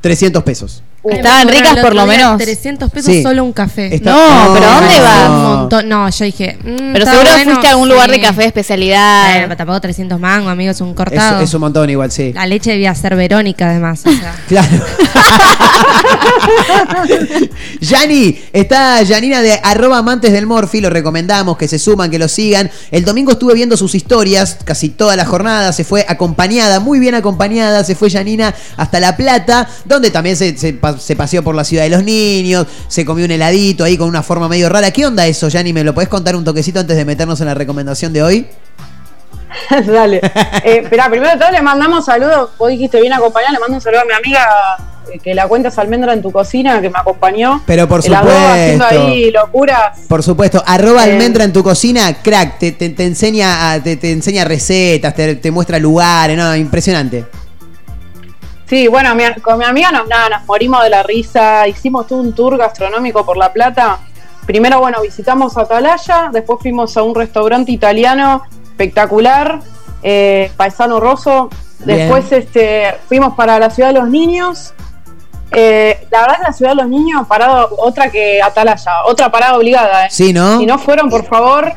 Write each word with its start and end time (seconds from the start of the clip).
300 0.00 0.42
pesos. 0.44 0.83
Estaban 1.10 1.48
ricas 1.48 1.76
por 1.78 1.94
lo 1.94 2.06
menos. 2.06 2.38
300 2.38 2.90
pesos 2.90 3.12
Sí. 3.12 3.22
solo 3.22 3.44
un 3.44 3.52
café. 3.52 3.94
Está- 3.94 4.10
No, 4.10 4.54
pero 4.54 4.66
¿a 4.70 4.74
dónde 4.80 4.96
no. 4.96 5.02
vas? 5.02 5.28
Un 5.30 5.42
montón. 5.42 5.88
No, 5.88 6.08
yo 6.08 6.24
dije. 6.24 6.58
mm, 6.62 6.92
Pero 6.92 7.04
seguro 7.06 7.30
bueno, 7.30 7.44
fuiste 7.44 7.66
a 7.66 7.70
algún 7.70 7.88
lugar 7.88 8.10
de 8.10 8.20
café 8.20 8.40
de 8.42 8.46
especialidad. 8.48 9.30
Bueno, 9.32 9.44
pero 9.48 9.56
tampoco 9.56 9.80
300 9.82 10.18
mangos, 10.18 10.50
amigo, 10.52 10.70
es 10.70 10.80
un 10.80 10.94
cortado. 10.94 11.40
es 11.42 11.52
un 11.54 11.60
montón 11.60 11.90
igual, 11.90 12.10
sí. 12.10 12.32
La 12.32 12.46
leche 12.46 12.70
debía 12.70 12.94
ser 12.94 13.16
Verónica, 13.16 13.68
además. 13.70 14.02
O 14.06 14.10
sea. 14.10 14.34
Claro. 14.48 14.68
Yani, 17.80 18.38
está 18.52 19.02
Yanina 19.02 19.42
de 19.42 19.58
arroba 19.62 19.98
amantes 19.98 20.32
del 20.32 20.46
Morfi, 20.46 20.80
lo 20.80 20.90
recomendamos, 20.90 21.56
que 21.56 21.68
se 21.68 21.78
suman, 21.78 22.10
que 22.10 22.18
lo 22.18 22.28
sigan. 22.28 22.70
El 22.90 23.04
domingo 23.04 23.32
estuve 23.32 23.54
viendo 23.54 23.76
sus 23.76 23.94
historias, 23.94 24.58
casi 24.64 24.88
toda 24.88 25.16
la 25.16 25.24
jornada, 25.24 25.72
se 25.72 25.84
fue 25.84 26.04
acompañada, 26.08 26.80
muy 26.80 26.98
bien 26.98 27.14
acompañada, 27.14 27.84
se 27.84 27.94
fue 27.94 28.08
Yanina 28.08 28.54
hasta 28.76 29.00
La 29.00 29.16
Plata, 29.16 29.68
donde 29.84 30.10
también 30.10 30.36
se, 30.36 30.56
se 30.56 30.72
pa- 30.94 30.98
se 31.00 31.16
paseó 31.16 31.42
por 31.42 31.54
la 31.54 31.64
ciudad 31.64 31.82
de 31.84 31.90
los 31.90 32.02
niños, 32.04 32.66
se 32.88 33.04
comió 33.04 33.24
un 33.24 33.30
heladito 33.30 33.84
ahí 33.84 33.96
con 33.98 34.08
una 34.08 34.22
forma 34.22 34.48
medio 34.48 34.68
rara. 34.68 34.90
¿Qué 34.90 35.04
onda 35.06 35.26
eso, 35.26 35.48
Yani? 35.48 35.72
¿Me 35.72 35.84
lo 35.84 35.92
podés 35.94 36.08
contar 36.08 36.34
un 36.36 36.44
toquecito 36.44 36.80
antes 36.80 36.96
de 36.96 37.04
meternos 37.04 37.40
en 37.40 37.46
la 37.46 37.54
recomendación 37.54 38.12
de 38.12 38.22
hoy? 38.22 38.46
Dale. 39.86 40.18
Eh, 40.64 40.80
esperá, 40.82 41.08
primero 41.08 41.30
de 41.32 41.38
todo 41.38 41.50
le 41.50 41.62
mandamos 41.62 42.04
saludos. 42.04 42.50
Vos 42.58 42.70
dijiste 42.70 43.00
bien 43.00 43.12
acompañada, 43.12 43.52
le 43.52 43.58
mando 43.60 43.74
un 43.76 43.80
saludo 43.80 44.00
a 44.00 44.04
mi 44.04 44.12
amiga 44.12 44.44
eh, 45.12 45.18
que 45.22 45.32
la 45.34 45.46
cuentas 45.46 45.78
almendra 45.78 46.12
en 46.12 46.22
tu 46.22 46.32
cocina, 46.32 46.80
que 46.80 46.90
me 46.90 46.98
acompañó. 46.98 47.62
Pero 47.66 47.86
por 47.88 48.02
dos 48.02 48.10
haciendo 48.18 48.84
supuesto. 48.84 49.06
ahí 49.06 49.30
locuras. 49.30 49.98
Por 50.08 50.22
supuesto, 50.24 50.62
arroba 50.66 51.06
Eh. 51.06 51.12
almendra 51.12 51.44
en 51.44 51.52
tu 51.52 51.62
cocina, 51.62 52.14
crack, 52.22 52.58
te, 52.58 52.72
te- 52.72 52.90
te 52.90 53.04
enseña 53.04 53.80
te, 53.82 53.96
te 53.96 54.10
enseña 54.10 54.44
recetas, 54.44 55.14
te, 55.14 55.36
te 55.36 55.50
muestra 55.52 55.78
lugares, 55.78 56.36
no, 56.36 56.54
impresionante. 56.56 57.24
Sí, 58.66 58.88
bueno, 58.88 59.14
mi- 59.14 59.34
con 59.42 59.58
mi 59.58 59.64
amiga 59.64 59.90
nos, 59.92 60.08
nada, 60.08 60.28
nos 60.38 60.44
morimos 60.46 60.82
de 60.82 60.90
la 60.90 61.02
risa. 61.02 61.68
Hicimos 61.68 62.06
todo 62.06 62.20
un 62.20 62.34
tour 62.34 62.56
gastronómico 62.56 63.24
por 63.24 63.36
La 63.36 63.52
Plata. 63.52 63.98
Primero, 64.46 64.78
bueno, 64.80 65.00
visitamos 65.00 65.56
Atalaya, 65.56 66.28
después 66.32 66.60
fuimos 66.60 66.96
a 66.96 67.02
un 67.02 67.14
restaurante 67.14 67.72
italiano 67.72 68.42
espectacular, 68.62 69.60
eh, 70.02 70.50
Paisano 70.56 71.00
Rosso. 71.00 71.48
Bien. 71.80 71.98
Después 71.98 72.30
este, 72.32 72.94
fuimos 73.08 73.34
para 73.34 73.58
la 73.58 73.70
ciudad 73.70 73.90
de 73.92 74.00
los 74.00 74.08
niños. 74.08 74.72
Eh, 75.50 76.06
la 76.10 76.22
verdad 76.22 76.38
la 76.42 76.52
ciudad 76.52 76.72
de 76.72 76.76
los 76.76 76.88
niños, 76.88 77.26
parado 77.28 77.68
otra 77.78 78.10
que 78.10 78.42
Atalaya, 78.42 79.04
otra 79.06 79.30
parada 79.30 79.56
obligada. 79.56 80.06
¿eh? 80.06 80.08
Sí, 80.10 80.32
¿no? 80.32 80.58
Si 80.58 80.66
no 80.66 80.78
fueron, 80.78 81.08
por 81.08 81.24
favor, 81.26 81.72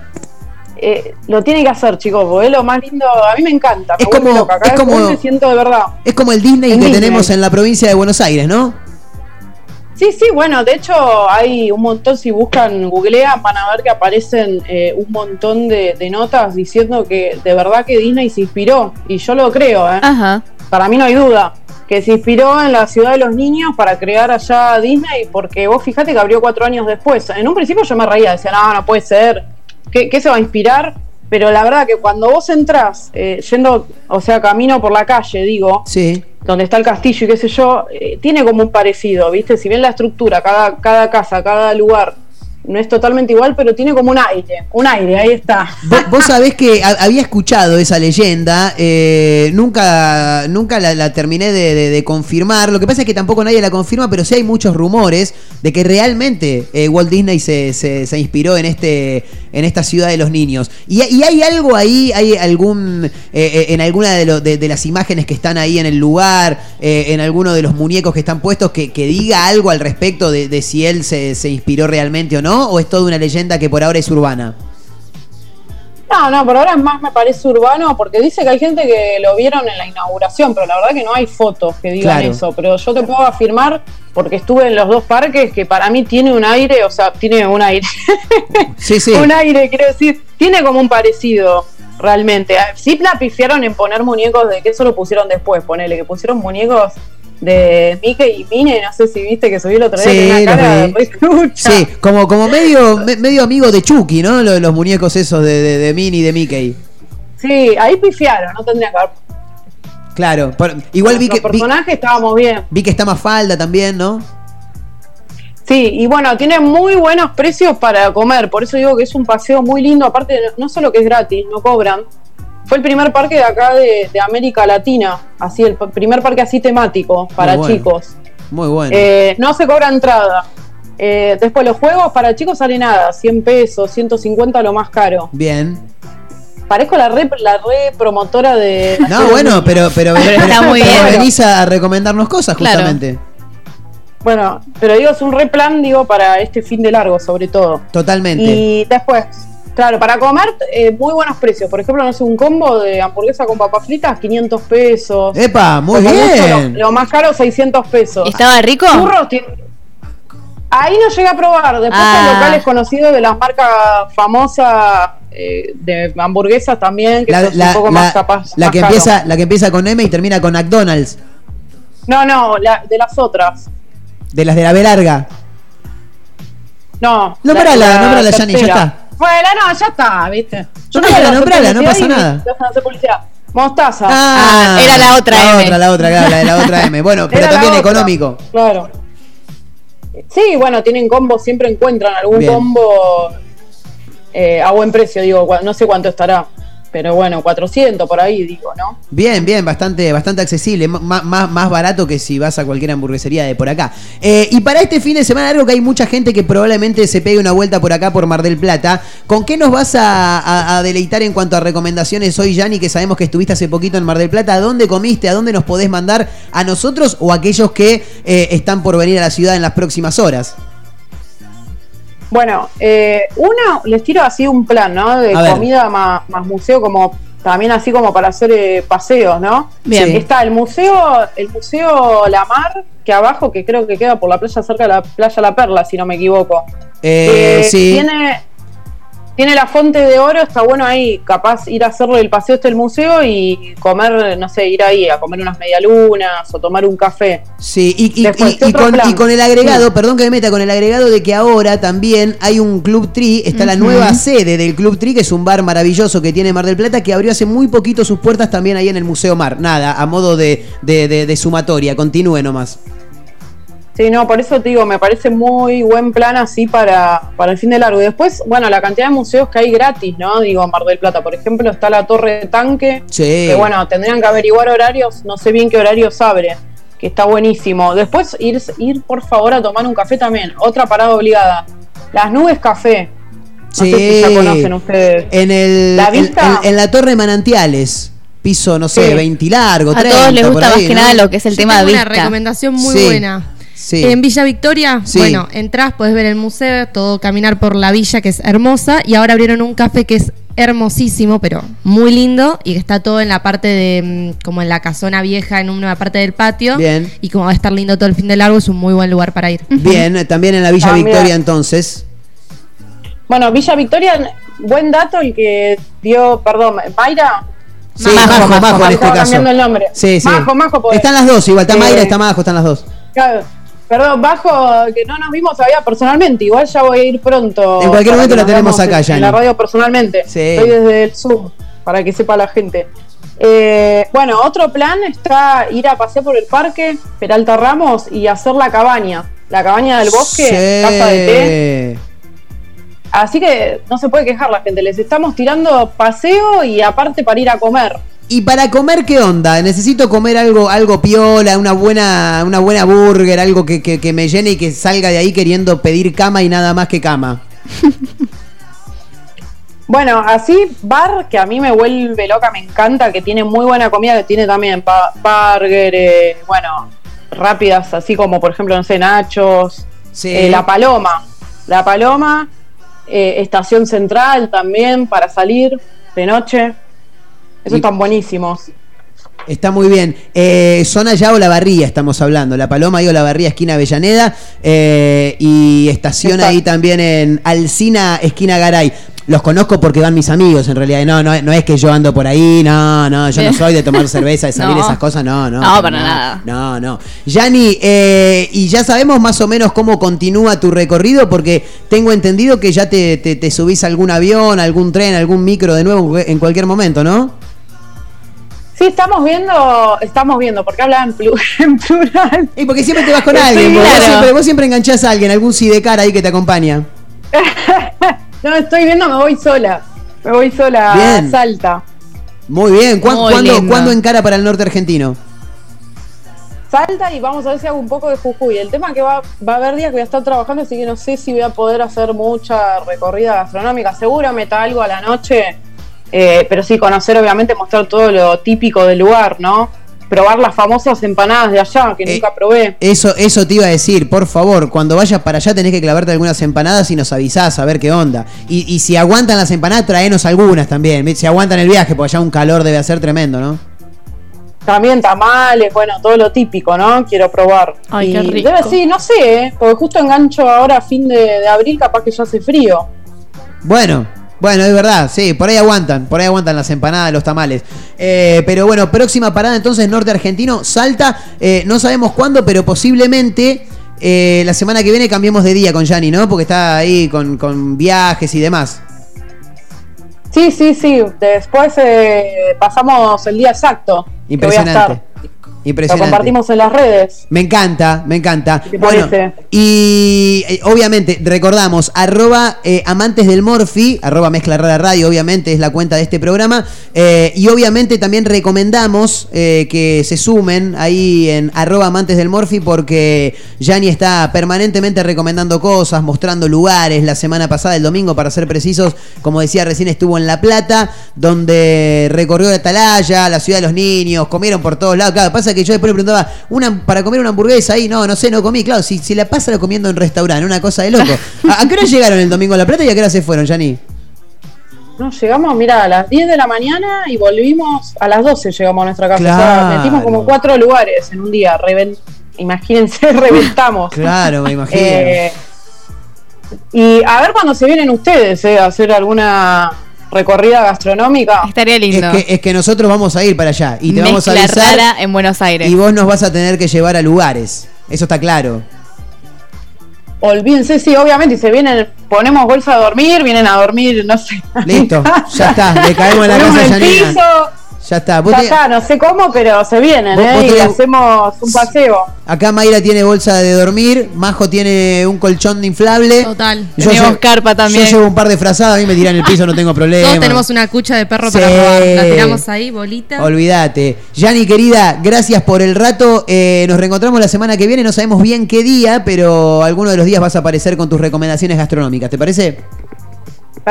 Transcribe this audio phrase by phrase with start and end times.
[0.81, 3.05] eh, lo tienen que hacer, chicos, porque es lo más lindo.
[3.07, 3.95] A mí me encanta.
[3.97, 4.59] Me Es como- loca.
[4.59, 5.83] Cada es como- me siento de verdad.
[6.05, 6.93] Es como el Disney que Disney.
[6.93, 8.73] tenemos en la provincia de Buenos Aires, ¿no?
[9.95, 10.93] Sí, sí, bueno, de hecho
[11.27, 15.95] hay un montón, si buscan, googlean, van a ver que aparecen eh, un montón de,
[15.97, 19.99] de notas diciendo que de verdad que Disney se inspiró, y yo lo creo, ¿eh?
[20.03, 20.43] Ajá.
[20.69, 21.53] para mí no hay duda,
[21.87, 25.81] que se inspiró en la ciudad de los niños para crear allá Disney, porque vos
[25.81, 27.27] fijate que abrió cuatro años después.
[27.31, 29.45] En un principio yo me reía, decía, no, no puede ser,
[29.91, 30.95] ¿qué, qué se va a inspirar?
[31.29, 35.43] Pero la verdad que cuando vos entrás, eh, yendo, o sea, camino por la calle,
[35.43, 36.23] digo, Sí.
[36.45, 39.57] donde está el castillo y qué sé yo, eh, tiene como un parecido, ¿viste?
[39.57, 42.15] Si bien la estructura, cada, cada casa, cada lugar
[42.67, 45.69] no es totalmente igual, pero tiene como un aire, un aire, ahí está.
[45.89, 52.03] Vos, vos sabés que ha- había escuchado esa leyenda, eh, nunca, nunca la, terminé de,
[52.03, 52.71] confirmar.
[52.71, 55.73] Lo que pasa es que tampoco nadie la confirma, pero sí hay muchos rumores de
[55.73, 59.23] que realmente eh, Walt Disney se, se- inspiró en este,
[59.53, 60.69] en esta ciudad de los niños.
[60.87, 65.57] Y, hay algo ahí, hay algún, eh, en alguna de, de- las imágenes que están
[65.57, 69.47] ahí en el lugar, en alguno de los muñecos que están puestos, que, que diga
[69.47, 72.87] algo al respecto de, de si él se, se inspiró realmente o no, o es
[72.89, 74.55] toda una leyenda que por ahora es urbana.
[76.09, 79.17] No, no, por ahora es más me parece urbano, porque dice que hay gente que
[79.21, 82.31] lo vieron en la inauguración, pero la verdad que no hay fotos que digan Claro.
[82.31, 82.51] eso.
[82.53, 83.81] Pero yo te puedo afirmar,
[84.13, 87.45] porque estuve en los dos parques, que para mí tiene un aire, o sea, tiene
[87.45, 87.85] un aire.
[88.77, 89.11] Sí, sí.
[89.11, 91.65] un aire, quiero decir, tiene como un parecido
[91.99, 92.55] realmente.
[92.75, 96.37] Sí la pifiaron en poner muñecos de que eso lo pusieron después, ponele, que pusieron
[96.37, 96.93] muñecos
[97.41, 100.37] de Mickey y Minnie, no sé si viste que subí el otro día, Sí, tenía
[100.41, 101.71] una cara re trucha.
[101.71, 104.41] Sí, como, como medio, me- medio amigo de Chucky, ¿no?
[104.43, 106.75] Los, los muñecos esos de, de, de Minnie y de Mickey.
[107.37, 109.09] Sí, ahí pifiaron, no tendría que haber.
[110.15, 110.51] Claro.
[110.93, 112.63] igual vi que, personajes estábamos bien.
[112.71, 114.19] vi que está más falda también, ¿no?
[115.63, 119.25] Sí, y bueno, tiene muy buenos precios para comer, por eso digo que es un
[119.25, 122.01] paseo muy lindo, aparte no solo que es gratis, no cobran.
[122.67, 126.59] Fue el primer parque de acá de, de América Latina, así el primer parque así
[126.59, 127.73] temático para bueno.
[127.73, 128.15] chicos.
[128.51, 128.91] Muy bueno.
[128.95, 130.45] Eh, no se cobra entrada.
[130.97, 135.29] Eh, después los juegos para chicos sale nada, 100 pesos, 150 lo más caro.
[135.31, 135.79] Bien.
[136.67, 138.97] Parezco la re, la re promotora de...
[139.07, 141.19] No, bueno, pero, pero, Pero está muy pero bien.
[141.19, 142.79] venís a recomendarnos cosas Claro.
[142.79, 143.17] justamente.
[144.23, 147.81] Bueno, pero digo, es un re plan, digo, para este fin de largo, sobre todo.
[147.93, 148.43] Totalmente.
[148.43, 149.23] Y después,
[149.77, 151.69] claro, para comer, eh, muy buenos precios.
[151.69, 155.37] Por ejemplo, no sé, un combo de hamburguesa con papas fritas, 500 pesos.
[155.37, 155.79] ¡Epa!
[155.79, 156.73] Muy mucho, bien.
[156.73, 158.27] Lo, lo más caro, 600 pesos.
[158.27, 158.85] ¿Estaba rico?
[158.91, 159.27] Churros,
[160.69, 161.79] Ahí no llegué a probar.
[161.79, 162.27] Después Ah.
[162.27, 167.67] hay locales conocidos de las marcas famosas eh, de hamburguesas también, que La, son la-
[167.67, 168.51] un poco la- más capaz.
[168.57, 168.93] la más que caro.
[168.93, 171.17] empieza, la que empieza con M y termina con McDonald's.
[172.07, 173.69] No, no, la- de las otras.
[174.33, 175.27] De las de la B larga.
[176.99, 177.37] No.
[177.43, 178.95] Nombrala, la- la nombrala, Yanni, ya está.
[179.17, 180.67] Bueno, no, ya está, ¿viste?
[180.91, 182.43] Yo Nombrala, quiero hacer nombrala, no pasa nada.
[182.69, 183.19] hacer publicidad.
[183.53, 184.07] Mostaza.
[184.09, 185.63] Ah, era la otra La M.
[185.63, 187.01] otra, la otra, claro, la de la otra M.
[187.01, 188.37] Bueno, pero Era la también económico.
[188.51, 188.89] Claro.
[190.29, 192.53] Sí, bueno, tienen combo, siempre encuentran algún Bien.
[192.53, 193.29] combo
[194.33, 196.45] eh, a buen precio, digo, no sé cuánto estará.
[196.91, 198.97] Pero bueno, 400 por ahí, digo, ¿no?
[199.09, 203.55] Bien, bien, bastante, bastante accesible, más, más, barato que si vas a cualquier hamburguesería de
[203.55, 203.93] por acá.
[204.21, 207.21] Eh, y para este fin de semana, algo que hay mucha gente que probablemente se
[207.21, 211.21] pegue una vuelta por acá por Mar del Plata, ¿con qué nos vas a deleitar
[211.21, 214.29] en cuanto a recomendaciones hoy, Yanni, que sabemos que estuviste hace poquito en Mar del
[214.29, 214.53] Plata?
[214.53, 215.29] ¿A dónde comiste?
[215.29, 219.19] ¿A dónde nos podés mandar a nosotros o a aquellos que eh, están por venir
[219.19, 220.55] a la ciudad en las próximas horas?
[222.29, 225.19] Bueno, eh, una, les tiro así un plan, ¿no?
[225.19, 229.69] De A comida más, más museo, como también así como para hacer eh, paseos, ¿no?
[229.85, 230.07] Bien.
[230.07, 230.17] Sí.
[230.17, 234.37] Está el museo, el museo La Mar, que abajo, que creo que queda por la
[234.37, 236.65] playa cerca de la playa La Perla, si no me equivoco.
[237.01, 237.93] Eh, Eh, sí.
[237.93, 238.41] Tiene,
[239.37, 242.67] tiene la fuente de oro, está bueno ahí, capaz ir a hacerle el paseo este
[242.67, 246.97] del museo y comer, no sé, ir ahí a comer unas medialunas o tomar un
[246.97, 247.43] café.
[247.59, 249.09] Sí, y, y- Después, y- ¿qué y otro con, plan?
[249.09, 249.91] y con el agregado, Sí.
[249.93, 253.43] perdón que me meta, con el agregado de que ahora también hay un Club Tri,
[253.45, 256.65] está la nueva sede del Club Tri, que es un bar maravilloso que tiene Mar
[256.65, 259.61] del Plata, que abrió hace muy poquito sus puertas también ahí en el Museo Mar.
[259.61, 262.79] Nada, a modo de, de- de- de sumatoria, continúe nomás.
[263.97, 267.57] Sí, no, por eso te digo, me parece muy buen plan así para, para el
[267.57, 267.99] fin de largo.
[267.99, 270.39] Y después, bueno, la cantidad de museos que hay gratis, ¿no?
[270.41, 273.23] Digo, en Mar del Plata, por ejemplo, está la Torre de Tanque, Sí.
[273.23, 276.55] que bueno, tendrían que averiguar horarios, no sé bien qué horarios abre,
[276.99, 277.95] que está buenísimo.
[277.95, 281.65] Después, ir, ir por favor a tomar un café también, otra parada obligada.
[282.13, 283.09] Las Nubes Café.
[283.69, 285.25] No sé si ya conocen ustedes.
[285.31, 288.11] En, el, La vista- en, en la Torre Manantiales,
[288.43, 289.13] piso, no sé, Sí.
[289.15, 291.01] 20 largo, A 30, todos les gusta más ahí, que ¿no?
[291.01, 292.19] nada lo que es el Yo tema de tengo una vista.
[292.21, 293.05] recomendación muy Sí.
[293.05, 293.53] buena.
[293.87, 294.03] Sí.
[294.03, 295.19] En Villa Victoria, Sí.
[295.19, 299.15] bueno, entras, puedes ver el museo, todo caminar por la villa que es hermosa y
[299.15, 303.29] ahora abrieron un café que es hermosísimo, pero muy lindo y que está todo en
[303.29, 307.09] la parte de mm, como en la casona vieja en una parte del patio Bien.
[307.21, 309.09] y como va a estar lindo todo el fin de largo es un muy buen
[309.09, 309.61] lugar para ir.
[309.69, 311.09] Bien, también en la Villa Ah, mira.
[311.09, 312.05] Victoria entonces.
[313.29, 317.45] Bueno, Villa Victoria, buen dato el que dio, perdón, Mayra.
[317.95, 319.15] Sí, Majo, Majo, en este caso.
[319.15, 319.85] cambiando el nombre.
[319.93, 320.27] Sí, sí.
[320.27, 320.97] Majo, Majo, pues.
[320.97, 322.85] Están las dos, igual, está Eh, Mayra, está Majo, están las dos.
[323.13, 323.43] Claro.
[323.87, 326.43] Perdón, Bajo, que no nos vimos todavía personalmente.
[326.45, 327.81] Igual ya voy a ir pronto.
[327.81, 329.17] En cualquier momento la tenemos acá, Yanni.
[329.17, 330.23] En la radio personalmente.
[330.27, 330.39] Sí.
[330.39, 331.49] Estoy desde el Zoom,
[331.83, 332.87] para que sepa la gente.
[333.39, 338.53] Eh, bueno, otro plan está ir a pasear por el parque Peralta Ramos y hacer
[338.53, 339.31] la cabaña.
[339.49, 341.99] La cabaña del bosque, casa de té.
[343.11, 344.81] Así que no se puede quejar la gente.
[344.81, 347.97] Les estamos tirando paseo y aparte para ir a comer.
[348.29, 349.61] ¿Y para comer qué onda?
[349.61, 354.27] Necesito comer algo, algo piola, una buena, una buena burger, algo que, que- que me
[354.27, 357.41] llene y que salga de ahí queriendo pedir cama y nada más que cama.
[359.89, 363.89] Bueno, así bar que a mí me vuelve loca, me encanta, que tiene muy buena
[363.89, 366.89] comida, que tiene también burger, eh, bueno,
[367.31, 370.35] rápidas, así como por ejemplo, no sé, nachos, Sí.
[370.35, 371.23] eh, la paloma,
[371.67, 372.49] la paloma,
[373.07, 375.79] eh, estación central también para salir
[376.17, 376.73] de noche,
[377.63, 378.59] esos Y- están buenísimos.
[379.47, 380.15] Está muy bien.
[380.33, 382.57] Eh, zona ya Olavarría estamos hablando.
[382.57, 384.35] La Paloma y Olavarría, esquina Avellaneda.
[384.61, 388.91] eh, y estación ahí también en Alcina, esquina Garay.
[389.27, 391.05] Los conozco porque van mis amigos, en realidad.
[391.05, 393.83] No, no, no es que yo ando por ahí, no, no, yo no soy de
[393.83, 394.83] tomar cerveza, de salir No.
[394.83, 395.59] esas cosas, no, no.
[395.61, 396.41] No, para nada.
[396.45, 396.99] No, no.
[397.25, 402.59] Yani, eh, y ya sabemos más o menos cómo continúa tu recorrido, porque tengo entendido
[402.59, 406.17] que ya te, te- te subís a algún avión, algún tren, algún micro de nuevo
[406.17, 407.46] en cualquier momento, ¿no?
[408.77, 412.49] Sí, estamos viendo, estamos viendo, porque habla en, plu- en plural.
[412.55, 414.05] Y porque siempre te vas con Sí, alguien, porque vos, claro.
[414.05, 416.83] siempre, vos siempre enganchás a alguien, algún sidecar ahí que te acompaña.
[418.43, 419.81] No, estoy viendo, me voy sola.
[420.23, 421.27] Me voy sola Bien.
[421.27, 421.83] a Salta.
[422.47, 422.99] Muy bien.
[422.99, 425.15] ¿Cuán- Muy ¿Cuándo, cuándo encara para el norte argentino?
[426.69, 428.57] Salta y vamos a ver si hago un poco de Jujuy.
[428.59, 430.77] El tema es que va, va a haber días que voy a estar trabajando, así
[430.77, 433.93] que no sé si voy a poder hacer mucha recorrida gastronómica.
[433.95, 435.57] Seguro meta algo a la noche,
[436.11, 439.69] eh, pero sí conocer, obviamente, mostrar todo lo típico del lugar, ¿no?
[440.09, 442.77] Probar las famosas empanadas de allá, que Eh, nunca probé.
[442.79, 446.13] Eso, eso te iba a decir, por favor, cuando vayas para allá tenés que clavarte
[446.13, 448.25] algunas empanadas y nos avisás a ver qué onda.
[448.47, 451.13] Y, y si aguantan las empanadas, traenos algunas también.
[451.13, 453.59] Si aguantan el viaje, porque allá un calor debe ser tremendo, ¿no?
[454.65, 457.05] También tamales, bueno, todo lo típico, ¿no?
[457.05, 457.75] Quiero probar.
[457.89, 458.49] Ay, Y qué rico.
[458.49, 459.13] Debe, sí, no sé,
[459.43, 459.53] ¿eh?
[459.57, 462.85] porque justo engancho ahora a fin de, de abril, capaz que ya hace frío.
[463.63, 464.05] Bueno,
[464.39, 467.63] bueno, es verdad, sí, por ahí aguantan, por ahí aguantan las empanadas, los tamales.
[467.97, 473.67] Eh, pero bueno, próxima parada entonces, norte argentino, Salta, eh, no sabemos cuándo, pero posiblemente
[473.99, 476.29] eh, la semana que viene cambiemos de día con Yanni, ¿no?
[476.29, 478.81] Porque está ahí con, con viajes y demás.
[480.31, 481.01] Sí, sí, sí.
[481.19, 484.05] Después eh, pasamos el día exacto.
[484.27, 485.01] que voy a
[485.63, 486.05] Impresionante.
[486.05, 487.25] Lo compartimos en las redes.
[487.29, 488.61] Me encanta, me encanta.
[488.63, 489.33] ¿Qué te Bueno, parece?
[489.51, 495.59] y eh, obviamente recordamos, arroba eh, amantes del Morfi, arroba mezcla rara radio, obviamente es
[495.59, 496.65] la cuenta de este programa.
[496.93, 502.59] eh, y obviamente también recomendamos eh, que se sumen ahí en arroba amantes del Morfi
[502.61, 507.03] porque Yanni está permanentemente recomendando cosas, mostrando lugares.
[507.03, 510.91] La semana pasada, el domingo, para ser precisos, como decía recién, estuvo en La Plata,
[511.15, 515.13] donde recorrió Atalaya, la ciudad de los niños, comieron por todos lados.
[515.13, 518.15] Claro, pasa que yo después le preguntaba, una, para comer una hamburguesa ahí, no, no
[518.15, 518.63] sé, no comí.
[518.63, 521.05] Claro, si, si la pasa la comiendo en restaurante, una cosa de loco.
[521.49, 523.21] ¿A, a qué hora llegaron el domingo a La Plata y a qué hora se
[523.21, 523.77] fueron, Yanni?
[524.99, 528.81] No, llegamos, mira, a las 10 de la mañana y volvimos a las 12 llegamos
[528.81, 529.21] a nuestra casa.
[529.23, 531.57] O sea, metimos como cuatro lugares en un día.
[531.59, 531.97] Reven-
[532.39, 533.91] Imagínense, reventamos.
[533.91, 534.79] Claro, me imagino.
[534.81, 535.31] Eh,
[536.71, 539.69] y a ver cuando se vienen ustedes eh, a hacer alguna
[540.11, 541.43] recorrida gastronómica.
[541.47, 542.11] Estaría Es lindo.
[542.11, 544.95] que, es que nosotros vamos a ir para allá y te vamos a avisar rara
[544.99, 545.69] en Buenos Aires.
[545.69, 547.67] y vos nos vas a tener que llevar a lugares.
[547.89, 548.61] Eso está claro.
[550.19, 554.41] Olvídense, sí, obviamente, y se vienen, ponemos bolsa de dormir, vienen a dormir, no sé.
[554.65, 555.03] Listo,
[555.35, 557.13] ya está, le caemos en la casa a Yanina.
[557.89, 558.19] Ya está.
[558.21, 560.51] Vos ya te- está, no sé cómo, pero se vienen, ¿eh?
[560.55, 561.97] y hacemos un paseo.
[562.25, 566.23] Acá Mayra tiene bolsa de dormir, Majo tiene un colchón inflable.
[566.25, 566.67] Total.
[566.75, 567.85] Yo Tenemos lle- carpa también.
[567.85, 570.07] Yo llevo un par de frazadas, a mí me tiran el piso, no tengo problema.
[570.09, 571.37] Todos tenemos una cucha de perro Sí.
[571.37, 571.81] para robar.
[571.85, 573.23] La tiramos ahí, bolita.
[573.23, 573.97] Olvídate.
[574.13, 576.25] Yani, querida, gracias por el rato.
[576.27, 577.83] Eh, nos reencontramos la semana que viene.
[577.83, 580.99] No sabemos bien qué día, pero alguno de los días vas a aparecer con tus
[580.99, 582.09] recomendaciones gastronómicas.
[582.09, 582.57] ¿Te parece?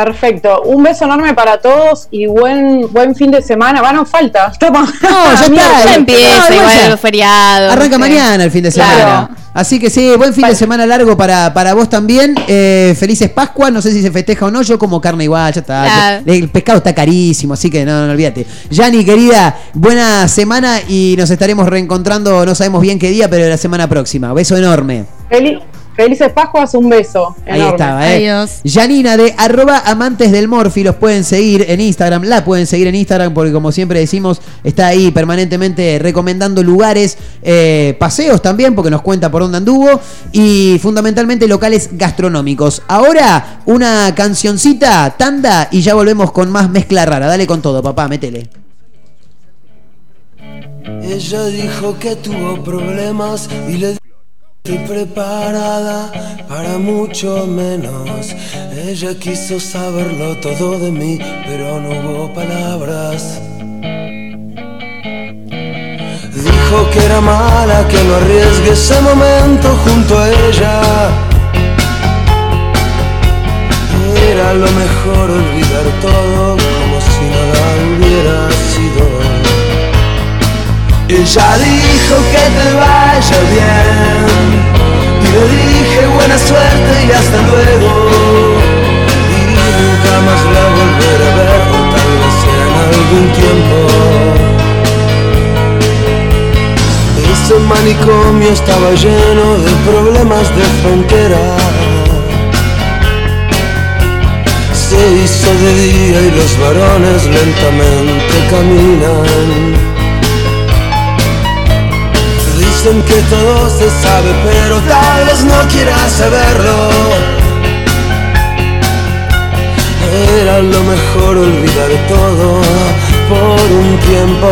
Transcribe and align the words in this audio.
Perfecto. 0.04 0.60
Un 0.66 0.82
beso 0.82 1.06
enorme 1.06 1.32
para 1.32 1.56
todos 1.58 2.08
y 2.10 2.26
buen 2.26 2.92
buen 2.92 3.14
fin 3.16 3.30
de 3.30 3.40
semana. 3.40 3.80
Va, 3.80 3.92
no 3.92 4.04
falta. 4.04 4.48
Estamos 4.52 4.90
No, 5.02 5.08
ya 5.32 5.40
está. 5.46 5.84
Ya 5.86 5.94
empieza, 5.94 6.50
No, 6.50 6.54
igual 6.54 6.76
ya. 6.82 6.88
los 6.90 7.00
feriados. 7.00 7.72
Arranca 7.72 7.96
mañana 7.96 8.44
el 8.44 8.50
fin 8.50 8.62
de 8.62 8.72
Claro. 8.72 8.98
semana. 8.98 9.30
Así 9.54 9.80
que 9.80 9.88
sí, 9.88 10.12
buen 10.18 10.34
fin 10.34 10.46
de 10.48 10.54
semana 10.54 10.84
largo 10.84 11.16
para, 11.16 11.54
para 11.54 11.72
vos 11.72 11.88
también. 11.88 12.34
Eh, 12.46 12.94
felices 13.00 13.30
Pascua. 13.30 13.70
No 13.70 13.80
sé 13.80 13.90
si 13.90 14.02
se 14.02 14.10
festeja 14.10 14.44
o 14.44 14.50
no. 14.50 14.60
Yo 14.60 14.78
como 14.78 15.00
carne 15.00 15.24
igual, 15.24 15.50
ya 15.54 15.60
está. 15.62 15.84
Claro. 15.84 16.22
El 16.26 16.50
pescado 16.50 16.76
está 16.76 16.94
carísimo, 16.94 17.54
así 17.54 17.70
que 17.70 17.86
no, 17.86 18.04
no 18.06 18.12
olvídate. 18.12 18.46
Yani, 18.68 19.02
querida, 19.02 19.56
buena 19.72 20.28
semana 20.28 20.80
y 20.86 21.14
nos 21.16 21.30
estaremos 21.30 21.66
reencontrando, 21.70 22.44
no 22.44 22.54
sabemos 22.54 22.82
bien 22.82 22.98
qué 22.98 23.08
día, 23.08 23.30
pero 23.30 23.48
la 23.48 23.56
semana 23.56 23.88
próxima. 23.88 24.34
Beso 24.34 24.58
enorme. 24.58 25.06
Feli- 25.30 25.58
felices 25.96 26.30
Pascuas, 26.32 26.74
un 26.74 26.88
beso. 26.88 27.34
Ahí 27.46 27.62
estaba, 27.62 28.14
¿eh? 28.14 28.46
Janina 28.64 29.16
de 29.16 29.34
arroba 29.36 29.82
amantes 29.86 30.30
del 30.30 30.46
Morfi, 30.46 30.84
los 30.84 30.96
pueden 30.96 31.24
seguir 31.24 31.64
en 31.68 31.80
Instagram, 31.80 32.24
la 32.24 32.44
pueden 32.44 32.66
seguir 32.66 32.86
en 32.86 32.94
Instagram 32.94 33.32
porque 33.32 33.52
como 33.52 33.72
siempre 33.72 33.98
decimos, 33.98 34.40
está 34.62 34.88
ahí 34.88 35.10
permanentemente 35.10 35.98
recomendando 35.98 36.62
lugares, 36.62 37.16
eh, 37.42 37.96
paseos 37.98 38.42
también, 38.42 38.74
porque 38.74 38.90
nos 38.90 39.02
cuenta 39.02 39.30
por 39.30 39.42
dónde 39.42 39.58
anduvo, 39.58 40.00
y 40.32 40.78
fundamentalmente 40.82 41.48
locales 41.48 41.90
gastronómicos. 41.92 42.82
Ahora, 42.88 43.60
una 43.64 44.14
cancioncita, 44.14 45.14
tanda, 45.16 45.68
y 45.70 45.80
ya 45.80 45.94
volvemos 45.94 46.32
con 46.32 46.50
más 46.50 46.70
mezcla 46.70 47.06
rara. 47.06 47.26
Dale 47.26 47.46
con 47.46 47.62
todo, 47.62 47.82
papá, 47.82 48.08
métele. 48.08 48.48
Ella 51.02 51.46
dijo 51.46 51.98
que 51.98 52.16
tuvo 52.16 52.62
problemas 52.62 53.48
y 53.68 53.78
le 53.78 53.96
estoy 54.66 54.78
preparada 54.78 56.10
para 56.48 56.76
mucho 56.78 57.46
menos. 57.46 58.34
Ella 58.74 59.14
quiso 59.14 59.60
saberlo 59.60 60.36
todo 60.38 60.76
de 60.80 60.90
mí, 60.90 61.20
pero 61.46 61.80
no 61.80 61.90
hubo 61.90 62.34
palabras. 62.34 63.40
Dijo 66.34 66.90
que 66.90 67.04
era 67.04 67.20
mala, 67.20 67.86
que 67.86 68.02
no 68.02 68.16
arriesgue 68.16 68.70
ese 68.72 69.00
momento 69.02 69.68
junto 69.84 70.18
a 70.18 70.30
ella. 70.30 70.80
Era 74.32 74.52
lo 74.52 74.68
mejor 74.82 75.30
olvidar 75.30 75.86
todo 76.02 76.56
como 76.56 76.98
si 77.12 77.24
nada 77.34 77.62
hubiera 77.86 78.50
sido. 78.72 79.06
Ella 81.08 81.56
dijo 81.58 82.16
que 82.32 82.44
te 82.56 82.74
vaya 82.74 83.40
bien 83.52 84.45
le 85.44 85.66
dije 85.66 86.06
buena 86.06 86.38
suerte 86.38 86.92
y 87.06 87.10
hasta 87.10 87.38
luego. 87.42 87.88
Y 89.36 89.40
nunca 89.80 90.14
más 90.26 90.42
la 90.54 90.64
volveré 90.76 91.26
a 91.26 91.36
ver 91.36 91.62
o 91.70 91.80
tal 91.94 92.10
vez 92.20 92.38
en 92.56 92.70
algún 92.86 93.26
tiempo. 93.40 93.78
Ese 97.32 97.54
manicomio 97.60 98.50
estaba 98.50 98.90
lleno 98.92 99.46
de 99.58 99.72
problemas 99.88 100.46
de 100.56 100.64
frontera. 100.82 101.44
Se 104.72 105.00
hizo 105.22 105.50
de 105.62 105.70
día 105.74 106.20
y 106.20 106.30
los 106.30 106.58
varones 106.58 107.24
lentamente 107.26 108.34
caminan 108.50 109.85
Que 112.86 113.20
todo 113.28 113.68
se 113.68 113.90
sabe, 113.90 114.32
pero 114.44 114.78
tal 114.82 115.24
vez 115.26 115.42
no 115.42 115.68
quieras 115.68 116.12
saberlo. 116.12 116.88
Era 120.40 120.60
lo 120.60 120.80
mejor 120.84 121.36
olvidar 121.36 121.90
todo 122.06 122.60
por 123.28 123.72
un 123.72 123.98
tiempo. 123.98 124.50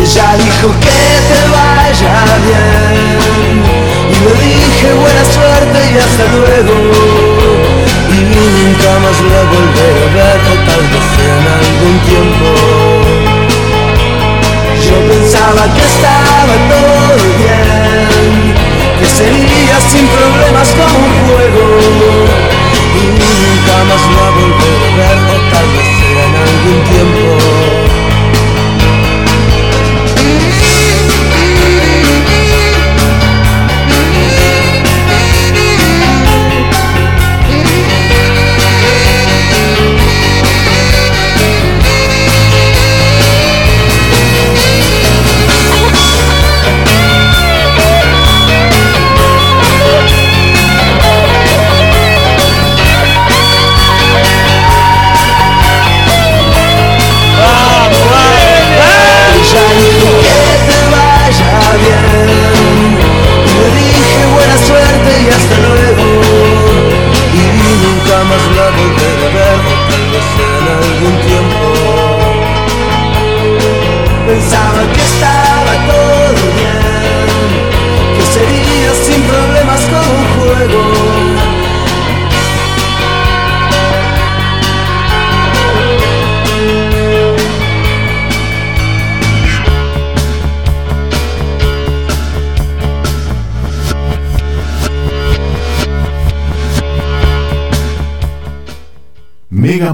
Ella 0.00 0.34
dijo 0.38 0.68
que 0.80 0.98
te 1.28 1.40
vaya 1.52 2.16
bien. 2.46 3.62
Y 4.08 4.16
le 4.24 4.32
dije 4.46 4.94
buena 4.94 5.24
suerte 5.26 5.78
y 5.92 5.98
hasta 5.98 6.24
luego. 6.32 6.74
Y 8.08 8.20
nunca 8.32 8.90
más 9.02 9.18
la 9.30 9.42
volveré 9.52 10.04
a 10.04 10.14
ver, 10.14 10.40
tal 10.66 10.84
vez 10.88 11.08
en 11.20 11.44
algún 11.60 11.96
tiempo. 12.08 13.01
Yo 14.92 14.98
pensaba 15.08 15.72
que 15.74 15.80
estaba 15.80 16.54
todo 16.68 17.16
bien, 17.38 18.54
que 18.98 19.06
sería 19.06 19.80
sin 19.80 20.06
problemas 20.06 20.68
como 20.72 20.98
un 20.98 21.14
juego. 21.28 21.64
Y 23.00 23.04
nunca 23.08 23.76
más 23.88 24.02
la 24.16 24.26
volveré 24.36 24.84
a 24.84 24.96
ver, 24.98 25.18
o 25.32 25.36
tal 25.50 25.66
vez 25.72 25.88
sea 25.96 26.22
en 26.26 26.34
algún 26.36 26.78
tiempo. 26.84 27.61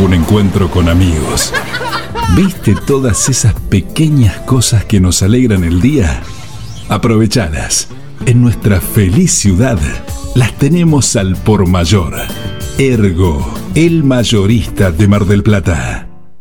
Un 0.00 0.14
encuentro 0.14 0.70
con 0.70 0.88
amigos. 0.88 1.52
¿Viste 2.36 2.76
todas 2.86 3.28
esas 3.28 3.54
pequeñas 3.54 4.38
cosas 4.40 4.84
que 4.84 5.00
nos 5.00 5.22
alegran 5.22 5.64
el 5.64 5.80
día? 5.80 6.22
Aprovechadas. 6.88 7.88
En 8.24 8.40
nuestra 8.40 8.80
feliz 8.80 9.32
ciudad 9.32 9.78
las 10.36 10.56
tenemos 10.56 11.16
al 11.16 11.34
por 11.36 11.66
mayor. 11.66 12.14
Ergo, 12.78 13.52
el 13.74 14.04
mayorista 14.04 14.92
de 14.92 15.08
Mar 15.08 15.24
del 15.24 15.42
Plata. 15.42 16.07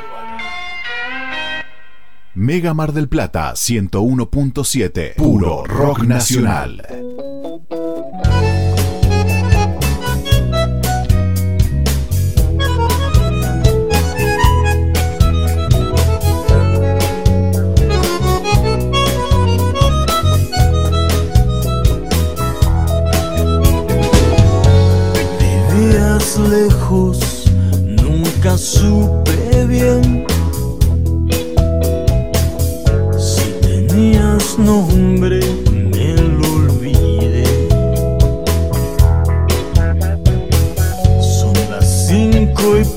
Mega 2.33 2.73
Mar 2.73 2.93
del 2.93 3.09
Plata 3.09 3.51
101.7. 3.53 5.15
Puro 5.15 5.65
rock 5.65 6.03
nacional. 6.03 6.81
Vivías 25.69 26.37
lejos, 26.37 27.51
nunca 27.85 28.57
supe 28.57 29.20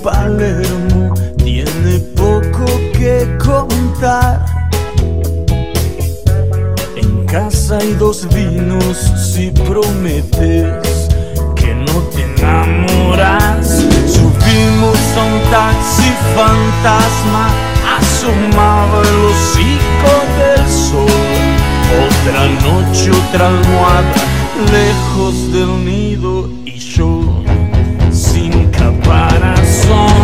Palermo 0.04 1.14
tiene 1.38 1.98
poco 2.14 2.66
que 2.92 3.26
contar. 3.42 4.44
En 6.94 7.24
casa 7.24 7.78
hay 7.78 7.94
dos 7.94 8.28
vinos 8.28 9.10
si 9.16 9.50
prometes 9.50 11.08
que 11.56 11.74
no 11.74 12.02
te 12.12 12.22
enamoras. 12.22 13.66
Subimos 14.06 14.98
a 15.16 15.24
un 15.24 15.40
taxi 15.50 16.12
fantasma, 16.36 17.48
asomaba 17.98 19.00
el 19.08 19.24
hocico 19.24 20.12
del 20.36 20.68
sol. 20.70 21.24
Otra 22.04 22.46
noche, 22.62 23.10
otra 23.10 23.46
almohada, 23.48 24.12
lejos 24.70 25.50
del 25.50 25.82
nido 25.82 26.50
y 26.66 26.78
yo 26.78 27.23
caparazón. 29.74 30.14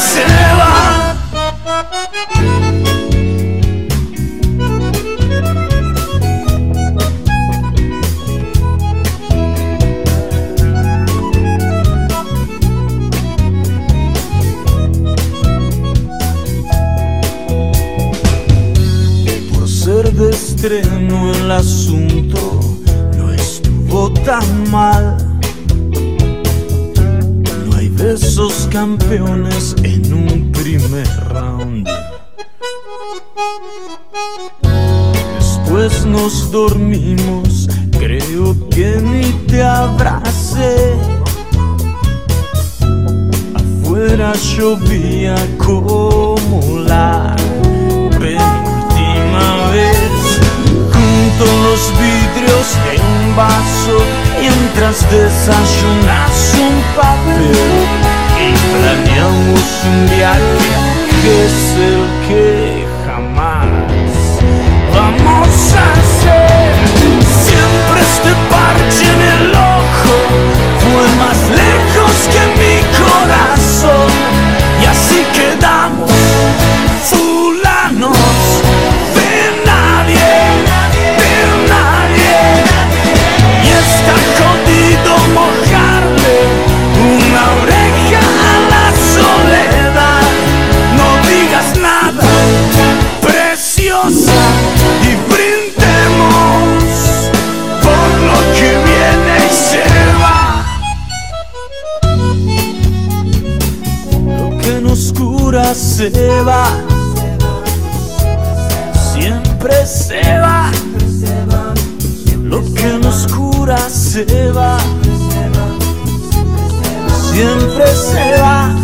Se 0.00 0.24
va. 0.58 1.16
Por 19.52 19.68
ser 19.68 20.12
de 20.12 20.30
estreno 20.30 21.32
el 21.32 21.50
asunto 21.50 22.60
no 23.16 23.32
estuvo 23.32 24.12
tan 24.12 24.70
mal. 24.70 25.19
Campeones 28.70 29.74
en 29.82 30.14
un 30.14 30.52
primer 30.52 31.06
round. 31.28 31.88
Después 35.38 36.06
nos 36.06 36.50
dormimos, 36.52 37.68
creo 37.98 38.56
que 38.70 38.96
ni 39.02 39.32
te 39.48 39.62
abracé. 39.62 40.94
Afuera 43.54 44.32
llovía 44.34 45.34
como 45.58 46.60
la 46.86 47.34
penúltima 48.18 49.70
vez. 49.72 50.40
Junto 50.92 51.44
a 51.44 51.56
los 51.66 51.92
vidrios 51.98 52.66
de 52.84 53.00
un 53.00 53.36
vaso, 53.36 53.98
mientras 54.40 55.10
desayunas 55.10 56.54
un 56.54 56.82
papel. 56.96 58.19
Planeamos 58.48 59.68
un 59.84 60.08
viaje 60.16 60.70
que 61.22 61.32
es 61.46 61.58
el 61.76 62.00
que 62.26 62.86
jamás 63.04 63.68
vamos 64.94 65.54
a 65.74 65.92
hacer. 66.00 66.72
Siempre 67.46 67.98
este 68.00 68.32
parche 68.50 69.04
en 69.14 69.22
el 69.36 69.54
ojo 69.54 70.16
fue 70.82 71.06
más 71.20 71.38
lejos 71.62 72.14
que 72.32 72.42
mi 72.60 72.76
corazón. 73.02 74.10
Y 74.82 74.86
así 74.86 75.20
quedamos 75.38 76.10
fulanos 77.10 78.39
se 105.74 106.42
va, 106.42 106.64
siempre 109.12 109.86
se 109.86 110.20
va. 110.40 110.70
Lo 112.42 112.60
que 112.74 112.98
nos 113.00 113.28
cura 113.28 113.78
se 113.88 114.24
va, 114.50 114.78
siempre 117.32 117.86
se 117.86 118.40
va. 118.40 118.74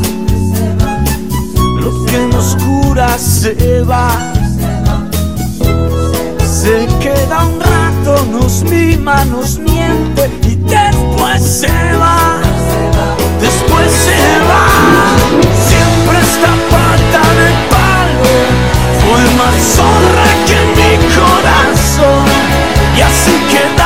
Lo 1.81 2.07
que 2.07 2.19
nos 2.31 2.57
cura 2.57 3.19
se 3.19 3.83
va. 3.83 4.11
Se 6.45 6.87
queda 7.01 7.47
un 7.47 7.61
rato, 7.61 8.27
nos 8.31 8.63
mima, 8.63 9.25
nos 9.25 9.59
miente 9.59 10.31
y 10.43 10.55
después 10.55 11.43
se 11.43 11.97
va. 11.97 12.41
Después 13.41 13.91
se 13.91 14.39
va. 14.49 15.56
Siempre 16.07 16.23
esta 16.23 16.53
pata 16.71 17.23
de 17.35 17.51
palo 17.69 18.37
fue 19.01 19.23
más 19.37 19.57
zorra 19.75 20.31
que 20.47 20.59
mi 20.77 20.93
corazón. 21.17 22.27
Y 22.97 23.01
así 23.01 23.35
quedamos 23.51 23.86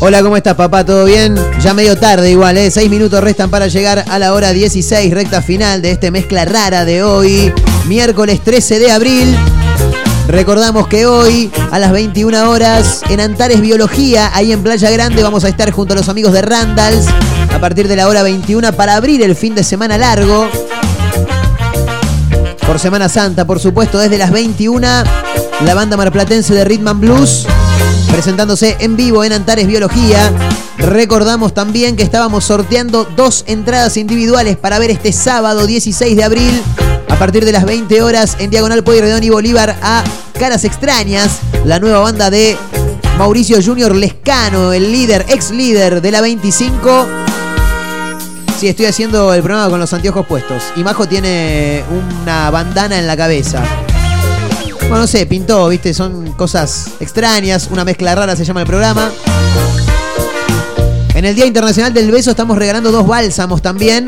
Hola, 0.00 0.22
¿cómo 0.22 0.36
estás, 0.36 0.54
papá? 0.54 0.84
¿Todo 0.84 1.04
bien? 1.04 1.34
Ya 1.62 1.74
medio 1.74 1.96
tarde 1.96 2.30
igual, 2.30 2.56
¿eh? 2.58 2.70
Seis 2.70 2.90
minutos 2.90 3.22
restan 3.22 3.50
para 3.50 3.68
llegar 3.68 4.04
a 4.08 4.18
la 4.18 4.34
hora 4.34 4.52
16, 4.52 5.12
recta 5.14 5.42
final 5.42 5.82
de 5.82 5.92
este 5.92 6.10
mezcla 6.10 6.44
rara 6.44 6.84
de 6.84 7.02
hoy, 7.02 7.52
miércoles 7.86 8.40
13 8.42 8.78
de 8.78 8.90
abril. 8.90 9.36
Recordamos 10.28 10.88
que 10.88 11.06
hoy, 11.06 11.50
a 11.70 11.78
las 11.78 11.92
21 11.92 12.50
horas, 12.50 13.02
en 13.08 13.20
Antares 13.20 13.60
Biología, 13.60 14.30
ahí 14.34 14.52
en 14.52 14.62
Playa 14.62 14.90
Grande, 14.90 15.22
vamos 15.22 15.44
a 15.44 15.48
estar 15.48 15.70
junto 15.70 15.94
a 15.94 15.96
los 15.96 16.08
amigos 16.08 16.32
de 16.32 16.42
Randalls 16.42 17.06
a 17.52 17.58
partir 17.58 17.88
de 17.88 17.96
la 17.96 18.08
hora 18.08 18.22
21 18.22 18.72
para 18.72 18.96
abrir 18.96 19.22
el 19.22 19.36
fin 19.36 19.54
de 19.54 19.64
semana 19.64 19.96
largo. 19.96 20.48
Por 22.66 22.78
Semana 22.78 23.08
Santa, 23.08 23.46
por 23.46 23.60
supuesto, 23.60 23.98
desde 23.98 24.18
las 24.18 24.30
21, 24.30 24.86
la 25.64 25.74
banda 25.74 25.96
marplatense 25.96 26.54
de 26.54 26.64
Rhythm 26.64 26.88
and 26.88 27.00
Blues 27.00 27.46
presentándose 28.14 28.76
en 28.78 28.94
vivo 28.96 29.24
en 29.24 29.32
Antares 29.32 29.66
Biología. 29.66 30.30
Recordamos 30.78 31.52
también 31.52 31.96
que 31.96 32.04
estábamos 32.04 32.44
sorteando 32.44 33.08
dos 33.16 33.42
entradas 33.48 33.96
individuales 33.96 34.56
para 34.56 34.78
ver 34.78 34.92
este 34.92 35.12
sábado 35.12 35.66
16 35.66 36.16
de 36.16 36.22
abril 36.22 36.62
a 37.08 37.18
partir 37.18 37.44
de 37.44 37.50
las 37.50 37.64
20 37.64 38.02
horas 38.02 38.36
en 38.38 38.50
Diagonal 38.50 38.84
Pueyrredón 38.84 39.24
y 39.24 39.30
Bolívar 39.30 39.76
a 39.82 40.04
Caras 40.38 40.62
Extrañas, 40.64 41.40
la 41.64 41.80
nueva 41.80 41.98
banda 41.98 42.30
de 42.30 42.56
Mauricio 43.18 43.58
Junior 43.60 43.92
Lescano, 43.92 44.72
el 44.72 44.92
líder, 44.92 45.26
ex 45.28 45.50
líder 45.50 46.00
de 46.00 46.12
la 46.12 46.20
25. 46.20 47.08
Sí, 48.60 48.68
estoy 48.68 48.86
haciendo 48.86 49.34
el 49.34 49.42
programa 49.42 49.68
con 49.68 49.80
los 49.80 49.92
anteojos 49.92 50.24
puestos. 50.24 50.62
Y 50.76 50.84
Majo 50.84 51.08
tiene 51.08 51.82
una 51.90 52.48
bandana 52.50 52.96
en 52.96 53.08
la 53.08 53.16
cabeza. 53.16 53.64
Bueno, 54.88 54.98
no 54.98 55.06
sé, 55.06 55.26
pintó, 55.26 55.68
viste, 55.68 55.94
son 55.94 56.32
cosas 56.32 56.90
extrañas, 57.00 57.68
una 57.70 57.84
mezcla 57.84 58.14
rara 58.14 58.36
se 58.36 58.44
llama 58.44 58.60
el 58.60 58.66
programa. 58.66 59.10
En 61.14 61.24
el 61.24 61.34
Día 61.34 61.46
Internacional 61.46 61.94
del 61.94 62.10
Beso 62.10 62.32
estamos 62.32 62.58
regalando 62.58 62.92
dos 62.92 63.06
bálsamos 63.06 63.62
también. 63.62 64.06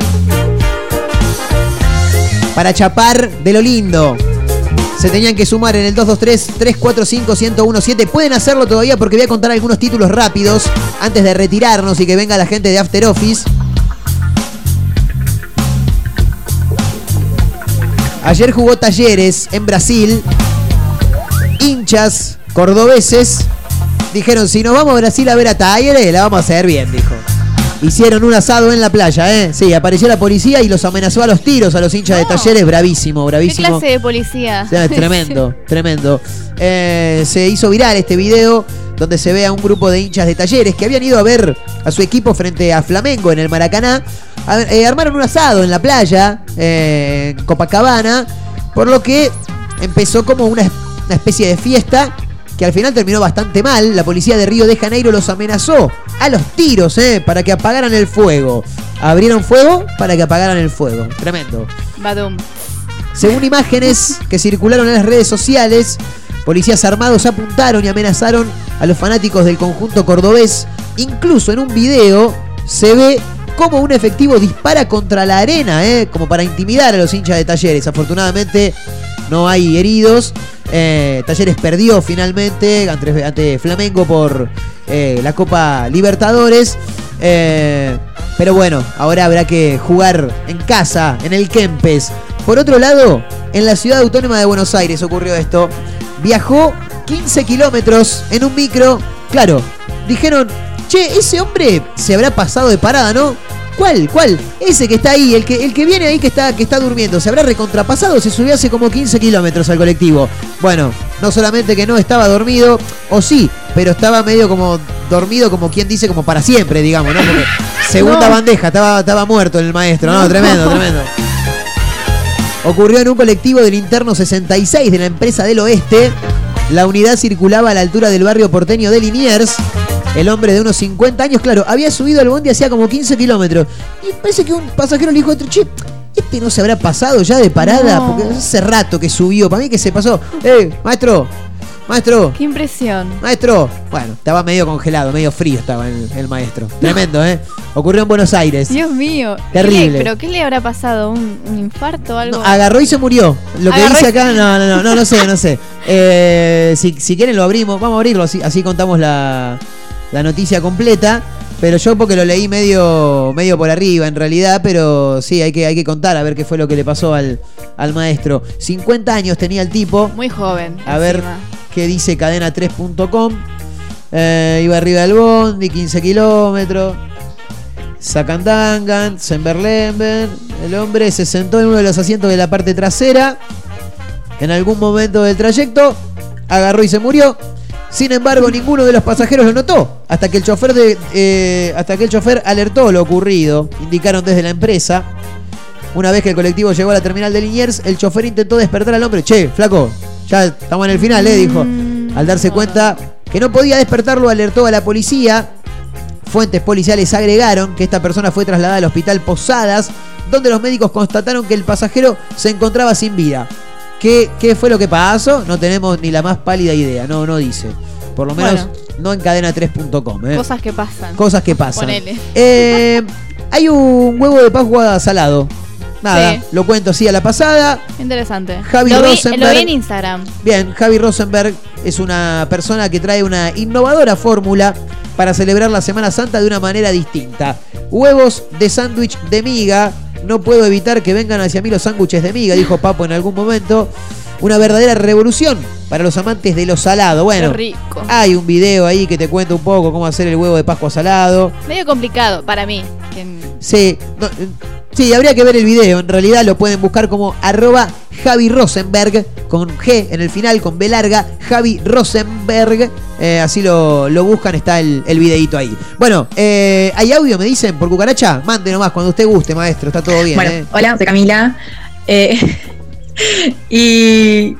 Para 2.54 2.74
chapar 2.74 3.30
de 3.30 3.52
lo 3.52 3.62
lindo. 3.62 4.16
Se 4.98 5.10
tenían 5.10 5.34
que 5.34 5.44
sumar 5.46 5.76
en 5.76 5.86
el 5.86 5.94
223-345-1017. 5.94 8.08
Pueden 8.08 8.32
hacerlo 8.32 8.66
todavía 8.66 8.96
porque 8.96 9.16
voy 9.16 9.24
a 9.24 9.28
contar 9.28 9.50
algunos 9.50 9.78
títulos 9.78 10.10
rápidos 10.10 10.64
antes 11.00 11.22
de 11.22 11.34
retirarnos 11.34 12.00
y 12.00 12.06
que 12.06 12.16
venga 12.16 12.36
la 12.36 12.46
gente 12.46 12.70
de 12.70 12.78
After 12.78 13.06
Office. 13.06 13.44
Ayer 18.24 18.50
jugó 18.50 18.76
Talleres 18.76 19.48
en 19.52 19.66
Brasil. 19.66 20.22
Hinchas 21.66 22.38
cordobeses 22.52 23.40
dijeron, 24.14 24.48
si 24.48 24.62
nos 24.62 24.72
vamos 24.74 24.92
a 24.94 24.96
Brasil 24.98 25.28
a 25.28 25.34
ver 25.34 25.48
a 25.48 25.58
Talleres, 25.58 26.12
la 26.12 26.22
vamos 26.22 26.36
a 26.38 26.40
hacer 26.40 26.64
bien, 26.66 26.90
dijo. 26.92 27.12
Hicieron 27.82 28.22
un 28.24 28.32
asado 28.34 28.72
en 28.72 28.80
la 28.80 28.88
playa, 28.90 29.34
¿eh? 29.44 29.52
Sí, 29.52 29.74
apareció 29.74 30.06
la 30.08 30.16
policía 30.18 30.62
y 30.62 30.68
los 30.68 30.84
amenazó 30.84 31.22
a 31.22 31.26
los 31.26 31.42
tiros 31.42 31.74
a 31.74 31.80
los 31.80 31.92
hinchas 31.92 32.18
de 32.18 32.24
Talleres. 32.24 32.64
Bravísimo, 32.64 33.26
¿Qué 33.26 33.30
bravísimo. 33.32 33.68
clase 33.80 33.86
de 33.86 34.00
policía? 34.00 34.66
Tremendo, 34.70 35.54
tremendo. 35.66 36.20
Eh, 36.56 37.24
se 37.26 37.48
hizo 37.48 37.68
viral 37.68 37.96
este 37.96 38.14
video 38.16 38.64
donde 38.96 39.18
se 39.18 39.32
ve 39.32 39.44
a 39.44 39.52
un 39.52 39.60
grupo 39.60 39.90
de 39.90 40.00
hinchas 40.00 40.26
de 40.26 40.34
talleres 40.34 40.74
que 40.76 40.84
habían 40.86 41.02
ido 41.02 41.18
a 41.18 41.22
ver 41.22 41.54
a 41.84 41.90
su 41.90 42.00
equipo 42.00 42.32
frente 42.32 42.72
a 42.72 42.82
Flamengo 42.82 43.30
en 43.32 43.40
el 43.40 43.48
Maracaná. 43.50 44.02
A- 44.46 44.62
eh, 44.62 44.86
armaron 44.86 45.16
un 45.16 45.22
asado 45.22 45.62
en 45.64 45.70
la 45.70 45.82
playa, 45.82 46.42
eh, 46.56 47.34
en 47.36 47.44
Copacabana, 47.44 48.24
por 48.74 48.86
lo 48.88 49.02
que 49.02 49.30
empezó 49.82 50.24
como 50.24 50.46
una, 50.46 50.62
una 51.06 51.14
especie 51.14 51.48
de 51.48 51.56
fiesta 51.56 52.14
que 52.56 52.64
al 52.64 52.72
final 52.72 52.94
terminó 52.94 53.20
bastante 53.20 53.62
mal. 53.62 53.94
La 53.94 54.04
policía 54.04 54.36
de 54.36 54.46
Río 54.46 54.66
de 54.66 54.76
Janeiro 54.76 55.12
los 55.12 55.28
amenazó 55.28 55.90
a 56.20 56.28
los 56.28 56.42
tiros 56.54 56.96
eh, 56.98 57.22
para 57.24 57.42
que 57.42 57.52
apagaran 57.52 57.92
el 57.92 58.06
fuego. 58.06 58.64
Abrieron 59.00 59.44
fuego 59.44 59.84
para 59.98 60.16
que 60.16 60.22
apagaran 60.22 60.56
el 60.56 60.70
fuego. 60.70 61.06
Tremendo. 61.18 61.66
Badum. 61.98 62.36
Según 63.12 63.44
imágenes 63.44 64.18
que 64.28 64.38
circularon 64.38 64.86
en 64.88 64.94
las 64.94 65.06
redes 65.06 65.26
sociales, 65.26 65.98
policías 66.44 66.84
armados 66.84 67.26
apuntaron 67.26 67.84
y 67.84 67.88
amenazaron 67.88 68.46
a 68.80 68.86
los 68.86 68.96
fanáticos 68.96 69.44
del 69.44 69.56
conjunto 69.56 70.04
cordobés. 70.04 70.66
Incluso 70.96 71.52
en 71.52 71.60
un 71.60 71.68
video 71.68 72.34
se 72.66 72.94
ve 72.94 73.20
cómo 73.56 73.80
un 73.80 73.92
efectivo 73.92 74.38
dispara 74.38 74.88
contra 74.88 75.24
la 75.24 75.38
arena, 75.38 75.86
¿eh? 75.86 76.08
como 76.10 76.28
para 76.28 76.42
intimidar 76.42 76.94
a 76.94 76.98
los 76.98 77.12
hinchas 77.14 77.36
de 77.36 77.44
Talleres. 77.44 77.86
Afortunadamente 77.86 78.74
no 79.30 79.48
hay 79.48 79.76
heridos. 79.76 80.32
Eh, 80.72 81.22
Talleres 81.26 81.56
perdió 81.56 82.02
finalmente 82.02 82.88
ante, 82.90 83.58
Flamengo 83.58 84.04
por 84.04 84.48
eh, 84.86 85.20
la 85.22 85.32
Copa 85.32 85.88
Libertadores. 85.88 86.76
Eh, 87.20 87.96
pero 88.36 88.54
bueno, 88.54 88.84
ahora 88.98 89.24
habrá 89.24 89.46
que 89.46 89.78
jugar 89.78 90.30
en 90.46 90.58
casa, 90.58 91.16
en 91.24 91.32
el 91.32 91.48
Kempes. 91.48 92.12
Por 92.44 92.58
otro 92.58 92.78
lado, 92.78 93.24
en 93.52 93.64
la 93.64 93.76
ciudad 93.76 94.00
autónoma 94.00 94.38
de 94.38 94.44
Buenos 94.44 94.74
Aires 94.74 95.02
ocurrió 95.02 95.34
esto. 95.34 95.68
Viajó 96.22 96.74
15 97.06 97.44
kilómetros 97.44 98.24
en 98.30 98.44
un 98.44 98.54
micro. 98.54 98.98
Claro, 99.30 99.60
dijeron, 100.06 100.48
che, 100.88 101.18
ese 101.18 101.40
hombre 101.40 101.82
se 101.94 102.14
habrá 102.14 102.30
pasado 102.30 102.68
de 102.68 102.78
parada, 102.78 103.12
¿no? 103.12 103.34
¿Cuál? 103.76 104.08
¿Cuál? 104.10 104.38
Ese 104.58 104.88
que 104.88 104.94
está 104.94 105.10
ahí, 105.10 105.34
el 105.34 105.44
que, 105.44 105.62
el 105.64 105.74
que 105.74 105.84
viene 105.84 106.06
ahí 106.06 106.18
que 106.18 106.28
está, 106.28 106.56
que 106.56 106.62
está 106.62 106.80
durmiendo, 106.80 107.20
¿se 107.20 107.28
habrá 107.28 107.42
recontrapasado? 107.42 108.18
Se 108.20 108.30
subió 108.30 108.54
hace 108.54 108.70
como 108.70 108.90
15 108.90 109.20
kilómetros 109.20 109.68
al 109.68 109.76
colectivo. 109.78 110.28
Bueno, 110.60 110.92
No 111.20 111.30
solamente 111.30 111.76
que 111.76 111.86
no 111.86 111.96
estaba 111.98 112.26
dormido, 112.28 112.78
o 113.10 113.20
sí, 113.22 113.50
pero 113.74 113.90
estaba 113.90 114.22
medio 114.22 114.48
como 114.48 114.78
dormido, 115.10 115.50
como 115.50 115.70
quien 115.70 115.86
dice, 115.88 116.08
como 116.08 116.22
para 116.22 116.40
siempre, 116.42 116.80
digamos, 116.82 117.14
¿no? 117.14 117.20
Porque 117.20 117.44
segunda 117.90 118.28
No. 118.28 118.34
bandeja, 118.34 118.68
estaba, 118.68 119.00
estaba 119.00 119.24
muerto 119.26 119.58
el 119.58 119.72
maestro, 119.74 120.10
¿no? 120.12 120.26
Tremendo, 120.26 120.68
tremendo. 120.70 121.00
Ocurrió 122.64 122.98
en 122.98 123.08
un 123.10 123.16
colectivo 123.16 123.60
del 123.60 123.74
interno 123.74 124.14
66 124.14 124.90
de 124.90 124.98
la 124.98 125.06
empresa 125.06 125.44
del 125.44 125.58
oeste. 125.60 126.10
La 126.70 126.86
unidad 126.86 127.16
circulaba 127.16 127.70
a 127.70 127.74
la 127.74 127.80
altura 127.80 128.10
del 128.10 128.24
barrio 128.24 128.50
porteño 128.50 128.90
de 128.90 129.00
Liniers. 129.00 129.54
El 130.16 130.28
hombre 130.30 130.52
de 130.54 130.60
unos 130.62 130.76
50 130.76 131.22
años, 131.24 131.42
claro, 131.42 131.64
había 131.68 131.90
subido 131.90 132.20
al 132.22 132.28
bondi 132.28 132.48
hacía 132.50 132.70
como 132.70 132.88
15 132.88 133.16
kilómetros. 133.16 133.66
Y 134.02 134.12
parece 134.14 134.44
que 134.44 134.52
un 134.54 134.66
pasajero 134.70 135.10
le 135.12 135.18
dijo 135.18 135.30
otro, 135.32 135.46
che, 135.48 135.66
este 136.14 136.40
no 136.40 136.48
se 136.48 136.62
habrá 136.62 136.78
pasado 136.78 137.20
ya 137.22 137.36
de 137.36 137.50
parada, 137.50 137.96
No. 137.98 138.16
porque 138.16 138.34
hace 138.34 138.60
rato 138.62 138.98
que 138.98 139.10
subió. 139.10 139.50
Para 139.50 139.62
mí 139.62 139.68
que 139.68 139.76
se 139.78 139.92
pasó. 139.92 140.18
¡Eh, 140.42 140.72
maestro! 140.82 141.26
Maestro, 141.88 142.32
Qué 142.36 142.42
impresión. 142.42 143.06
maestro. 143.22 143.68
Bueno, 143.92 144.14
estaba 144.14 144.42
medio 144.42 144.66
congelado, 144.66 145.12
medio 145.12 145.30
frío 145.30 145.60
estaba 145.60 145.86
el, 145.86 146.10
el 146.16 146.26
maestro. 146.26 146.66
Tremendo, 146.80 147.24
¿eh? 147.24 147.38
Ocurrió 147.74 148.02
en 148.02 148.08
Buenos 148.08 148.34
Aires. 148.34 148.70
Dios 148.70 148.90
mío. 148.90 149.36
Terrible. 149.52 149.84
¿Qué 149.84 149.90
le- 149.92 149.98
¿Pero 149.98 150.18
qué 150.18 150.26
le 150.28 150.42
habrá 150.42 150.60
pasado? 150.60 151.12
¿Un, 151.12 151.38
un 151.46 151.58
infarto 151.60 152.16
o 152.16 152.18
algo? 152.18 152.38
No, 152.38 152.44
agarró 152.44 152.80
y 152.80 152.86
se 152.86 152.96
murió. 152.98 153.36
Lo 153.60 153.70
que 153.70 153.88
dice 153.88 154.08
acá, 154.08 154.32
no, 154.32 154.58
no, 154.58 154.66
no, 154.66 154.82
no, 154.82 154.94
no 154.96 155.04
sé, 155.04 155.24
no 155.28 155.36
sé. 155.36 155.58
Eh, 155.88 156.74
si, 156.76 156.96
si 156.98 157.16
quieren 157.16 157.36
lo 157.36 157.44
abrimos, 157.44 157.78
vamos 157.80 157.94
a 157.94 157.98
abrirlo, 157.98 158.24
así, 158.24 158.42
así 158.42 158.64
contamos 158.64 158.98
la, 158.98 159.56
la 160.16 160.22
noticia 160.22 160.62
completa. 160.62 161.22
Pero 161.60 161.76
yo 161.76 161.94
porque 161.96 162.16
lo 162.16 162.24
leí 162.24 162.48
medio, 162.48 163.32
medio 163.36 163.58
por 163.58 163.68
arriba 163.68 164.06
en 164.06 164.14
realidad, 164.14 164.60
pero 164.62 165.20
sí, 165.20 165.42
hay 165.42 165.52
que, 165.52 165.66
hay 165.66 165.74
que 165.74 165.84
contar 165.84 166.16
a 166.16 166.22
ver 166.22 166.34
qué 166.34 166.44
fue 166.44 166.56
lo 166.56 166.66
que 166.66 166.74
le 166.74 166.84
pasó 166.84 167.12
al, 167.12 167.38
al 167.76 167.92
maestro. 167.92 168.42
50 168.58 169.14
años 169.14 169.36
tenía 169.36 169.60
el 169.60 169.68
tipo. 169.68 170.08
Muy 170.08 170.30
joven. 170.30 170.76
A 170.86 170.96
ver 170.96 171.22
qué 171.74 171.86
dice 171.86 172.16
cadena3.com. 172.16 173.34
Eh, 174.12 174.62
iba 174.64 174.78
arriba 174.78 175.02
del 175.02 175.14
bondi, 175.14 175.68
15 175.68 176.00
kilómetros. 176.00 176.96
Sacandangan, 177.98 179.18
Semberlember. 179.18 180.30
El 180.64 180.74
hombre 180.76 181.10
se 181.10 181.26
sentó 181.26 181.60
en 181.60 181.66
uno 181.66 181.76
de 181.76 181.82
los 181.82 181.98
asientos 181.98 182.30
de 182.30 182.38
la 182.38 182.48
parte 182.48 182.72
trasera. 182.72 183.38
En 184.40 184.50
algún 184.50 184.78
momento 184.78 185.22
del 185.22 185.36
trayecto, 185.36 185.94
agarró 186.48 186.82
y 186.82 186.88
se 186.88 186.98
murió. 186.98 187.36
Sin 187.96 188.12
embargo, 188.12 188.50
ninguno 188.50 188.84
de 188.84 188.92
los 188.92 189.02
pasajeros 189.02 189.46
lo 189.46 189.54
notó. 189.54 190.02
Hasta 190.06 190.28
que 190.28 190.36
el 190.36 190.42
chofer, 190.42 190.74
de, 190.74 190.98
eh, 191.14 191.72
hasta 191.74 191.96
que 191.96 192.04
el 192.04 192.10
chofer 192.10 192.42
alertó 192.44 192.92
lo 192.92 193.00
ocurrido, 193.00 193.70
indicaron 193.80 194.22
desde 194.22 194.42
la 194.42 194.50
empresa. 194.50 195.02
Una 195.94 196.10
vez 196.10 196.22
que 196.22 196.28
el 196.28 196.34
colectivo 196.34 196.72
llegó 196.72 196.90
a 196.90 196.92
la 196.92 197.00
terminal 197.00 197.32
de 197.32 197.40
Liniers, 197.40 197.80
el 197.86 197.96
chofer 197.96 198.26
intentó 198.26 198.58
despertar 198.58 198.92
al 198.92 199.02
hombre. 199.02 199.22
Che, 199.22 199.48
flaco, 199.48 199.88
ya 200.28 200.44
estamos 200.44 200.84
en 200.84 200.90
el 200.90 200.98
final, 200.98 201.26
eh, 201.26 201.36
dijo. 201.36 201.64
Al 202.14 202.26
darse 202.26 202.50
cuenta 202.50 202.98
que 203.32 203.40
no 203.40 203.50
podía 203.50 203.78
despertarlo, 203.78 204.28
alertó 204.28 204.66
a 204.66 204.70
la 204.70 204.84
policía. 204.84 205.48
Fuentes 206.26 206.60
policiales 206.60 207.14
agregaron 207.14 207.74
que 207.76 207.84
esta 207.84 208.02
persona 208.02 208.30
fue 208.30 208.44
trasladada 208.44 208.76
al 208.76 208.84
hospital 208.84 209.22
Posadas, 209.22 209.88
donde 210.30 210.50
los 210.50 210.60
médicos 210.60 210.90
constataron 210.90 211.46
que 211.46 211.54
el 211.54 211.64
pasajero 211.64 212.18
se 212.36 212.50
encontraba 212.50 212.94
sin 212.94 213.16
vida. 213.16 213.48
¿Qué, 214.00 214.30
qué 214.38 214.54
fue 214.54 214.68
lo 214.70 214.78
que 214.78 214.88
pasó? 214.88 215.44
No 215.46 215.58
tenemos 215.58 216.00
ni 216.00 216.10
la 216.10 216.22
más 216.22 216.38
pálida 216.38 216.72
idea, 216.74 217.06
no, 217.06 217.26
no 217.26 217.36
dice. 217.38 217.68
Por 218.14 218.26
lo 218.26 218.34
menos 218.34 218.66
Bueno. 218.66 218.72
no 218.98 219.12
en 219.12 219.20
cadena3.com. 219.20 220.26
¿eh? 220.26 220.36
Cosas 220.36 220.60
que 220.62 220.72
pasan. 220.72 221.14
Cosas 221.16 221.42
que 221.42 221.54
pasan. 221.54 221.84
Ponele. 221.86 222.16
Eh, 222.34 223.02
hay 223.50 223.68
un 223.68 224.20
huevo 224.20 224.42
de 224.42 224.50
Pascua 224.50 224.98
salado. 225.00 225.48
Nada, 226.02 226.34
Sí. 226.34 226.40
lo 226.52 226.64
cuento 226.66 226.90
así 226.90 227.08
a 227.08 227.12
la 227.12 227.22
pasada. 227.22 227.80
Interesante. 227.98 228.62
Javi 228.62 228.90
lo, 228.90 229.02
vi, 229.02 229.08
Rosenberg. 229.08 229.42
lo 229.42 229.50
vi 229.50 229.62
en 229.62 229.68
Instagram. 229.70 230.24
Bien, 230.44 230.72
Javi 230.74 230.98
Rosenberg 230.98 231.54
es 231.84 231.98
una 231.98 232.46
persona 232.50 232.88
que 232.90 233.00
trae 233.00 233.22
una 233.22 233.50
innovadora 233.56 234.14
fórmula 234.14 234.74
para 235.16 235.32
celebrar 235.34 235.70
la 235.70 235.80
Semana 235.80 236.10
Santa 236.10 236.40
de 236.40 236.46
una 236.46 236.60
manera 236.60 236.90
distinta. 236.90 237.56
Huevos 237.90 238.44
de 238.58 238.68
sándwich 238.68 239.18
de 239.30 239.42
miga. 239.42 239.92
No 240.24 240.40
puedo 240.40 240.64
evitar 240.66 241.02
que 241.02 241.14
vengan 241.14 241.40
hacia 241.40 241.62
mí 241.62 241.70
los 241.70 241.82
sándwiches 241.82 242.22
de 242.22 242.32
miga, 242.32 242.54
dijo 242.54 242.78
Papo 242.78 243.04
en 243.04 243.12
algún 243.12 243.34
momento. 243.34 243.88
Una 244.40 244.58
verdadera 244.58 244.94
revolución 244.94 245.56
para 245.88 246.04
los 246.04 246.16
amantes 246.18 246.54
de 246.54 246.66
lo 246.66 246.76
salado. 246.76 247.24
Bueno, 247.24 247.52
Qué 247.52 247.56
rico. 247.56 248.02
hay 248.08 248.34
un 248.34 248.46
video 248.46 248.84
ahí 248.84 249.06
que 249.06 249.16
te 249.16 249.28
cuenta 249.28 249.54
un 249.54 249.62
poco 249.62 249.90
cómo 249.92 250.04
hacer 250.06 250.26
el 250.26 250.36
huevo 250.36 250.56
de 250.56 250.62
Pascua 250.64 250.90
salado. 250.90 251.52
Medio 251.66 251.86
complicado 251.86 252.42
para 252.44 252.66
mí. 252.66 252.82
que- 253.14 253.24
Sí, 253.60 253.96
no, 254.20 254.28
sí, 254.96 255.12
habría 255.12 255.34
que 255.34 255.44
ver 255.44 255.56
el 255.56 255.64
video. 255.64 256.00
En 256.00 256.08
realidad 256.08 256.44
lo 256.44 256.56
pueden 256.56 256.80
buscar 256.80 257.08
como 257.08 257.34
arroba 257.42 257.88
Javi 258.24 258.48
Rosenberg, 258.48 259.26
con 259.48 259.68
G 259.78 260.08
en 260.10 260.20
el 260.20 260.30
final, 260.30 260.60
con 260.60 260.78
B 260.78 260.88
larga, 260.88 261.26
Javi 261.48 261.80
Rosenberg. 261.84 262.90
Eh, 263.20 263.40
así 263.40 263.62
lo, 263.62 264.08
lo 264.08 264.24
buscan, 264.24 264.54
está 264.54 264.80
el, 264.80 265.04
el 265.06 265.18
videito 265.18 265.56
ahí. 265.56 265.76
Bueno, 265.98 266.26
eh, 266.36 266.92
¿hay 266.96 267.12
audio, 267.12 267.38
me 267.38 267.44
dicen, 267.44 267.76
por 267.76 267.88
cucaracha? 267.88 268.42
Mande 268.44 268.72
nomás, 268.72 268.92
cuando 268.92 269.10
usted 269.10 269.26
guste, 269.26 269.54
maestro, 269.54 269.88
está 269.88 270.02
todo 270.02 270.22
bien. 270.22 270.36
Bueno, 270.36 270.50
eh. 270.50 270.64
hola, 270.72 270.96
soy 270.96 271.06
Camila. 271.06 271.56
Y. 273.70 274.56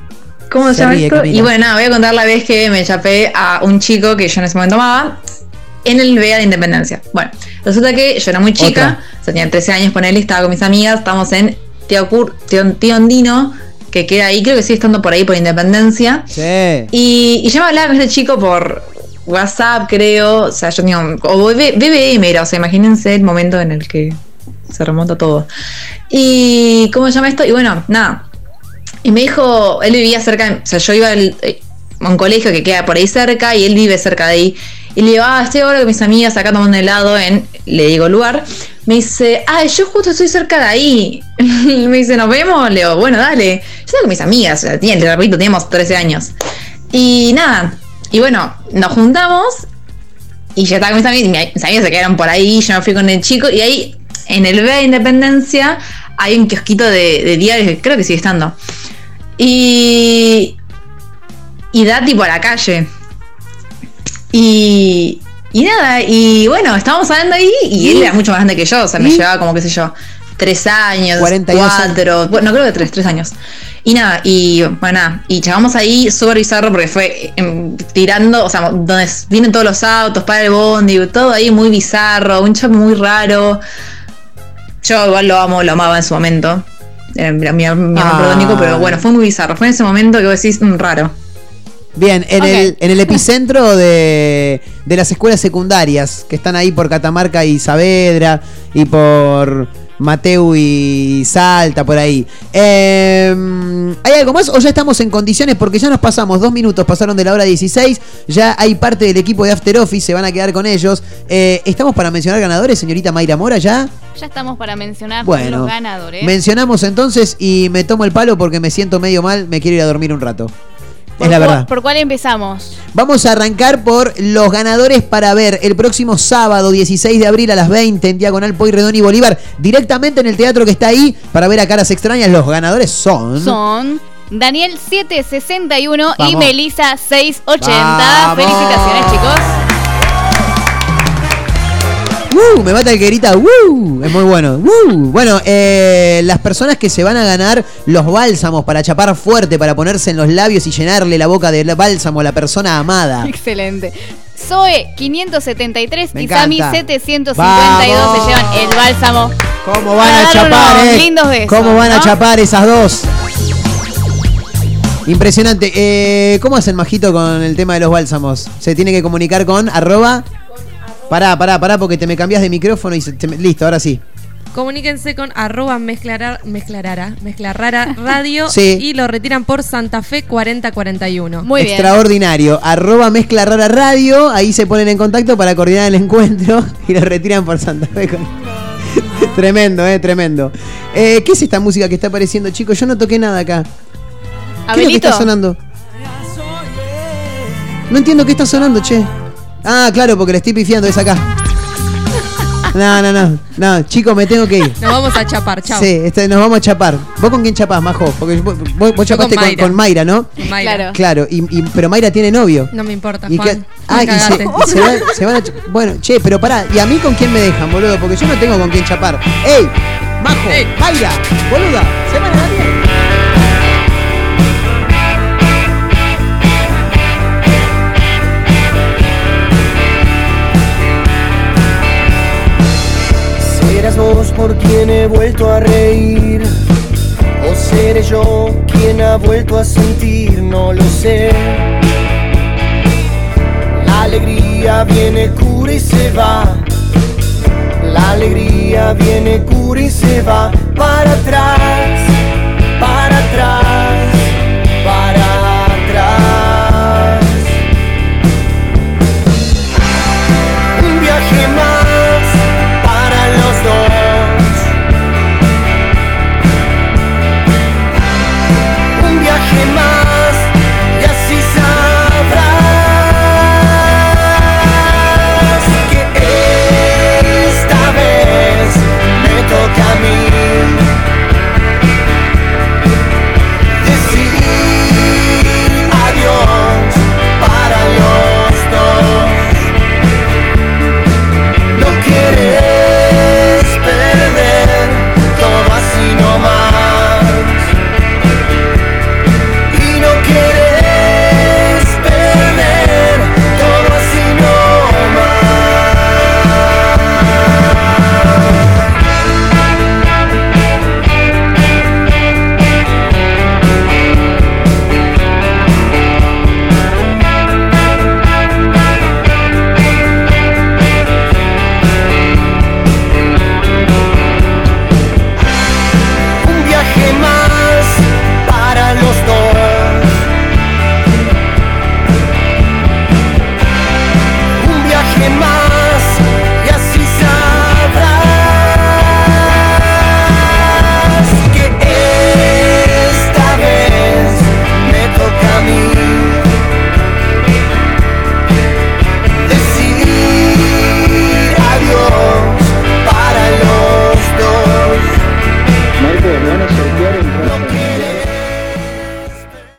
¿Cómo 0.49 0.73
se, 0.73 0.79
llama 0.79 0.95
esto? 0.95 1.17
Camila. 1.17 1.37
Y 1.37 1.41
bueno, 1.41 1.59
nada, 1.59 1.73
voy 1.75 1.83
a 1.83 1.89
contar 1.89 2.13
la 2.13 2.25
vez 2.25 2.43
que 2.43 2.69
me 2.69 2.83
chapé 2.83 3.31
a 3.35 3.61
un 3.63 3.79
chico 3.79 4.15
que 4.15 4.27
yo 4.27 4.41
en 4.41 4.45
ese 4.45 4.57
momento 4.57 4.75
amaba 4.75 5.19
en 5.87 5.99
el 5.99 6.17
VEA 6.17 6.37
de 6.37 6.43
Independencia. 6.43 7.01
Bueno, 7.13 7.31
resulta 7.65 7.93
que 7.93 8.19
yo 8.19 8.31
era 8.31 8.39
muy 8.39 8.53
chica, 8.53 8.99
o 9.21 9.23
sea, 9.23 9.33
tenía 9.33 9.49
13 9.49 9.71
años, 9.73 9.93
ponele, 9.93 10.19
estaba 10.19 10.41
con 10.41 10.49
mis 10.51 10.61
amigas, 10.61 10.99
estábamos 10.99 11.31
en 11.33 11.55
Teocur, 11.87 12.35
Teo- 12.49 12.75
Tiondino, 12.77 13.53
que 13.91 14.05
queda 14.05 14.27
ahí, 14.27 14.43
creo 14.43 14.55
que 14.55 14.63
sigue 14.63 14.75
estando 14.75 15.01
por 15.01 15.13
ahí 15.13 15.23
por 15.23 15.35
Independencia. 15.35 16.23
Sí. 16.27 16.41
Y, 16.91 17.41
y 17.45 17.49
yo 17.49 17.61
me 17.61 17.67
hablaba 17.67 17.87
con 17.87 17.95
este 18.01 18.09
chico 18.09 18.37
por 18.37 18.83
WhatsApp, 19.25 19.87
creo. 19.89 20.43
O 20.43 20.51
sea, 20.51 20.69
yo 20.69 20.77
tenía 20.83 20.99
un. 20.99 21.19
O 21.23 21.37
BBM 21.53 22.23
era, 22.29 22.43
o 22.43 22.45
sea, 22.45 22.57
imagínense 22.57 23.15
el 23.15 23.23
momento 23.23 23.59
en 23.59 23.71
el 23.71 23.87
que 23.87 24.13
se 24.71 24.83
remonta 24.85 25.17
todo. 25.17 25.47
Y. 26.09 26.89
¿Cómo 26.93 27.07
se 27.07 27.13
llama 27.13 27.29
esto? 27.29 27.45
Y 27.45 27.51
bueno, 27.51 27.83
nada. 27.87 28.25
Y 29.03 29.11
me 29.11 29.21
dijo, 29.21 29.81
él 29.81 29.93
vivía 29.93 30.19
cerca, 30.19 30.49
de- 30.49 30.55
o 30.55 30.65
sea, 30.65 30.79
yo 30.79 30.93
iba 30.93 31.09
al- 31.11 31.35
eh, 31.41 31.61
a 32.01 32.09
un 32.09 32.17
colegio 32.17 32.51
que 32.51 32.63
queda 32.63 32.85
por 32.85 32.97
ahí 32.97 33.07
cerca 33.07 33.55
y 33.55 33.65
él 33.65 33.73
vive 33.75 33.97
cerca 33.97 34.27
de 34.27 34.33
ahí. 34.33 34.55
Y 34.97 35.03
le 35.03 35.11
digo, 35.11 35.23
ah, 35.27 35.43
estoy 35.43 35.61
ahora 35.61 35.77
con 35.77 35.87
mis 35.87 36.01
amigas 36.01 36.35
acá 36.37 36.51
tomando 36.51 36.75
helado 36.75 37.15
en, 37.19 37.47
le 37.67 37.85
digo 37.85 38.09
lugar. 38.09 38.43
Me 38.87 38.95
dice, 38.95 39.43
ah, 39.45 39.63
yo 39.63 39.85
justo 39.85 40.09
estoy 40.09 40.27
cerca 40.27 40.57
de 40.57 40.65
ahí. 40.65 41.23
me 41.37 41.97
dice, 41.97 42.17
¿nos 42.17 42.27
vemos? 42.27 42.67
Le 42.71 42.79
digo, 42.79 42.95
bueno, 42.95 43.19
dale. 43.19 43.57
Yo 43.57 43.83
estoy 43.85 43.99
con 44.01 44.09
mis 44.09 44.21
amigas, 44.21 44.63
o 44.63 44.67
sea, 44.67 44.79
tiene- 44.79 44.99
te 44.99 45.15
repito, 45.15 45.37
teníamos 45.37 45.69
13 45.69 45.95
años. 45.95 46.31
Y 46.91 47.31
nada, 47.35 47.75
y 48.11 48.17
bueno, 48.19 48.51
nos 48.71 48.91
juntamos 48.93 49.45
y 50.55 50.65
ya 50.65 50.77
estaba 50.77 50.93
con 50.93 51.01
mis 51.03 51.05
amigas, 51.07 51.27
y 51.27 51.29
mi- 51.45 51.51
mis 51.53 51.63
amigas 51.63 51.83
se 51.83 51.91
quedaron 51.91 52.17
por 52.17 52.27
ahí, 52.27 52.59
yo 52.61 52.73
me 52.73 52.81
fui 52.81 52.95
con 52.95 53.07
el 53.07 53.21
chico 53.21 53.49
y 53.51 53.61
ahí 53.61 53.95
en 54.29 54.47
el 54.47 54.61
B 54.63 54.71
de 54.71 54.81
Independencia 54.81 55.77
hay 56.17 56.39
un 56.39 56.47
kiosquito 56.47 56.83
de, 56.83 57.23
de 57.23 57.37
diarios, 57.37 57.67
que 57.67 57.81
creo 57.81 57.97
que 57.97 58.03
sigue 58.03 58.17
estando. 58.17 58.55
Y, 59.37 60.57
y 61.71 61.85
da 61.85 62.03
tipo 62.03 62.23
a 62.23 62.27
la 62.27 62.41
calle. 62.41 62.87
Y, 64.31 65.21
y 65.53 65.63
nada, 65.63 66.01
y 66.01 66.47
bueno, 66.47 66.75
estábamos 66.75 67.09
hablando 67.11 67.35
ahí 67.35 67.51
y 67.69 67.89
él 67.91 68.03
era 68.03 68.13
mucho 68.13 68.31
más 68.31 68.39
grande 68.39 68.55
que 68.55 68.65
yo, 68.65 68.83
o 68.83 68.87
sea, 68.87 68.99
me 68.99 69.09
llevaba 69.09 69.39
como, 69.39 69.53
qué 69.53 69.61
sé 69.61 69.69
yo, 69.69 69.93
tres 70.35 70.67
años, 70.67 71.19
42 71.19 71.71
cuatro, 71.73 72.27
bueno, 72.27 72.51
creo 72.51 72.65
que 72.65 72.71
tres, 72.71 72.91
tres 72.91 73.05
años. 73.05 73.31
Y 73.83 73.93
nada, 73.93 74.19
y 74.25 74.63
bueno, 74.63 74.99
nada, 74.99 75.23
y 75.29 75.39
llegamos 75.39 75.75
ahí 75.77 76.11
súper 76.11 76.37
bizarro 76.37 76.71
porque 76.71 76.89
fue 76.89 77.31
em, 77.37 77.77
tirando, 77.93 78.43
o 78.43 78.49
sea, 78.49 78.69
donde 78.69 79.07
vienen 79.29 79.51
todos 79.53 79.63
los 79.65 79.81
autos, 79.83 80.23
para 80.23 80.41
el 80.43 80.51
bondi, 80.51 81.07
todo 81.07 81.31
ahí 81.31 81.49
muy 81.51 81.69
bizarro, 81.69 82.41
un 82.41 82.53
chat 82.53 82.69
muy 82.69 82.95
raro. 82.95 83.61
Yo 84.83 85.05
igual 85.07 85.27
lo 85.27 85.37
amo, 85.39 85.63
lo 85.63 85.71
amaba 85.71 85.95
en 85.97 86.03
su 86.03 86.13
momento. 86.13 86.63
Era 87.15 87.31
mi, 87.31 87.45
mi 87.51 87.65
amor 87.65 87.97
Ah. 87.97 88.17
platónico, 88.19 88.57
pero 88.59 88.77
bueno, 88.79 88.97
fue 88.99 89.11
muy 89.11 89.23
bizarro. 89.23 89.55
Fue 89.55 89.67
en 89.67 89.73
ese 89.73 89.83
momento 89.83 90.19
que 90.19 90.25
vos 90.27 90.41
decís, 90.41 90.61
"Mm, 90.61 90.75
raro. 90.77 91.09
Bien, 91.97 92.25
en, 92.29 92.43
el, 92.43 92.77
en 92.79 92.91
el 92.91 92.99
epicentro 92.99 93.75
de, 93.75 94.61
de 94.85 94.95
las 94.95 95.11
escuelas 95.11 95.39
secundarias, 95.41 96.25
que 96.29 96.35
están 96.35 96.55
ahí 96.55 96.71
por 96.71 96.89
Catamarca 96.89 97.43
y 97.43 97.57
Saavedra, 97.59 98.41
y 98.73 98.85
por 98.85 99.67
Mateu 99.99 100.53
y 100.55 101.23
Salta, 101.25 101.83
por 101.83 101.97
ahí. 101.97 102.27
Eh, 102.53 103.95
¿Hay 104.03 104.13
algo 104.13 104.31
más 104.31 104.47
o 104.49 104.59
ya 104.59 104.69
estamos 104.69 104.99
en 104.99 105.09
condiciones? 105.09 105.55
Porque 105.55 105.79
ya 105.79 105.89
nos 105.89 105.99
pasamos, 105.99 106.39
dos 106.39 106.51
minutos 106.51 106.85
pasaron 106.85 107.17
de 107.17 107.23
la 107.23 107.33
hora 107.33 107.45
16, 107.45 107.99
ya 108.27 108.55
hay 108.59 108.75
parte 108.75 109.05
del 109.05 109.17
equipo 109.17 109.43
de 109.43 109.51
After 109.51 109.79
Office, 109.79 110.05
se 110.05 110.13
van 110.13 110.23
a 110.25 110.31
quedar 110.31 110.53
con 110.53 110.67
ellos. 110.67 111.01
Eh, 111.27 111.61
¿Estamos 111.65 111.95
para 111.95 112.11
mencionar 112.11 112.39
ganadores, 112.39 112.77
señorita 112.77 113.11
Mayra 113.11 113.37
Mora, 113.37 113.57
ya? 113.57 113.89
Ya 114.19 114.25
estamos 114.27 114.57
para 114.57 114.75
mencionar 114.75 115.25
Bueno, 115.25 115.59
los 115.59 115.67
ganadores. 115.67 116.23
mencionamos 116.23 116.83
entonces 116.83 117.35
y 117.39 117.69
me 117.71 117.83
tomo 117.83 118.03
el 118.05 118.11
palo 118.11 118.37
porque 118.37 118.59
me 118.59 118.69
siento 118.69 118.99
medio 118.99 119.23
mal, 119.23 119.47
me 119.47 119.59
quiero 119.61 119.77
ir 119.77 119.81
a 119.81 119.85
dormir 119.85 120.13
un 120.13 120.21
rato. 120.21 120.47
¿Por 121.17 121.27
Es 121.27 121.31
la 121.31 121.39
verdad. 121.39 121.67
¿Por 121.67 121.81
cuál 121.81 121.97
empezamos? 121.97 122.77
Vamos 122.93 123.25
a 123.25 123.31
arrancar 123.31 123.83
por 123.83 124.13
los 124.19 124.51
ganadores 124.51 125.01
para 125.01 125.33
ver 125.33 125.59
el 125.63 125.75
próximo 125.75 126.17
sábado 126.17 126.71
16 126.71 127.19
de 127.19 127.27
abril 127.27 127.51
a 127.51 127.55
las 127.55 127.69
20 127.69 128.09
en 128.09 128.17
Diagonal 128.17 128.53
Pueyrredón 128.53 128.95
y 128.95 129.01
Bolívar, 129.01 129.37
directamente 129.57 130.21
en 130.21 130.27
el 130.27 130.37
teatro 130.37 130.65
que 130.65 130.71
está 130.71 130.87
ahí 130.87 131.15
para 131.31 131.47
ver 131.47 131.59
a 131.59 131.67
caras 131.67 131.89
extrañas. 131.91 132.29
Los 132.29 132.45
ganadores 132.47 132.91
son. 132.91 133.43
Son 133.43 133.99
Daniel 134.29 134.77
761 134.77 136.13
y 136.17 136.21
Vamos. 136.21 136.39
Melissa 136.39 136.97
680. 136.97 137.71
Vamos. 137.71 138.35
Felicitaciones, 138.35 139.05
chicos. 139.11 139.56
¡Uh! 142.37 142.63
Me 142.63 142.73
mata 142.73 142.91
el 142.91 142.99
que 142.99 143.05
grita 143.07 143.35
¡Uh! 143.35 144.03
Es 144.03 144.11
muy 144.11 144.23
bueno. 144.23 144.55
¡Uh! 144.55 145.11
Bueno, 145.11 145.41
eh, 145.45 146.21
las 146.23 146.39
personas 146.39 146.77
que 146.77 146.89
se 146.89 147.03
van 147.03 147.17
a 147.17 147.25
ganar 147.25 147.63
los 147.85 148.05
bálsamos 148.05 148.63
para 148.63 148.83
chapar 148.83 149.15
fuerte, 149.15 149.57
para 149.57 149.75
ponerse 149.75 150.11
en 150.11 150.17
los 150.17 150.27
labios 150.27 150.67
y 150.67 150.71
llenarle 150.71 151.17
la 151.17 151.27
boca 151.27 151.51
de 151.51 151.63
bálsamo 151.75 152.19
a 152.19 152.23
la 152.23 152.31
persona 152.31 152.77
amada. 152.77 153.25
Excelente. 153.27 153.93
Zoe 154.37 154.93
573 154.95 156.13
Me 156.13 156.23
y 156.23 156.27
Sami 156.27 156.57
encanta. 156.57 156.77
752 156.77 157.35
Vamos. 157.37 158.25
se 158.25 158.29
llevan 158.29 158.69
el 158.69 158.75
bálsamo. 158.75 159.31
¿Cómo 159.65 159.95
van 159.95 160.25
a 160.25 160.31
chapar, 160.31 160.85
eh? 160.85 160.97
lindos 160.97 161.27
besos, 161.27 161.49
¿Cómo 161.49 161.75
van 161.75 161.91
a 161.91 161.99
chapar 161.99 162.39
esas 162.39 162.65
dos? 162.65 163.01
Impresionante. 165.07 165.71
Eh, 165.73 166.39
¿Cómo 166.39 166.55
hacen 166.55 166.75
majito 166.75 167.11
con 167.11 167.41
el 167.41 167.55
tema 167.55 167.73
de 167.73 167.79
los 167.81 167.89
bálsamos? 167.89 168.47
Se 168.59 168.75
tiene 168.75 168.91
que 168.91 169.01
comunicar 169.01 169.45
con 169.45 169.69
arroba. 169.69 170.23
Pará, 171.09 171.37
pará, 171.37 171.59
pará, 171.59 171.77
porque 171.77 171.97
te 171.97 172.05
me 172.07 172.15
cambias 172.17 172.41
de 172.41 172.49
micrófono 172.49 172.95
y 172.95 173.01
se- 173.01 173.13
te 173.13 173.27
listo, 173.27 173.65
ahora 173.65 173.79
sí. 173.79 173.99
Comuníquense 174.53 175.13
con 175.15 175.31
arroba 175.35 175.77
mezclarar, 175.77 176.43
mezclarara, 176.43 177.15
mezclarara 177.21 177.93
radio 178.03 178.49
Sí. 178.49 178.77
y 178.81 178.93
lo 178.93 179.07
retiran 179.07 179.45
por 179.45 179.61
Santa 179.63 180.01
Fe 180.01 180.23
4041. 180.23 181.57
Extraordinario. 181.57 182.59
Arroba 182.63 183.09
mezcla 183.11 183.45
rara 183.45 183.67
radio. 183.67 184.29
Ahí 184.29 184.51
se 184.53 184.65
ponen 184.65 184.87
en 184.87 184.97
contacto 184.97 185.37
para 185.37 185.55
coordinar 185.55 185.87
el 185.87 185.95
encuentro 185.95 186.65
y 186.87 186.93
lo 186.93 187.01
retiran 187.01 187.45
por 187.45 187.59
Santa 187.59 187.85
Fe. 187.87 188.07
con- 188.07 188.27
tremendo, 189.35 189.85
eh, 189.85 189.99
tremendo. 189.99 190.51
Eh, 190.95 191.21
¿Qué 191.23 191.33
es 191.33 191.41
esta 191.41 191.59
música 191.59 191.87
que 191.87 191.95
está 191.95 192.07
apareciendo, 192.07 192.49
chicos? 192.49 192.79
Yo 192.79 192.85
no 192.87 192.97
toqué 192.97 193.19
nada 193.19 193.39
acá. 193.39 193.63
¿Qué 194.73 194.81
es 194.81 194.85
lo 194.85 194.89
que 194.89 194.95
está 194.95 195.13
sonando? 195.13 195.55
No 197.91 197.97
entiendo 197.99 198.25
qué 198.25 198.31
está 198.31 198.45
sonando, 198.45 198.81
che. 198.81 199.05
Ah, 199.69 199.89
claro, 199.93 200.17
porque 200.17 200.31
le 200.31 200.37
estoy 200.37 200.53
pifiando, 200.53 200.87
es 200.87 200.97
acá. 200.97 201.15
No, 202.73 203.01
no, 203.01 203.11
no. 203.11 203.37
No, 203.57 203.81
chicos, 203.83 204.15
me 204.15 204.27
tengo 204.27 204.47
que 204.47 204.59
ir. 204.59 204.73
Nos 204.81 204.91
vamos 204.91 205.15
a 205.17 205.25
chapar, 205.25 205.61
chao. 205.63 205.79
Sí, 205.81 205.99
este, 206.05 206.27
nos 206.27 206.39
vamos 206.39 206.57
a 206.59 206.61
chapar. 206.61 206.95
¿Vos 207.19 207.29
con 207.31 207.41
quién 207.41 207.55
chapás, 207.55 207.81
Majo? 207.81 208.05
Porque 208.19 208.37
vos, 208.37 208.55
vos- 208.77 208.95
vos 208.95 209.05
chapaste 209.05 209.35
con, 209.35 209.43
Mayra. 209.43 209.63
con 209.63 209.75
Mayra, 209.75 210.05
¿no? 210.05 210.27
Mayra. 210.49 210.75
Claro. 210.75 210.93
Claro, 210.93 211.27
y, 211.29 211.37
y- 211.57 211.63
pero 211.73 211.89
Mayra 211.89 212.11
tiene 212.11 212.29
novio. 212.31 212.69
No 212.71 212.83
me 212.83 212.93
importa, 212.93 213.27
Y 213.29 213.37
Juan. 213.37 213.61
que- 213.61 213.65
ah, 213.87 214.03
y 214.03 214.07
se, 214.07 214.33
y 214.43 214.69
se 214.71 214.79
van, 214.79 214.97
se 215.15 215.25
van 215.25 215.35
a 215.37 215.39
ch- 215.39 215.53
Bueno, 215.71 215.93
che, 216.01 216.19
pero 216.19 216.39
pará, 216.39 216.65
¿y 216.73 216.77
a 216.79 216.85
mí 216.85 216.97
con 216.97 217.15
quién 217.15 217.33
me 217.33 217.39
dejan, 217.39 217.71
boludo? 217.71 217.97
Porque 217.99 218.15
yo 218.15 218.27
no 218.27 218.35
tengo 218.35 218.59
con 218.59 218.69
quién 218.69 218.85
chapar. 218.85 219.19
¡Ey! 219.45 219.67
¡Majo! 220.23 220.47
¡Mayra! 220.79 221.09
¡Boluda! 221.49 221.81
¡Se 222.11 222.19
van 222.19 222.31
a 222.31 222.35
la 222.35 222.47
mierda! 222.47 222.76
Serás 233.77 233.95
vos 233.95 234.31
por 234.31 234.57
quien 234.57 234.89
he 234.89 235.05
vuelto 235.05 235.47
a 235.53 235.59
reír. 235.59 236.41
O 237.47 237.53
seré 237.53 238.01
yo 238.01 238.49
quien 238.65 238.99
ha 239.03 239.17
vuelto 239.17 239.55
a 239.55 239.63
sentir, 239.63 240.41
no 240.41 240.73
lo 240.73 240.81
sé. 240.81 241.29
La 243.85 244.01
alegría 244.01 244.83
viene, 244.83 245.29
cura 245.29 245.73
y 245.73 245.79
se 245.79 246.11
va. 246.11 246.57
La 247.83 248.13
alegría 248.13 248.93
viene, 248.93 249.43
cura 249.43 249.81
y 249.81 249.91
se 249.91 250.23
va. 250.23 250.51
Para 250.75 251.11
atrás, 251.11 251.59
para 252.79 253.15
atrás, 253.15 254.09
para 254.83 255.65
atrás. 255.65 257.25
Un 260.81 260.99
viaje 260.99 261.47
más. 261.55 261.66